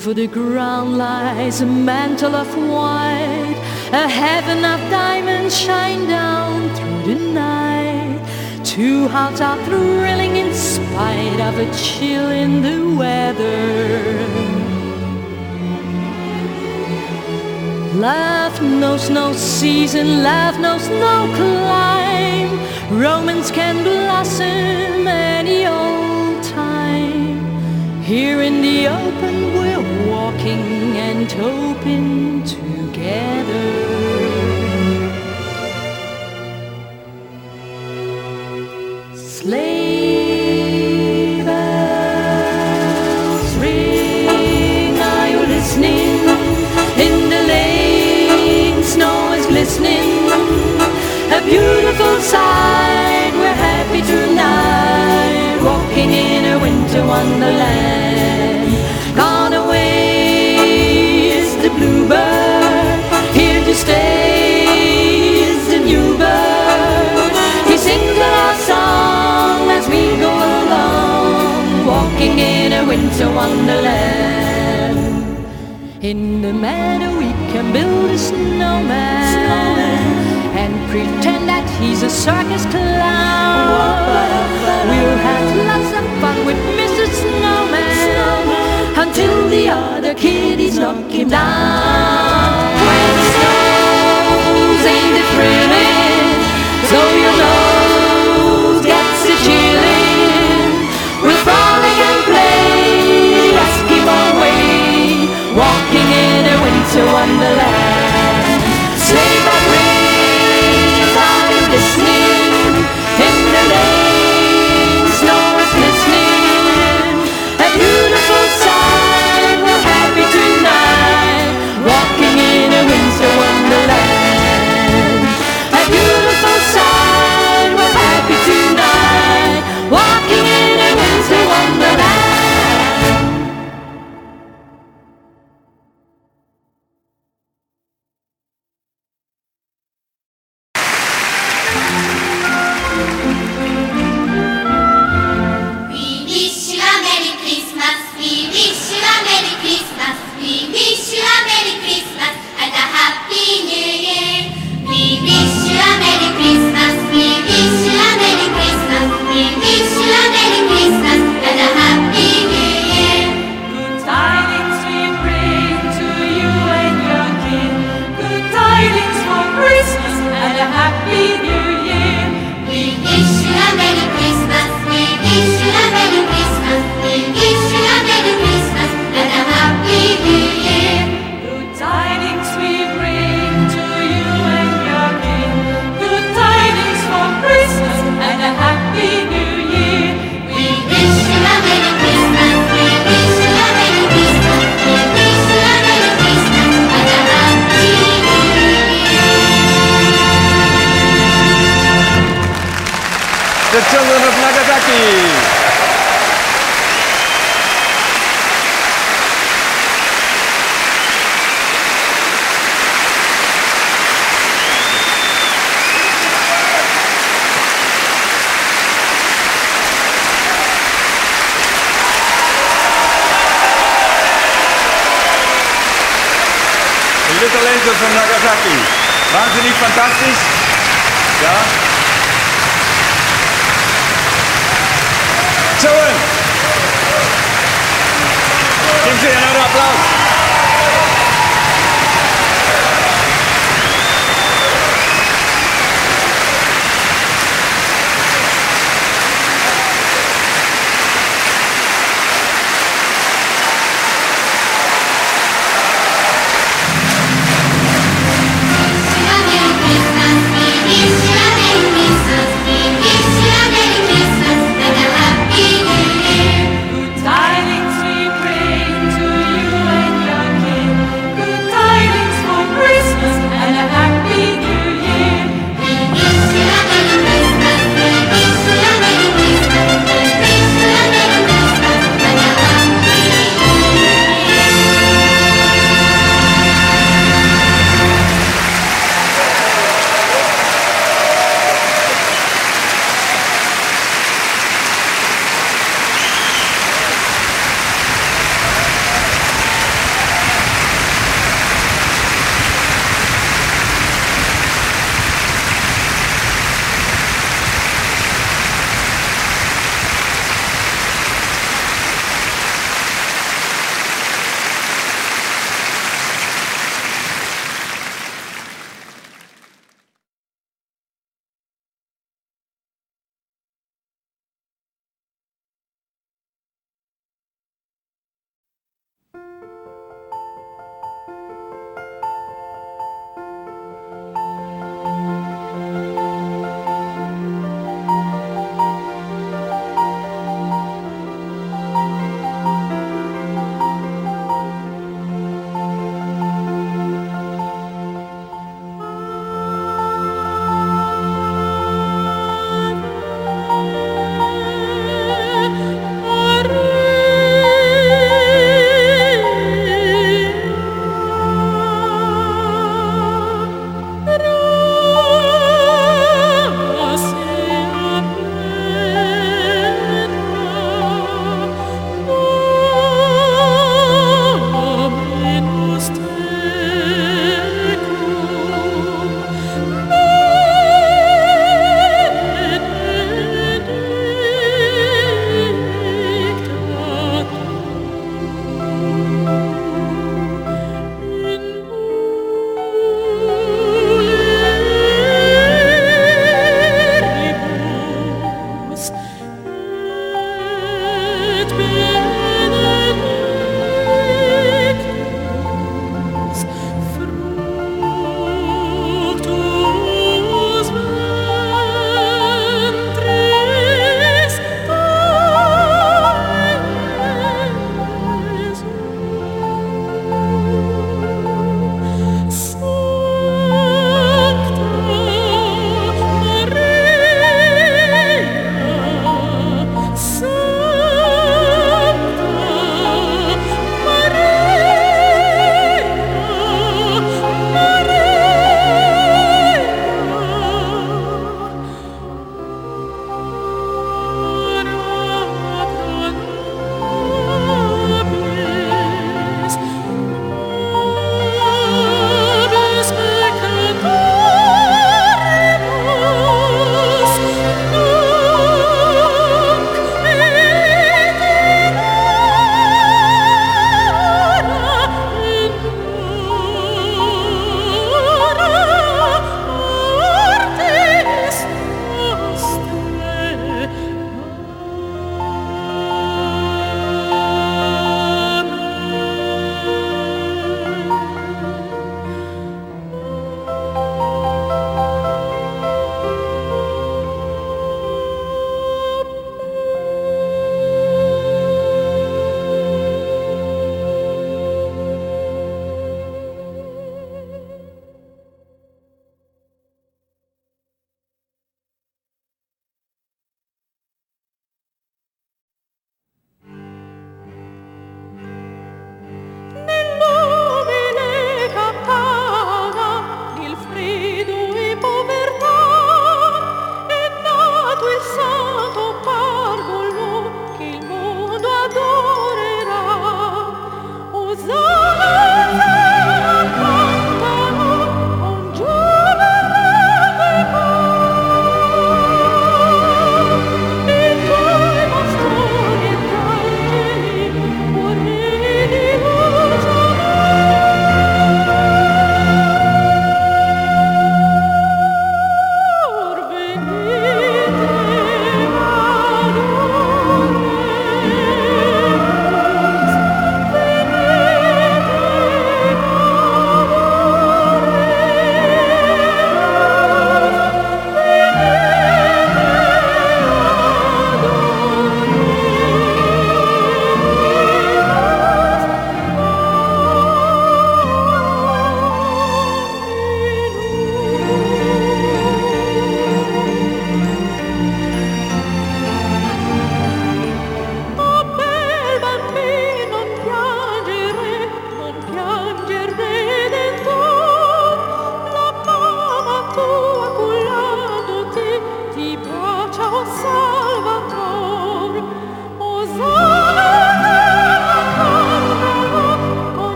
Over 0.00 0.14
the 0.14 0.28
ground 0.28 0.96
lies 0.96 1.60
a 1.60 1.66
mantle 1.66 2.34
of 2.34 2.48
white, 2.56 3.58
a 3.92 4.08
heaven 4.08 4.64
of 4.64 4.80
diamonds 4.90 5.54
shine 5.54 6.08
down 6.08 6.74
through 6.74 7.14
the 7.14 7.20
night. 7.34 8.64
Two 8.64 9.08
hearts 9.08 9.42
are 9.42 9.62
thrilling 9.66 10.36
in 10.36 10.54
spite 10.54 11.40
of 11.40 11.58
a 11.58 11.70
chill 11.74 12.30
in 12.30 12.62
the 12.62 12.96
weather. 12.96 14.00
Love 18.00 18.62
knows 18.62 19.10
no 19.10 19.34
season, 19.34 20.22
love 20.22 20.58
knows 20.58 20.88
no 20.88 21.30
clime. 21.36 22.98
Romance 22.98 23.50
can 23.50 23.84
blossom 23.84 25.06
any 25.06 25.66
old 25.66 26.42
time. 26.42 27.20
Here 28.02 28.40
in 28.40 28.62
the 28.62 28.88
open, 28.88 29.52
we're 29.52 29.89
walking 30.10 30.96
and 31.08 31.30
hoping 31.32 32.42
together. 32.44 33.66
Slave. 39.14 39.80
A 51.32 51.42
beautiful 51.44 52.20
sight, 52.20 53.32
we're 53.34 53.54
happy 53.54 54.02
tonight, 54.02 55.60
walking 55.62 56.10
in 56.10 56.44
a 56.44 56.58
winter 56.58 57.06
wonderland. 57.06 58.49
bluebird, 61.76 63.00
here 63.34 63.64
to 63.64 63.74
stay 63.74 64.60
the 65.70 65.78
new 65.78 66.16
bird. 66.18 67.32
He 67.68 67.76
sings 67.76 68.16
a 68.16 68.28
love 68.38 68.60
song 68.70 69.70
as 69.70 69.86
we 69.88 70.02
go 70.18 70.32
along, 70.32 71.86
walking 71.86 72.38
in 72.38 72.72
a 72.72 72.84
winter 72.84 73.30
wonderland. 73.32 74.98
In 76.02 76.42
the 76.42 76.52
meadow 76.52 77.12
we 77.18 77.30
can 77.52 77.72
build 77.72 78.10
a 78.10 78.18
snowman, 78.18 79.22
snowman. 79.34 80.58
and 80.62 80.72
pretend 80.90 81.48
that 81.48 81.66
he's 81.78 82.02
a 82.02 82.10
circus 82.10 82.64
clown. 82.66 84.10
We'll 84.90 85.18
have 85.28 85.46
lots 85.70 85.90
of 85.98 86.04
fun 86.20 86.36
with 86.46 86.60
Mrs. 86.78 87.10
Snow 87.22 87.59
until 89.02 89.48
the 89.48 89.68
other 89.68 90.14
kiddies 90.14 90.78
knock 90.78 91.10
him 91.10 91.28
down. 91.28 92.60
When 92.86 93.10
the 93.18 93.26
snow's 93.34 94.84
in 94.94 95.06
the 95.16 95.24
thrilling, 95.32 96.28
so 96.90 97.00
your 97.22 97.36
nose 97.44 98.84
gets 98.84 99.22
a 99.32 99.36
chilling. 99.46 100.70
We'll 101.22 101.40
frolic 101.46 101.98
and 102.08 102.20
play 102.28 103.56
Eskimo 103.64 104.20
way, 104.40 104.60
walking 105.60 106.08
in 106.26 106.42
a 106.52 106.56
winter 106.64 107.04
wonderland. 107.16 107.89